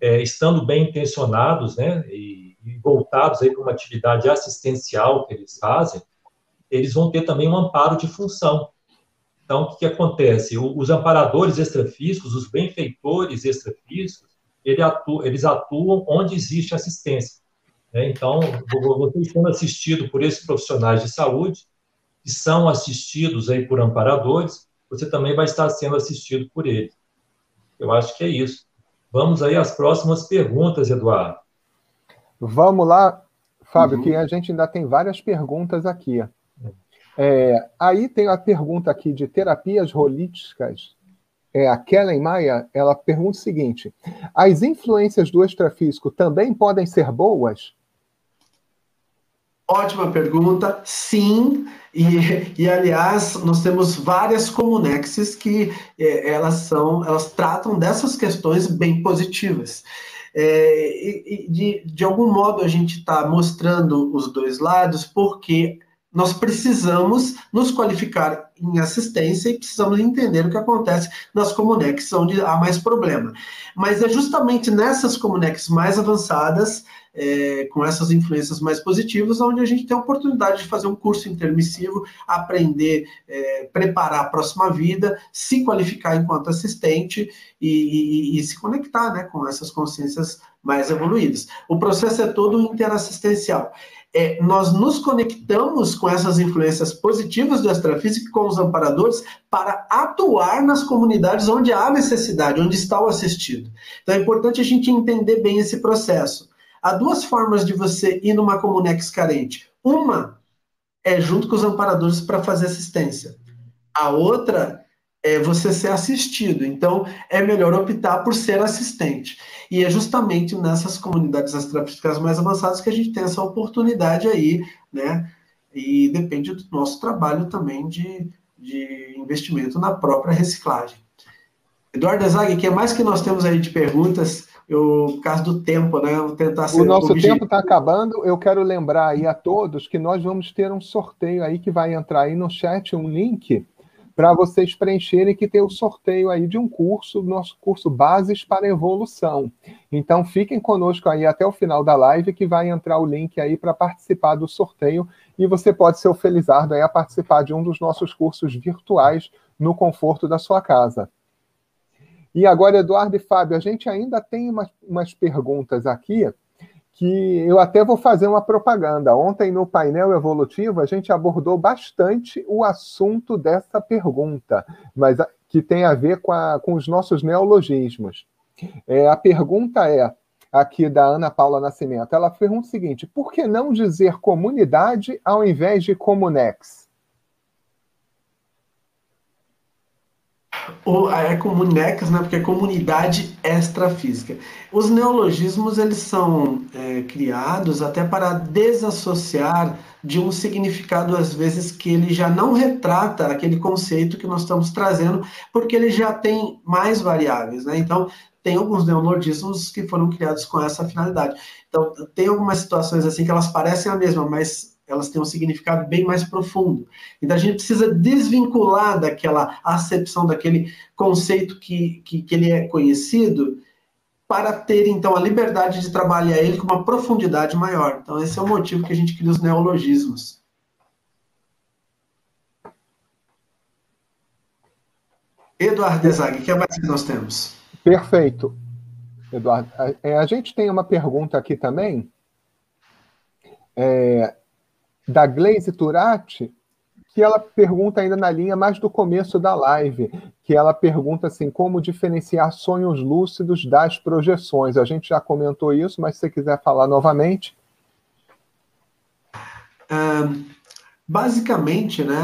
é, 0.00 0.20
estando 0.20 0.66
bem 0.66 0.88
intencionados, 0.88 1.76
né, 1.76 2.04
e, 2.08 2.56
e 2.64 2.78
voltados 2.78 3.40
aí 3.40 3.50
para 3.50 3.62
uma 3.62 3.70
atividade 3.70 4.28
assistencial 4.28 5.26
que 5.26 5.34
eles 5.34 5.58
fazem, 5.58 6.02
eles 6.70 6.92
vão 6.92 7.10
ter 7.10 7.22
também 7.22 7.48
um 7.48 7.56
amparo 7.56 7.96
de 7.96 8.08
função. 8.08 8.68
Então, 9.52 9.64
o 9.64 9.76
que, 9.76 9.84
acontece? 9.84 10.56
os 10.56 10.88
amparadores 10.88 11.58
extrafísicos, 11.58 12.34
os 12.34 12.48
benfeitores 12.48 13.44
extrafísicos, 13.44 14.30
eles 14.64 15.44
atuam 15.44 16.06
onde 16.08 16.34
existe 16.34 16.74
assistência. 16.74 17.42
Né? 17.92 18.08
Então, 18.08 18.40
você 18.70 19.24
sendo 19.24 19.48
assistido 19.48 20.08
por 20.08 20.22
esses 20.22 20.46
profissionais 20.46 21.02
de 21.02 21.12
saúde, 21.12 21.66
que 22.24 22.30
são 22.30 22.66
assistidos 22.66 23.50
aí 23.50 23.66
por 23.66 23.78
amparadores, 23.78 24.66
você 24.88 25.10
também 25.10 25.36
vai 25.36 25.44
estar 25.44 25.68
sendo 25.68 25.96
assistido 25.96 26.48
por 26.54 26.66
eles. 26.66 26.96
Eu 27.78 27.92
acho 27.92 28.16
que 28.16 28.24
é 28.24 28.28
isso. 28.28 28.64
Vamos 29.12 29.42
aí 29.42 29.54
às 29.54 29.76
próximas 29.76 30.26
perguntas, 30.28 30.88
Eduardo. 30.88 31.36
Vamos 32.40 32.88
lá, 32.88 33.22
Fábio, 33.64 33.98
uhum. 33.98 34.04
que 34.04 34.14
a 34.14 34.26
gente 34.26 34.50
ainda 34.50 34.66
tem 34.66 34.86
várias 34.86 35.20
perguntas 35.20 35.84
aqui. 35.84 36.22
É, 37.16 37.68
aí 37.78 38.08
tem 38.08 38.28
a 38.28 38.38
pergunta 38.38 38.90
aqui 38.90 39.12
de 39.12 39.28
terapias 39.28 39.94
holísticas. 39.94 40.96
É, 41.54 41.68
a 41.68 41.76
Kellen 41.76 42.20
Maia, 42.20 42.66
ela 42.72 42.94
pergunta 42.94 43.38
o 43.38 43.40
seguinte: 43.40 43.94
as 44.34 44.62
influências 44.62 45.30
do 45.30 45.44
extrafísico 45.44 46.10
também 46.10 46.54
podem 46.54 46.86
ser 46.86 47.10
boas? 47.12 47.74
Ótima 49.68 50.10
pergunta, 50.10 50.82
sim. 50.84 51.66
E, 51.94 52.04
e 52.58 52.68
aliás, 52.68 53.36
nós 53.36 53.62
temos 53.62 53.94
várias 53.96 54.50
comunexes 54.50 55.34
que 55.34 55.72
é, 55.98 56.30
elas 56.30 56.54
são, 56.54 57.04
elas 57.04 57.32
tratam 57.32 57.78
dessas 57.78 58.16
questões 58.16 58.66
bem 58.66 59.02
positivas. 59.02 59.84
É, 60.34 61.26
e, 61.26 61.46
de, 61.50 61.82
de 61.84 62.04
algum 62.04 62.32
modo 62.32 62.62
a 62.62 62.68
gente 62.68 62.98
está 62.98 63.26
mostrando 63.26 64.14
os 64.14 64.32
dois 64.32 64.58
lados, 64.58 65.04
porque 65.04 65.78
nós 66.12 66.32
precisamos 66.32 67.36
nos 67.52 67.70
qualificar 67.70 68.50
em 68.60 68.78
assistência 68.78 69.48
e 69.48 69.58
precisamos 69.58 69.98
entender 69.98 70.44
o 70.44 70.50
que 70.50 70.56
acontece 70.56 71.08
nas 71.34 71.52
comunex 71.52 72.12
onde 72.12 72.40
há 72.40 72.56
mais 72.56 72.78
problema. 72.78 73.32
Mas 73.74 74.02
é 74.02 74.08
justamente 74.08 74.70
nessas 74.70 75.16
comunex 75.16 75.68
mais 75.68 75.98
avançadas 75.98 76.84
é, 77.14 77.68
com 77.72 77.84
essas 77.84 78.10
influências 78.10 78.60
mais 78.60 78.80
positivas, 78.80 79.40
onde 79.40 79.60
a 79.60 79.64
gente 79.64 79.86
tem 79.86 79.96
a 79.96 80.00
oportunidade 80.00 80.62
de 80.62 80.68
fazer 80.68 80.86
um 80.86 80.94
curso 80.94 81.28
intermissivo, 81.28 82.04
aprender, 82.26 83.06
é, 83.28 83.64
preparar 83.72 84.20
a 84.20 84.28
próxima 84.28 84.70
vida, 84.70 85.18
se 85.32 85.64
qualificar 85.64 86.16
enquanto 86.16 86.48
assistente 86.48 87.30
e, 87.60 87.68
e, 87.68 88.38
e 88.38 88.42
se 88.42 88.58
conectar 88.58 89.12
né, 89.12 89.24
com 89.24 89.46
essas 89.46 89.70
consciências 89.70 90.40
mais 90.62 90.90
evoluídas. 90.90 91.48
O 91.68 91.78
processo 91.78 92.22
é 92.22 92.28
todo 92.28 92.60
interassistencial 92.60 93.72
é, 94.14 94.42
nós 94.42 94.72
nos 94.72 94.98
conectamos 94.98 95.94
com 95.94 96.08
essas 96.08 96.38
influências 96.38 96.92
positivas 96.92 97.62
do 97.62 97.70
extrafísico 97.70 98.30
com 98.30 98.46
os 98.46 98.58
amparadores 98.58 99.24
para 99.50 99.86
atuar 99.90 100.62
nas 100.62 100.82
comunidades 100.82 101.48
onde 101.48 101.72
há 101.72 101.90
necessidade, 101.90 102.60
onde 102.60 102.76
está 102.76 103.00
o 103.00 103.06
assistido. 103.06 103.70
Então 104.02 104.14
é 104.14 104.18
importante 104.18 104.60
a 104.60 104.64
gente 104.64 104.90
entender 104.90 105.40
bem 105.40 105.58
esse 105.58 105.78
processo. 105.80 106.50
Há 106.82 106.94
duas 106.94 107.24
formas 107.24 107.64
de 107.64 107.72
você 107.72 108.20
ir 108.22 108.34
numa 108.34 108.58
comunex 108.60 109.10
carente. 109.10 109.70
Uma 109.82 110.38
é 111.02 111.20
junto 111.20 111.48
com 111.48 111.56
os 111.56 111.64
amparadores 111.64 112.20
para 112.20 112.42
fazer 112.42 112.66
assistência. 112.66 113.36
A 113.94 114.10
outra 114.10 114.81
é 115.22 115.38
você 115.38 115.72
ser 115.72 115.88
assistido. 115.88 116.64
Então, 116.64 117.06
é 117.30 117.40
melhor 117.40 117.72
optar 117.74 118.18
por 118.18 118.34
ser 118.34 118.60
assistente. 118.60 119.38
E 119.70 119.84
é 119.84 119.90
justamente 119.90 120.56
nessas 120.56 120.98
comunidades 120.98 121.54
astrofísicas 121.54 122.18
mais 122.18 122.38
avançadas 122.38 122.80
que 122.80 122.90
a 122.90 122.92
gente 122.92 123.12
tem 123.12 123.22
essa 123.22 123.42
oportunidade 123.42 124.26
aí, 124.26 124.62
né? 124.92 125.30
E 125.74 126.08
depende 126.10 126.52
do 126.52 126.64
nosso 126.70 127.00
trabalho 127.00 127.46
também 127.46 127.88
de, 127.88 128.28
de 128.58 129.14
investimento 129.16 129.78
na 129.78 129.92
própria 129.92 130.34
reciclagem. 130.34 130.96
Eduardo 131.94 132.28
Zag, 132.28 132.52
o 132.52 132.56
que 132.56 132.66
é 132.66 132.70
mais 132.70 132.92
que 132.92 133.02
nós 133.02 133.22
temos 133.22 133.44
aí 133.44 133.58
de 133.58 133.70
perguntas? 133.70 134.48
Eu, 134.68 135.12
por 135.16 135.20
causa 135.20 135.42
do 135.42 135.60
tempo, 135.60 136.00
né? 136.00 136.14
Vou 136.16 136.34
tentar 136.34 136.68
ser 136.68 136.80
O 136.80 136.84
nosso 136.84 137.14
tempo 137.14 137.44
está 137.44 137.58
acabando. 137.58 138.24
Eu 138.24 138.38
quero 138.38 138.62
lembrar 138.62 139.08
aí 139.08 139.26
a 139.26 139.34
todos 139.34 139.86
que 139.86 139.98
nós 139.98 140.22
vamos 140.22 140.52
ter 140.52 140.72
um 140.72 140.80
sorteio 140.80 141.44
aí 141.44 141.58
que 141.58 141.70
vai 141.70 141.94
entrar 141.94 142.22
aí 142.22 142.34
no 142.34 142.48
chat, 142.48 142.96
um 142.96 143.08
link 143.08 143.66
para 144.14 144.34
vocês 144.34 144.74
preencherem 144.74 145.34
que 145.34 145.48
tem 145.48 145.60
o 145.60 145.70
sorteio 145.70 146.30
aí 146.30 146.46
de 146.46 146.58
um 146.58 146.68
curso, 146.68 147.22
nosso 147.22 147.56
curso 147.60 147.88
Bases 147.88 148.44
para 148.44 148.68
Evolução. 148.68 149.50
Então 149.90 150.24
fiquem 150.24 150.60
conosco 150.60 151.08
aí 151.08 151.24
até 151.24 151.46
o 151.46 151.52
final 151.52 151.82
da 151.82 151.94
live 151.96 152.32
que 152.32 152.46
vai 152.46 152.68
entrar 152.68 152.98
o 152.98 153.06
link 153.06 153.40
aí 153.40 153.56
para 153.56 153.74
participar 153.74 154.34
do 154.34 154.46
sorteio 154.46 155.08
e 155.38 155.46
você 155.46 155.72
pode 155.72 155.98
ser 155.98 156.08
o 156.08 156.14
felizardo 156.14 156.74
aí 156.74 156.82
a 156.82 156.88
participar 156.88 157.42
de 157.42 157.54
um 157.54 157.62
dos 157.62 157.80
nossos 157.80 158.12
cursos 158.12 158.54
virtuais 158.54 159.30
no 159.58 159.74
conforto 159.74 160.28
da 160.28 160.38
sua 160.38 160.60
casa. 160.60 161.08
E 162.34 162.46
agora, 162.46 162.78
Eduardo 162.78 163.14
e 163.14 163.18
Fábio, 163.18 163.56
a 163.56 163.60
gente 163.60 163.88
ainda 163.88 164.20
tem 164.20 164.48
umas, 164.48 164.68
umas 164.82 165.12
perguntas 165.12 165.86
aqui 165.86 166.32
que 166.92 167.38
eu 167.46 167.58
até 167.58 167.84
vou 167.84 167.96
fazer 167.96 168.26
uma 168.26 168.42
propaganda. 168.42 169.16
Ontem, 169.16 169.50
no 169.50 169.66
painel 169.66 170.12
evolutivo, 170.12 170.80
a 170.80 170.86
gente 170.86 171.10
abordou 171.10 171.56
bastante 171.56 172.44
o 172.46 172.62
assunto 172.62 173.38
dessa 173.38 173.80
pergunta, 173.80 174.64
mas 174.94 175.16
que 175.48 175.62
tem 175.62 175.84
a 175.84 175.94
ver 175.94 176.20
com, 176.20 176.32
a, 176.32 176.60
com 176.60 176.74
os 176.74 176.86
nossos 176.86 177.22
neologismos. 177.22 178.26
É, 178.86 179.08
a 179.08 179.16
pergunta 179.16 179.88
é, 179.88 180.12
aqui 180.52 180.88
da 180.88 181.04
Ana 181.04 181.30
Paula 181.30 181.60
Nascimento, 181.60 182.14
ela 182.14 182.30
pergunta 182.30 182.66
o 182.66 182.70
seguinte: 182.70 183.06
por 183.06 183.32
que 183.32 183.46
não 183.46 183.72
dizer 183.72 184.18
comunidade 184.18 185.20
ao 185.24 185.44
invés 185.44 185.82
de 185.82 185.94
comunex? 185.94 186.81
Ou 190.84 191.12
é 191.12 191.36
comunecas, 191.36 192.10
né, 192.10 192.18
porque 192.18 192.36
é 192.36 192.40
comunidade 192.40 193.36
extrafísica. 193.42 194.36
Os 194.72 194.90
neologismos 194.90 195.78
eles 195.78 195.98
são 195.98 196.62
é, 196.74 197.02
criados 197.02 197.82
até 197.82 198.04
para 198.04 198.34
desassociar 198.34 199.78
de 200.02 200.18
um 200.18 200.32
significado 200.32 201.16
às 201.16 201.32
vezes 201.32 201.70
que 201.72 201.90
ele 201.90 202.12
já 202.12 202.28
não 202.28 202.52
retrata 202.52 203.26
aquele 203.26 203.58
conceito 203.58 204.16
que 204.16 204.26
nós 204.26 204.42
estamos 204.42 204.70
trazendo, 204.70 205.24
porque 205.52 205.76
ele 205.76 205.90
já 205.90 206.12
tem 206.12 206.60
mais 206.64 207.00
variáveis, 207.00 207.64
né? 207.64 207.76
Então 207.76 208.10
tem 208.42 208.56
alguns 208.56 208.84
neologismos 208.84 209.70
que 209.70 209.86
foram 209.86 210.10
criados 210.10 210.44
com 210.44 210.60
essa 210.60 210.84
finalidade. 210.88 211.40
Então 211.68 211.92
tem 212.14 212.26
algumas 212.26 212.58
situações 212.58 213.06
assim 213.06 213.24
que 213.24 213.30
elas 213.30 213.48
parecem 213.48 213.90
a 213.90 213.96
mesma, 213.96 214.28
mas 214.28 214.71
elas 214.86 215.08
têm 215.08 215.20
um 215.20 215.24
significado 215.24 215.88
bem 215.88 216.04
mais 216.04 216.24
profundo. 216.24 216.88
Então 217.20 217.36
a 217.36 217.40
gente 217.40 217.54
precisa 217.54 217.92
desvincular 217.94 219.00
daquela 219.00 219.58
acepção, 219.64 220.26
daquele 220.26 220.72
conceito 220.94 221.58
que, 221.58 222.02
que, 222.04 222.22
que 222.22 222.34
ele 222.34 222.50
é 222.50 222.66
conhecido, 222.68 223.58
para 224.26 224.52
ter 224.52 224.86
então 224.88 225.14
a 225.16 225.20
liberdade 225.20 225.80
de 225.80 225.90
trabalhar 225.90 226.38
ele 226.38 226.56
com 226.56 226.64
uma 226.64 226.84
profundidade 226.84 227.56
maior. 227.56 228.00
Então 228.02 228.22
esse 228.22 228.38
é 228.38 228.42
o 228.42 228.48
motivo 228.48 228.84
que 228.84 228.92
a 228.92 228.96
gente 228.96 229.16
cria 229.16 229.30
os 229.30 229.40
neologismos. 229.40 230.42
Eduardo 235.58 236.02
Desag, 236.02 236.42
que 236.42 236.52
mais 236.54 236.74
que 236.74 236.86
nós 236.86 237.04
temos? 237.04 237.54
Perfeito. 237.84 238.56
Eduardo, 239.32 239.70
a, 239.78 239.94
é, 240.02 240.16
a 240.16 240.26
gente 240.26 240.54
tem 240.54 240.68
uma 240.68 240.82
pergunta 240.82 241.38
aqui 241.38 241.56
também. 241.56 242.10
É, 243.76 244.34
da 245.12 245.26
Glaze 245.26 245.70
Turati, 245.70 246.52
que 247.14 247.22
ela 247.22 247.38
pergunta 247.38 248.00
ainda 248.00 248.16
na 248.16 248.30
linha 248.30 248.56
mais 248.56 248.78
do 248.78 248.88
começo 248.88 249.38
da 249.38 249.54
live, 249.54 250.10
que 250.42 250.56
ela 250.56 250.72
pergunta 250.72 251.26
assim, 251.26 251.50
como 251.50 251.80
diferenciar 251.80 252.50
sonhos 252.52 253.02
lúcidos 253.02 253.66
das 253.66 253.98
projeções. 253.98 254.76
A 254.76 254.84
gente 254.84 255.10
já 255.10 255.20
comentou 255.20 255.72
isso, 255.72 256.00
mas 256.00 256.14
se 256.14 256.20
você 256.20 256.30
quiser 256.30 256.62
falar 256.62 256.86
novamente. 256.86 257.56
basicamente, 261.06 262.02
né, 262.02 262.16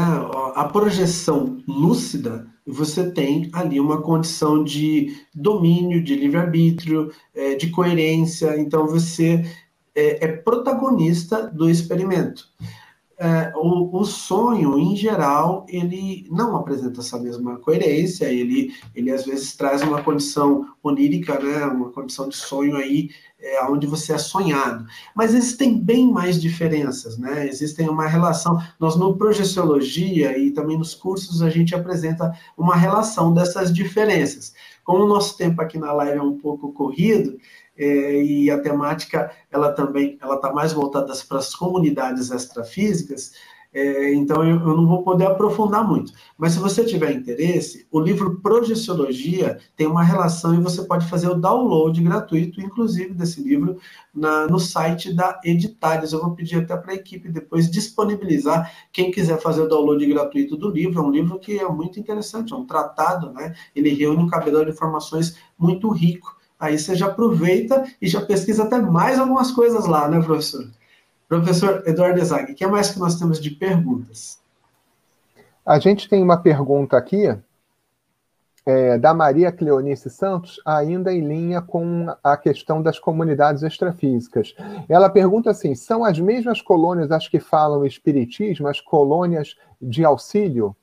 a 0.55 0.63
projeção 0.63 1.61
lúcida, 1.67 2.47
você 2.65 3.11
tem 3.11 3.49
ali 3.53 3.79
uma 3.79 4.01
condição 4.01 4.63
de 4.63 5.15
domínio, 5.35 6.03
de 6.03 6.15
livre-arbítrio, 6.15 7.11
é, 7.35 7.53
de 7.53 7.69
coerência, 7.69 8.59
então 8.59 8.87
você 8.87 9.45
é, 9.95 10.25
é 10.25 10.27
protagonista 10.27 11.47
do 11.47 11.69
experimento. 11.69 12.47
É, 13.21 13.51
o, 13.53 13.99
o, 13.99 14.05
sonho, 14.05 14.79
em 14.79 14.95
geral, 14.95 15.65
ele 15.67 16.25
não 16.31 16.55
apresenta 16.55 17.01
essa 17.01 17.19
mesma 17.19 17.57
coerência, 17.57 18.31
ele, 18.31 18.73
ele 18.95 19.11
às 19.11 19.25
vezes 19.25 19.57
traz 19.57 19.81
uma 19.81 20.01
condição 20.01 20.65
onírica, 20.81 21.37
né, 21.37 21.65
uma 21.65 21.91
condição 21.91 22.29
de 22.29 22.37
sonho 22.37 22.77
aí, 22.77 23.09
é, 23.41 23.61
onde 23.65 23.85
você 23.85 24.13
é 24.13 24.17
sonhado. 24.17 24.85
Mas 25.13 25.33
existem 25.33 25.77
bem 25.77 26.09
mais 26.09 26.41
diferenças, 26.41 27.17
né? 27.17 27.45
Existem 27.45 27.89
uma 27.89 28.07
relação. 28.07 28.57
Nós, 28.79 28.95
no 28.95 29.17
Projeciologia 29.17 30.37
e 30.37 30.51
também 30.51 30.77
nos 30.77 30.95
cursos, 30.95 31.41
a 31.41 31.49
gente 31.49 31.75
apresenta 31.75 32.33
uma 32.57 32.75
relação 32.75 33.33
dessas 33.33 33.73
diferenças. 33.73 34.53
Como 34.83 35.03
o 35.03 35.07
nosso 35.07 35.37
tempo 35.37 35.61
aqui 35.61 35.77
na 35.77 35.91
live 35.91 36.17
é 36.17 36.21
um 36.21 36.37
pouco 36.37 36.71
corrido, 36.71 37.37
é, 37.79 38.21
e 38.21 38.51
a 38.51 38.59
temática 38.61 39.31
ela 39.49 39.71
também 39.71 40.17
ela 40.21 40.35
está 40.35 40.51
mais 40.51 40.73
voltada 40.73 41.13
para 41.27 41.39
as 41.39 41.55
comunidades 41.55 42.29
extrafísicas, 42.29 43.31
é, 43.71 44.13
então 44.15 44.43
eu, 44.43 44.59
eu, 44.59 44.75
não 44.75 44.87
vou 44.87 45.03
poder 45.03 45.27
aprofundar 45.27 45.87
muito. 45.87 46.11
Mas 46.37 46.53
se 46.53 46.59
você 46.59 46.83
tiver 46.83 47.11
interesse, 47.11 47.87
o 47.91 47.99
livro 47.99 48.39
Projeciologia 48.41 49.59
tem 49.75 49.85
uma 49.85 50.03
relação 50.03 50.55
e 50.55 50.61
você 50.61 50.83
pode 50.83 51.07
fazer 51.07 51.29
o 51.29 51.35
download 51.35 52.01
gratuito, 52.01 52.59
inclusive 52.59 53.13
desse 53.13 53.41
livro, 53.43 53.77
na, 54.13 54.47
no 54.47 54.59
site 54.59 55.13
da 55.13 55.39
Editares. 55.43 56.13
Eu 56.13 56.21
vou 56.21 56.31
pedir 56.31 56.57
até 56.57 56.75
para 56.75 56.93
a 56.93 56.95
equipe 56.95 57.29
depois 57.29 57.69
disponibilizar. 57.69 58.71
Quem 58.91 59.11
quiser 59.11 59.39
fazer 59.39 59.61
o 59.61 59.67
download 59.67 60.03
gratuito 60.03 60.57
do 60.57 60.71
livro, 60.71 60.99
é 60.99 61.03
um 61.03 61.11
livro 61.11 61.37
que 61.37 61.59
é 61.59 61.67
muito 61.69 61.99
interessante, 61.99 62.53
é 62.53 62.55
um 62.55 62.65
tratado, 62.65 63.31
né? 63.31 63.53
Ele 63.75 63.93
reúne 63.93 64.23
um 64.23 64.27
cabedal 64.27 64.65
de 64.65 64.71
informações 64.71 65.37
muito 65.59 65.89
rico 65.89 66.38
Aí 66.59 66.77
você 66.77 66.95
já 66.95 67.07
aproveita 67.07 67.85
e 68.01 68.07
já 68.07 68.21
pesquisa 68.21 68.63
até 68.63 68.79
mais 68.81 69.17
algumas 69.17 69.51
coisas 69.51 69.85
lá, 69.85 70.09
né, 70.09 70.21
professor? 70.21 70.67
Professor 71.27 71.83
Eduardo 71.85 72.23
Zag, 72.25 72.51
o 72.51 72.55
que 72.55 72.65
mais 72.67 72.89
que 72.89 72.99
nós 72.99 73.17
temos 73.17 73.39
de 73.39 73.51
perguntas? 73.51 74.39
A 75.65 75.77
gente 75.79 76.09
tem 76.09 76.21
uma 76.21 76.37
pergunta 76.37 76.97
aqui 76.97 77.27
é, 78.65 78.97
da 78.97 79.13
Maria 79.13 79.51
Cleonice 79.51 80.09
Santos, 80.09 80.59
ainda 80.65 81.13
em 81.13 81.21
linha 81.21 81.61
com 81.61 82.07
a 82.23 82.35
questão 82.35 82.81
das 82.81 82.99
comunidades 82.99 83.63
extrafísicas. 83.63 84.55
Ela 84.87 85.09
pergunta 85.09 85.49
assim: 85.49 85.75
são 85.75 86.03
as 86.03 86.19
mesmas 86.19 86.61
colônias 86.61 87.11
as 87.11 87.27
que 87.27 87.39
falam 87.39 87.85
espiritismo, 87.85 88.67
as 88.67 88.81
colônias 88.81 89.55
de 89.81 90.03
auxílio? 90.03 90.75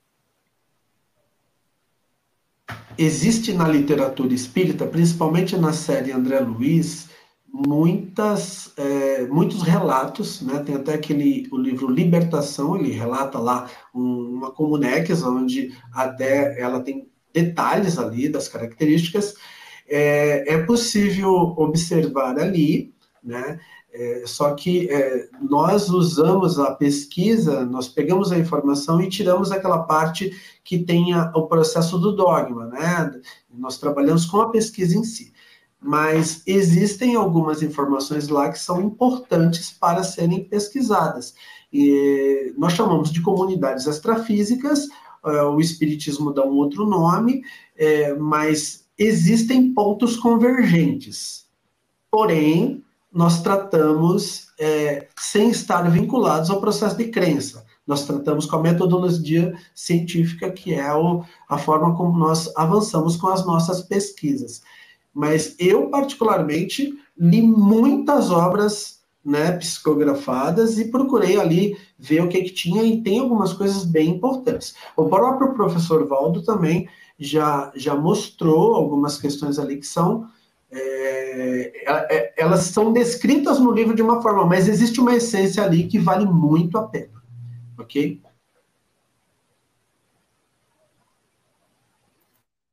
Existe 2.99 3.53
na 3.53 3.69
literatura 3.69 4.35
espírita, 4.35 4.87
principalmente 4.87 5.57
na 5.57 5.73
série 5.73 6.13
André 6.13 6.41
Luiz, 6.41 7.09
muitas, 7.53 8.73
é, 8.77 9.27
muitos 9.27 9.63
relatos, 9.63 10.43
né? 10.43 10.59
tem 10.61 10.75
até 10.75 10.95
aquele 10.95 11.49
o 11.51 11.57
livro 11.57 11.89
Libertação, 11.89 12.77
ele 12.77 12.91
relata 12.91 13.39
lá 13.39 13.71
um, 13.95 14.37
uma 14.37 14.51
comunex, 14.51 15.23
onde 15.23 15.73
até 15.93 16.61
ela 16.61 16.81
tem 16.81 17.09
detalhes 17.33 17.99
ali 17.99 18.29
das 18.29 18.49
características, 18.49 19.35
é, 19.89 20.55
é 20.55 20.59
possível 20.65 21.33
observar 21.57 22.39
ali, 22.39 22.95
né? 23.23 23.61
É, 23.99 24.25
só 24.27 24.53
que 24.55 24.91
é, 24.91 25.27
nós 25.41 25.89
usamos 25.89 26.59
a 26.59 26.75
pesquisa, 26.75 27.65
nós 27.65 27.89
pegamos 27.89 28.31
a 28.31 28.39
informação 28.39 29.01
e 29.01 29.09
tiramos 29.09 29.51
aquela 29.51 29.85
parte 29.85 30.31
que 30.63 30.81
tenha 30.81 31.33
o 31.35 31.47
processo 31.47 31.97
do 31.99 32.15
dogma, 32.15 32.67
né? 32.67 33.19
Nós 33.51 33.79
trabalhamos 33.79 34.27
com 34.27 34.39
a 34.39 34.51
pesquisa 34.51 34.99
em 34.99 35.03
si. 35.03 35.33
Mas 35.81 36.43
existem 36.47 37.15
algumas 37.15 37.63
informações 37.63 38.29
lá 38.29 38.51
que 38.51 38.59
são 38.59 38.83
importantes 38.83 39.71
para 39.71 40.03
serem 40.03 40.45
pesquisadas. 40.45 41.35
E 41.73 42.53
nós 42.59 42.75
chamamos 42.75 43.11
de 43.11 43.23
comunidades 43.23 43.87
extrafísicas, 43.87 44.89
é, 45.25 45.43
o 45.43 45.59
Espiritismo 45.59 46.35
dá 46.35 46.45
um 46.45 46.57
outro 46.57 46.85
nome, 46.87 47.43
é, 47.75 48.13
mas 48.13 48.87
existem 48.99 49.73
pontos 49.73 50.19
convergentes. 50.19 51.47
Porém, 52.11 52.85
nós 53.17 53.41
tratamos 53.41 54.49
é, 54.61 55.09
sem 55.19 55.49
estar 55.49 55.91
vinculados 55.91 56.51
ao 56.51 56.61
processo 56.61 56.99
de 56.99 57.07
crença. 57.07 57.65
Nós 57.87 58.05
tratamos 58.05 58.45
com 58.45 58.57
a 58.57 58.63
metodologia 58.63 59.55
científica, 59.75 60.51
que 60.51 60.75
é 60.75 60.93
o, 60.93 61.25
a 61.49 61.57
forma 61.57 61.97
como 61.97 62.19
nós 62.19 62.53
avançamos 62.55 63.17
com 63.17 63.29
as 63.29 63.47
nossas 63.47 63.81
pesquisas. 63.81 64.61
Mas 65.15 65.57
eu, 65.59 65.89
particularmente, 65.89 66.93
li 67.17 67.41
muitas 67.41 68.31
obras 68.31 69.01
né, 69.25 69.53
psicografadas 69.53 70.79
e 70.79 70.91
procurei 70.91 71.41
ali 71.41 71.75
ver 71.99 72.23
o 72.23 72.29
que, 72.29 72.43
que 72.43 72.53
tinha, 72.53 72.83
e 72.83 73.03
tem 73.03 73.19
algumas 73.19 73.55
coisas 73.55 73.87
bem 73.87 74.11
importantes. 74.11 74.75
O 74.95 75.09
próprio 75.09 75.55
professor 75.55 76.07
Valdo 76.07 76.43
também 76.43 76.87
já, 77.19 77.73
já 77.75 77.95
mostrou 77.95 78.75
algumas 78.75 79.17
questões 79.17 79.59
ali 79.59 79.79
que 79.79 79.87
são 79.87 80.29
é, 80.79 81.85
é, 81.87 82.17
é, 82.17 82.35
elas 82.37 82.61
são 82.65 82.93
descritas 82.93 83.59
no 83.59 83.71
livro 83.71 83.95
de 83.95 84.03
uma 84.03 84.21
forma, 84.21 84.45
mas 84.45 84.69
existe 84.69 85.01
uma 85.01 85.15
essência 85.15 85.65
ali 85.65 85.87
que 85.87 85.99
vale 85.99 86.27
muito 86.27 86.77
a 86.77 86.87
pena. 86.87 87.23
Ok? 87.79 88.21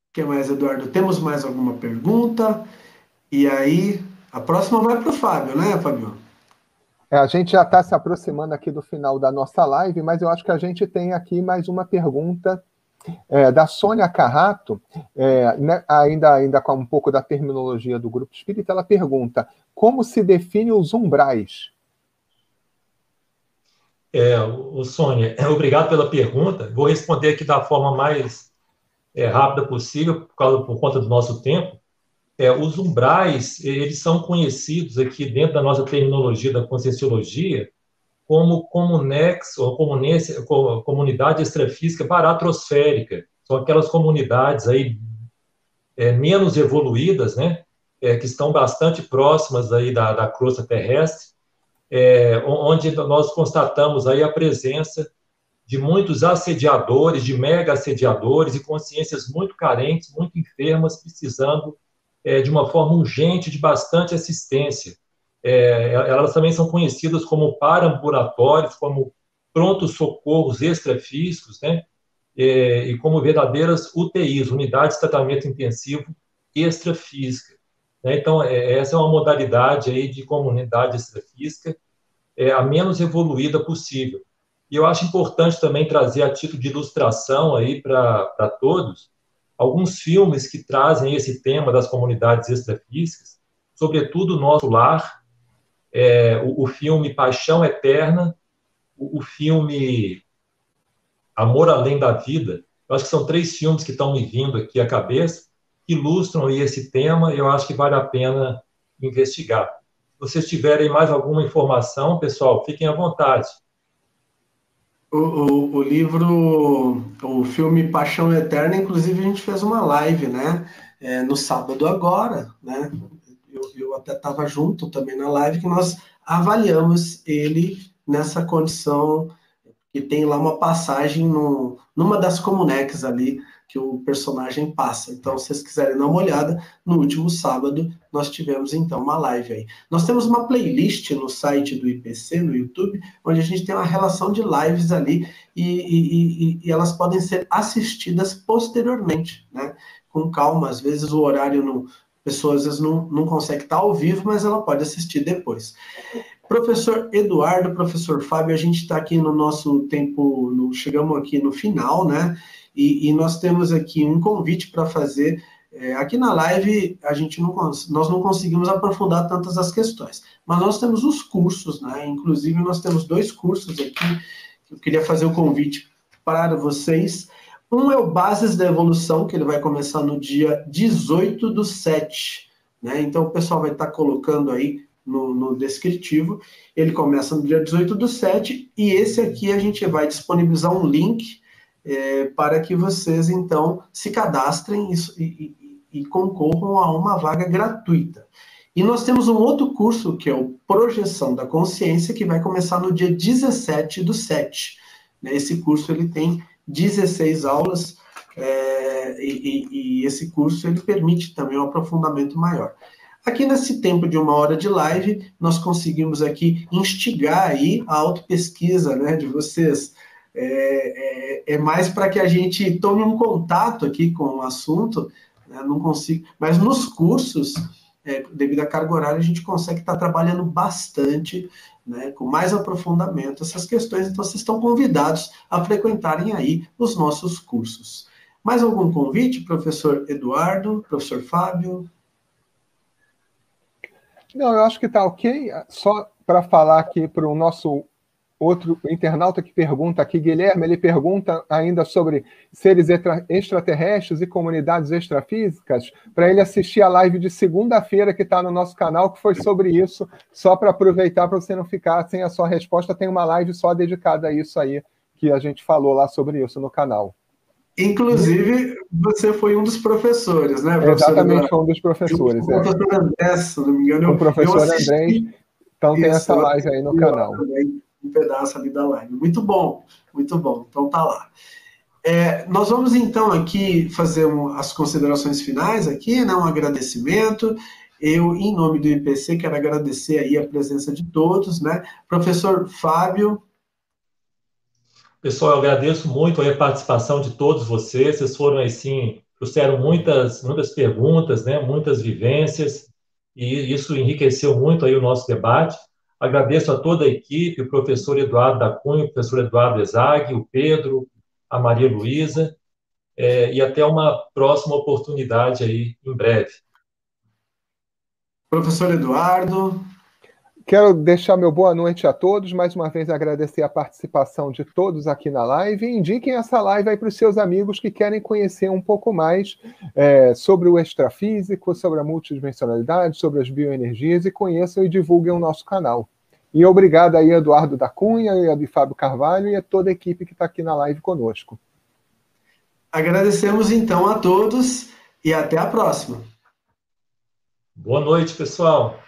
O 0.09 0.13
que 0.13 0.23
mais, 0.23 0.49
Eduardo? 0.49 0.87
Temos 0.87 1.19
mais 1.19 1.43
alguma 1.43 1.73
pergunta? 1.73 2.63
E 3.31 3.47
aí, 3.47 4.03
a 4.31 4.39
próxima 4.39 4.79
vai 4.81 5.01
para 5.01 5.09
o 5.09 5.13
Fábio, 5.13 5.57
né, 5.57 5.79
Fábio? 5.79 6.15
É, 7.09 7.17
a 7.17 7.27
gente 7.27 7.51
já 7.51 7.63
está 7.63 7.81
se 7.81 7.93
aproximando 7.95 8.53
aqui 8.53 8.71
do 8.71 8.81
final 8.81 9.19
da 9.19 9.31
nossa 9.31 9.65
live, 9.65 10.01
mas 10.01 10.21
eu 10.21 10.29
acho 10.29 10.43
que 10.43 10.51
a 10.51 10.57
gente 10.57 10.85
tem 10.87 11.13
aqui 11.13 11.41
mais 11.41 11.67
uma 11.67 11.85
pergunta 11.85 12.63
é, 13.29 13.51
da 13.51 13.67
Sônia 13.67 14.07
Carrato, 14.07 14.81
é, 15.15 15.57
né, 15.57 15.83
ainda, 15.87 16.35
ainda 16.35 16.61
com 16.61 16.73
um 16.73 16.85
pouco 16.85 17.11
da 17.11 17.21
terminologia 17.21 17.99
do 17.99 18.09
grupo 18.09 18.33
espírita, 18.33 18.71
ela 18.71 18.83
pergunta: 18.83 19.47
como 19.73 20.03
se 20.03 20.23
define 20.23 20.71
os 20.71 20.93
umbrais? 20.93 21.71
É, 24.11 24.39
o 24.39 24.83
Sônia, 24.83 25.35
obrigado 25.49 25.89
pela 25.89 26.09
pergunta. 26.09 26.69
Vou 26.69 26.87
responder 26.87 27.29
aqui 27.29 27.43
da 27.43 27.63
forma 27.63 27.97
mais 27.97 28.51
é, 29.15 29.25
rápida 29.25 29.67
possível, 29.67 30.21
por, 30.21 30.35
causa, 30.35 30.63
por 30.63 30.79
conta 30.79 30.99
do 30.99 31.09
nosso 31.09 31.41
tempo. 31.41 31.79
É, 32.37 32.51
os 32.51 32.77
umbrais, 32.77 33.63
eles 33.63 33.99
são 33.99 34.21
conhecidos 34.21 34.97
aqui 34.97 35.25
dentro 35.25 35.53
da 35.53 35.61
nossa 35.61 35.83
terminologia 35.83 36.51
da 36.51 36.65
conscienciologia 36.65 37.69
como 38.27 38.67
comunex, 38.67 39.57
ou 39.57 40.83
comunidade 40.83 41.41
extrafísica 41.41 42.05
baratrosférica. 42.05 43.25
São 43.43 43.57
aquelas 43.57 43.89
comunidades 43.89 44.67
aí 44.67 44.97
é, 45.97 46.11
menos 46.11 46.57
evoluídas, 46.57 47.35
né, 47.35 47.63
é, 48.01 48.17
que 48.17 48.25
estão 48.25 48.51
bastante 48.51 49.01
próximas 49.01 49.71
aí 49.71 49.93
da, 49.93 50.13
da 50.13 50.27
crosta 50.27 50.65
terrestre, 50.65 51.33
é, 51.91 52.37
onde 52.47 52.91
nós 52.95 53.33
constatamos 53.33 54.07
aí 54.07 54.23
a 54.23 54.31
presença 54.31 55.11
de 55.65 55.77
muitos 55.77 56.23
assediadores, 56.23 57.23
de 57.23 57.37
mega 57.37 57.73
assediadores 57.73 58.55
e 58.55 58.63
consciências 58.63 59.27
muito 59.29 59.55
carentes, 59.55 60.13
muito 60.13 60.37
enfermas, 60.37 61.01
precisando 61.01 61.77
é, 62.23 62.41
de 62.41 62.49
uma 62.49 62.69
forma 62.69 62.95
urgente 62.95 63.51
de 63.51 63.59
bastante 63.59 64.15
assistência 64.15 64.97
é, 65.43 65.93
elas 65.93 66.33
também 66.33 66.51
são 66.51 66.69
conhecidas 66.69 67.25
como 67.25 67.57
parambulatórios, 67.57 68.75
como 68.75 69.13
prontos 69.51 69.95
socorros 69.95 70.61
extrafísicos, 70.61 71.59
né? 71.61 71.83
É, 72.35 72.87
e 72.87 72.97
como 72.97 73.21
verdadeiras 73.21 73.93
UTIs, 73.95 74.49
unidades 74.49 74.95
de 74.95 75.01
tratamento 75.01 75.47
intensivo 75.47 76.05
extrafísica. 76.55 77.53
Né? 78.03 78.17
Então, 78.17 78.41
é, 78.41 78.73
essa 78.79 78.95
é 78.95 78.99
uma 78.99 79.09
modalidade 79.09 79.91
aí 79.91 80.07
de 80.07 80.23
comunidade 80.25 80.97
extrafísica 80.97 81.77
é, 82.35 82.51
a 82.51 82.63
menos 82.63 82.99
evoluída 82.99 83.63
possível. 83.63 84.19
E 84.71 84.75
eu 84.75 84.85
acho 84.87 85.05
importante 85.05 85.61
também 85.61 85.87
trazer 85.87 86.23
a 86.23 86.33
título 86.33 86.59
de 86.59 86.69
ilustração 86.69 87.55
aí 87.55 87.79
para 87.81 88.57
todos 88.59 89.11
alguns 89.55 89.99
filmes 89.99 90.49
que 90.49 90.63
trazem 90.63 91.13
esse 91.13 91.43
tema 91.43 91.71
das 91.71 91.87
comunidades 91.87 92.49
extrafísicas, 92.49 93.39
sobretudo 93.75 94.35
o 94.35 94.39
Nosso 94.39 94.67
Lar, 94.67 95.22
é, 95.93 96.41
o, 96.43 96.63
o, 96.63 96.67
filme 96.67 97.13
Paixão 97.13 97.63
Eterna, 97.63 98.35
o, 98.97 99.19
o, 99.19 99.21
filme 99.21 100.23
Amor 101.35 101.69
Além 101.69 101.99
da 101.99 102.13
Vida. 102.13 102.63
Eu 102.89 102.95
acho 102.95 103.05
que 103.05 103.11
são 103.11 103.25
três 103.25 103.55
filmes 103.55 103.83
que 103.83 103.91
estão 103.91 104.13
me 104.13 104.25
vindo 104.25 104.57
aqui 104.57 104.79
à 104.81 104.87
cabeça, 104.87 105.43
que 105.85 105.93
ilustram 105.93 106.47
aí 106.47 106.59
esse 106.59 106.89
tema, 106.89 107.33
e 107.33 107.37
eu 107.37 107.49
acho 107.49 107.67
que 107.67 107.73
vale 107.73 107.95
a 107.95 108.01
pena 108.01 108.61
investigar. 109.01 109.67
Se 109.67 110.19
vocês 110.19 110.47
tiverem 110.47 110.89
mais 110.89 111.11
alguma 111.11 111.43
informação, 111.43 112.17
pessoal, 112.17 112.65
fiquem 112.65 112.87
à 112.87 112.93
vontade. 112.93 113.47
O, 115.11 115.17
o, 115.17 115.75
o, 115.75 115.83
livro, 115.83 117.03
o 117.21 117.43
filme 117.43 117.89
Paixão 117.89 118.33
Eterna, 118.33 118.77
inclusive 118.77 119.19
a 119.19 119.23
gente 119.23 119.41
fez 119.41 119.61
uma 119.61 119.81
live, 119.81 120.25
né? 120.25 120.67
É, 120.99 121.21
no 121.21 121.35
sábado 121.35 121.85
agora, 121.85 122.49
né? 122.63 122.89
Eu 123.75 123.93
até 123.95 124.13
estava 124.13 124.45
junto 124.47 124.89
também 124.89 125.17
na 125.17 125.29
live, 125.29 125.59
que 125.59 125.67
nós 125.67 125.97
avaliamos 126.25 127.21
ele 127.25 127.77
nessa 128.07 128.43
condição, 128.45 129.29
que 129.91 130.01
tem 130.01 130.25
lá 130.25 130.37
uma 130.37 130.57
passagem 130.57 131.27
no, 131.27 131.77
numa 131.95 132.17
das 132.17 132.39
comunex 132.39 133.03
ali, 133.03 133.39
que 133.73 133.79
o 133.79 133.99
personagem 134.05 134.71
passa. 134.71 135.11
Então, 135.11 135.35
se 135.37 135.47
vocês 135.47 135.63
quiserem 135.63 135.97
dar 135.97 136.05
uma 136.05 136.21
olhada, 136.21 136.63
no 136.85 136.97
último 136.97 137.27
sábado 137.27 137.91
nós 138.11 138.29
tivemos 138.29 138.71
então 138.71 139.01
uma 139.01 139.17
live 139.17 139.53
aí. 139.53 139.65
Nós 139.89 140.05
temos 140.05 140.27
uma 140.27 140.47
playlist 140.47 141.09
no 141.11 141.27
site 141.27 141.75
do 141.75 141.89
IPC, 141.89 142.39
no 142.41 142.55
YouTube, 142.55 143.01
onde 143.25 143.39
a 143.39 143.43
gente 143.43 143.65
tem 143.65 143.73
uma 143.73 143.83
relação 143.83 144.31
de 144.31 144.43
lives 144.43 144.91
ali 144.91 145.27
e, 145.55 145.63
e, 145.63 146.59
e, 146.59 146.59
e 146.63 146.71
elas 146.71 146.91
podem 146.91 147.19
ser 147.19 147.47
assistidas 147.49 148.35
posteriormente, 148.35 149.47
né? 149.51 149.75
Com 150.07 150.29
calma, 150.29 150.69
às 150.69 150.79
vezes 150.79 151.11
o 151.11 151.21
horário 151.21 151.65
não, 151.65 151.87
pessoa 152.23 152.55
às 152.55 152.65
vezes 152.65 152.79
não, 152.79 153.07
não 153.09 153.25
consegue 153.25 153.63
estar 153.63 153.77
ao 153.77 153.93
vivo, 153.93 154.23
mas 154.25 154.45
ela 154.45 154.61
pode 154.61 154.83
assistir 154.83 155.23
depois. 155.23 155.75
Professor 156.47 157.09
Eduardo, 157.11 157.73
professor 157.73 158.21
Fábio, 158.21 158.53
a 158.53 158.57
gente 158.57 158.81
está 158.81 158.97
aqui 158.97 159.17
no 159.17 159.33
nosso 159.33 159.81
tempo, 159.87 160.51
no, 160.51 160.73
chegamos 160.73 161.17
aqui 161.17 161.41
no 161.41 161.51
final, 161.51 162.07
né? 162.07 162.37
E, 162.75 163.07
e 163.07 163.13
nós 163.13 163.39
temos 163.39 163.71
aqui 163.71 164.03
um 164.05 164.19
convite 164.19 164.69
para 164.71 164.85
fazer. 164.85 165.43
É, 165.71 165.93
aqui 165.93 166.17
na 166.17 166.33
live 166.33 166.99
a 167.03 167.13
gente 167.13 167.41
não 167.41 167.55
nós 167.55 167.89
não 167.89 168.21
conseguimos 168.21 168.69
aprofundar 168.69 169.27
tantas 169.27 169.57
as 169.57 169.71
questões, 169.71 170.21
mas 170.45 170.59
nós 170.59 170.79
temos 170.79 171.03
os 171.03 171.23
cursos, 171.23 171.81
né? 171.81 172.05
Inclusive 172.05 172.61
nós 172.61 172.81
temos 172.81 173.05
dois 173.05 173.31
cursos 173.31 173.79
aqui. 173.79 174.21
Eu 174.69 174.77
queria 174.77 175.03
fazer 175.03 175.25
o 175.25 175.33
convite 175.33 175.89
para 176.23 176.55
vocês. 176.55 177.27
Um 177.73 177.91
é 177.91 177.97
o 177.97 178.05
Bases 178.05 178.55
da 178.55 178.67
Evolução, 178.67 179.25
que 179.25 179.35
ele 179.35 179.45
vai 179.45 179.59
começar 179.59 180.03
no 180.03 180.19
dia 180.19 180.63
18 180.67 181.49
do 181.49 181.65
7. 181.65 182.47
Né? 182.79 183.01
Então, 183.01 183.23
o 183.23 183.31
pessoal 183.31 183.61
vai 183.61 183.71
estar 183.71 183.87
colocando 183.87 184.51
aí 184.51 184.85
no, 185.03 185.33
no, 185.33 185.57
descritivo. 185.57 186.39
Ele 186.75 186.91
começa 186.91 187.35
no 187.35 187.41
dia 187.41 187.63
18 187.63 187.95
do 187.95 188.07
7 188.07 188.71
e 188.77 188.91
esse 188.91 189.19
aqui 189.21 189.51
a 189.51 189.57
gente 189.57 189.83
vai 189.87 190.05
disponibilizar 190.05 190.71
um 190.71 190.85
link 190.85 191.41
é, 191.83 192.25
para 192.25 192.59
que 192.59 192.75
vocês, 192.75 193.27
então, 193.27 193.81
se 193.91 194.11
cadastrem 194.11 194.91
e, 194.93 195.23
e, 195.23 195.81
e 196.01 196.05
concorram 196.05 196.77
a 196.77 196.95
uma 196.95 197.17
vaga 197.17 197.49
gratuita. 197.49 198.27
E 198.75 198.83
nós 198.83 199.03
temos 199.03 199.27
um 199.27 199.37
outro 199.37 199.73
curso, 199.73 200.15
que 200.15 200.29
é 200.29 200.35
o 200.35 200.59
Projeção 200.67 201.33
da 201.33 201.47
Consciência, 201.47 202.13
que 202.13 202.23
vai 202.23 202.39
começar 202.39 202.79
no 202.79 202.93
dia 202.93 203.11
17 203.11 204.03
do 204.03 204.13
7. 204.13 204.77
Né? 205.19 205.33
Esse 205.33 205.57
curso 205.57 205.91
ele 205.91 206.07
tem 206.07 206.43
16 206.67 207.45
aulas, 207.45 207.97
é, 208.35 209.23
e, 209.23 209.67
e, 209.71 210.05
esse 210.05 210.31
curso 210.31 210.67
ele 210.67 210.81
permite 210.81 211.35
também 211.35 211.57
um 211.57 211.63
aprofundamento 211.63 212.37
maior. 212.37 212.73
Aqui 213.25 213.45
nesse 213.45 213.79
tempo 213.79 214.07
de 214.07 214.17
uma 214.17 214.33
hora 214.35 214.57
de 214.57 214.67
live, 214.67 215.31
nós 215.39 215.57
conseguimos 215.57 216.21
aqui 216.21 216.67
instigar 216.71 217.51
aí 217.51 217.83
a 217.87 217.95
autopesquisa 217.95 218.95
né, 218.95 219.15
de 219.15 219.27
vocês. 219.27 219.93
É, 220.35 221.43
é, 221.45 221.53
é 221.53 221.57
mais 221.57 221.89
para 221.89 222.09
que 222.09 222.19
a 222.19 222.27
gente 222.27 222.79
tome 222.79 223.03
um 223.03 223.17
contato 223.17 223.85
aqui 223.85 224.11
com 224.11 224.37
o 224.37 224.41
assunto, 224.41 225.11
né, 225.47 225.61
não 225.63 225.79
consigo, 225.79 226.25
mas 226.39 226.57
nos 226.57 226.85
cursos 226.85 227.53
é, 228.05 228.25
devido 228.33 228.59
à 228.59 228.65
carga 228.65 228.93
horária, 228.93 229.17
a 229.17 229.23
gente 229.23 229.41
consegue 229.41 229.79
estar 229.79 229.95
trabalhando 229.95 230.43
bastante, 230.43 231.49
né, 231.85 232.11
com 232.11 232.25
mais 232.25 232.53
aprofundamento 232.53 233.43
essas 233.43 233.65
questões. 233.65 234.07
Então, 234.07 234.23
vocês 234.23 234.35
estão 234.35 234.59
convidados 234.59 235.31
a 235.49 235.63
frequentarem 235.63 236.33
aí 236.33 236.67
os 236.77 236.97
nossos 236.97 237.39
cursos. 237.39 238.07
Mais 238.43 238.61
algum 238.61 238.91
convite, 238.91 239.41
professor 239.41 240.05
Eduardo, 240.09 240.83
professor 240.87 241.21
Fábio? 241.23 241.89
Não, 244.35 244.53
eu 244.53 244.63
acho 244.63 244.79
que 244.79 244.87
está 244.87 245.05
ok. 245.05 245.51
Só 245.69 246.09
para 246.25 246.41
falar 246.43 246.79
aqui 246.79 247.07
para 247.07 247.27
o 247.27 247.35
nosso 247.35 247.85
outro 248.43 248.79
internauta 248.89 249.41
que 249.41 249.53
pergunta 249.53 250.01
aqui, 250.01 250.19
Guilherme, 250.19 250.65
ele 250.65 250.77
pergunta 250.77 251.43
ainda 251.49 251.85
sobre 251.85 252.23
seres 252.51 252.87
extraterrestres 253.29 254.21
e 254.21 254.27
comunidades 254.27 254.91
extrafísicas, 254.91 255.91
para 256.13 256.29
ele 256.29 256.41
assistir 256.41 256.81
a 256.81 256.87
live 256.87 257.19
de 257.19 257.29
segunda-feira 257.29 258.13
que 258.13 258.23
está 258.23 258.41
no 258.43 258.51
nosso 258.51 258.75
canal, 258.75 259.11
que 259.11 259.21
foi 259.21 259.35
sobre 259.35 259.69
isso, 259.69 260.07
só 260.31 260.55
para 260.55 260.71
aproveitar 260.71 261.27
para 261.27 261.39
você 261.39 261.55
não 261.55 261.65
ficar 261.65 262.07
sem 262.07 262.23
a 262.23 262.29
sua 262.29 262.47
resposta, 262.47 262.95
tem 262.95 263.07
uma 263.07 263.25
live 263.25 263.53
só 263.53 263.73
dedicada 263.73 264.27
a 264.27 264.33
isso 264.33 264.59
aí, 264.59 264.83
que 265.15 265.31
a 265.31 265.39
gente 265.39 265.63
falou 265.63 265.93
lá 265.93 266.07
sobre 266.07 266.43
isso 266.43 266.59
no 266.59 266.69
canal. 266.69 267.15
Inclusive, 267.77 268.75
você 268.91 269.33
foi 269.33 269.55
um 269.55 269.63
dos 269.63 269.77
professores, 269.77 270.63
né? 270.63 270.79
Professor 270.79 271.11
Exatamente, 271.11 271.49
foi 271.49 271.59
um 271.59 271.65
dos 271.65 271.79
professores. 271.79 272.47
O 272.47 272.51
é. 272.51 272.61
professor 272.61 272.93
André, 272.93 273.37
se 273.37 273.59
não 273.59 273.73
me 273.73 273.83
engano. 273.83 274.11
O 274.11 274.17
professor 274.17 274.61
André. 274.61 275.23
Então 275.77 275.95
tem 275.95 276.05
essa 276.05 276.35
live 276.35 276.69
aí 276.69 276.81
no 276.83 276.95
canal. 276.95 277.31
Também 277.31 277.82
um 278.03 278.11
pedaço 278.11 278.57
ali 278.57 278.69
da 278.69 278.87
live. 278.87 279.13
Muito 279.13 279.41
bom, 279.41 279.85
muito 280.13 280.37
bom. 280.37 280.65
Então 280.69 280.89
tá 280.89 281.03
lá. 281.03 281.29
É, 282.05 282.45
nós 282.47 282.69
vamos 282.69 282.93
então 282.93 283.31
aqui 283.31 283.89
fazer 283.89 284.25
um, 284.25 284.49
as 284.49 284.73
considerações 284.73 285.41
finais 285.41 285.87
aqui, 285.87 286.25
né, 286.25 286.33
um 286.33 286.43
agradecimento. 286.43 287.55
Eu, 287.99 288.35
em 288.35 288.53
nome 288.53 288.79
do 288.79 288.89
IPC, 288.89 289.37
quero 289.37 289.55
agradecer 289.55 290.19
aí 290.19 290.37
a 290.37 290.45
presença 290.45 290.91
de 290.91 291.05
todos, 291.05 291.61
né? 291.61 291.83
Professor 292.09 292.67
Fábio. 292.67 293.41
Pessoal, 295.21 295.53
eu 295.53 295.59
agradeço 295.59 296.09
muito 296.09 296.41
a 296.41 296.53
participação 296.57 297.21
de 297.21 297.31
todos 297.31 297.65
vocês. 297.65 298.17
Vocês 298.17 298.35
foram, 298.35 298.57
assim, 298.57 299.21
trouxeram 299.37 299.77
muitas, 299.79 300.43
muitas 300.43 300.71
perguntas, 300.71 301.45
né? 301.45 301.61
Muitas 301.61 302.01
vivências, 302.01 302.89
e 303.35 303.73
isso 303.73 303.95
enriqueceu 303.95 304.59
muito 304.59 304.85
aí 304.85 304.95
o 304.95 305.01
nosso 305.01 305.25
debate. 305.25 305.77
Agradeço 306.23 306.71
a 306.71 306.79
toda 306.79 307.03
a 307.03 307.09
equipe, 307.09 307.61
o 307.61 307.69
professor 307.69 308.17
Eduardo 308.17 308.59
da 308.59 308.69
Cunha, 308.71 309.03
o 309.03 309.11
professor 309.11 309.39
Eduardo 309.39 309.81
Ezag, 309.81 310.33
o 310.33 310.47
Pedro, 310.49 311.05
a 311.49 311.59
Maria 311.59 311.91
Luísa, 311.91 312.55
é, 313.17 313.53
e 313.53 313.61
até 313.61 313.83
uma 313.83 314.25
próxima 314.33 314.73
oportunidade 314.73 315.65
aí 315.65 315.97
em 316.01 316.15
breve. 316.15 316.49
Professor 318.49 318.93
Eduardo. 318.93 319.83
Quero 320.65 320.93
deixar 320.93 321.35
meu 321.35 321.51
boa 321.51 321.75
noite 321.75 322.07
a 322.07 322.13
todos, 322.13 322.53
mais 322.53 322.73
uma 322.73 322.89
vez 322.89 323.09
agradecer 323.09 323.61
a 323.61 323.67
participação 323.67 324.49
de 324.49 324.63
todos 324.63 325.07
aqui 325.07 325.29
na 325.29 325.43
live 325.43 325.85
e 325.85 325.97
indiquem 325.97 326.37
essa 326.37 326.61
live 326.61 326.87
aí 326.87 326.95
para 326.95 327.09
os 327.09 327.17
seus 327.17 327.37
amigos 327.37 327.81
que 327.81 327.91
querem 327.91 328.21
conhecer 328.21 328.71
um 328.71 328.81
pouco 328.81 329.11
mais 329.11 329.59
é, 329.93 330.33
sobre 330.33 330.69
o 330.69 330.79
extrafísico, 330.79 331.75
sobre 331.75 331.99
a 331.99 332.03
multidimensionalidade, 332.03 333.17
sobre 333.17 333.41
as 333.41 333.49
bioenergias 333.49 334.25
e 334.25 334.31
conheçam 334.31 334.85
e 334.85 334.89
divulguem 334.89 335.33
o 335.33 335.39
nosso 335.39 335.65
canal. 335.65 336.07
E 336.53 336.65
obrigado 336.65 337.15
aí, 337.15 337.31
Eduardo 337.31 337.75
da 337.75 337.89
Cunha, 337.89 338.33
e 338.35 338.49
a 338.49 338.55
de 338.55 338.67
Fábio 338.67 338.93
Carvalho 338.93 339.47
e 339.47 339.55
a 339.55 339.61
toda 339.61 339.89
a 339.89 339.93
equipe 339.93 340.25
que 340.25 340.33
está 340.33 340.45
aqui 340.45 340.61
na 340.61 340.75
live 340.75 341.01
conosco. 341.01 341.59
Agradecemos 342.91 343.71
então 343.71 344.07
a 344.07 344.19
todos 344.19 344.91
e 345.25 345.33
até 345.33 345.57
a 345.57 345.65
próxima. 345.65 346.21
Boa 347.75 347.99
noite, 348.01 348.35
pessoal. 348.35 349.02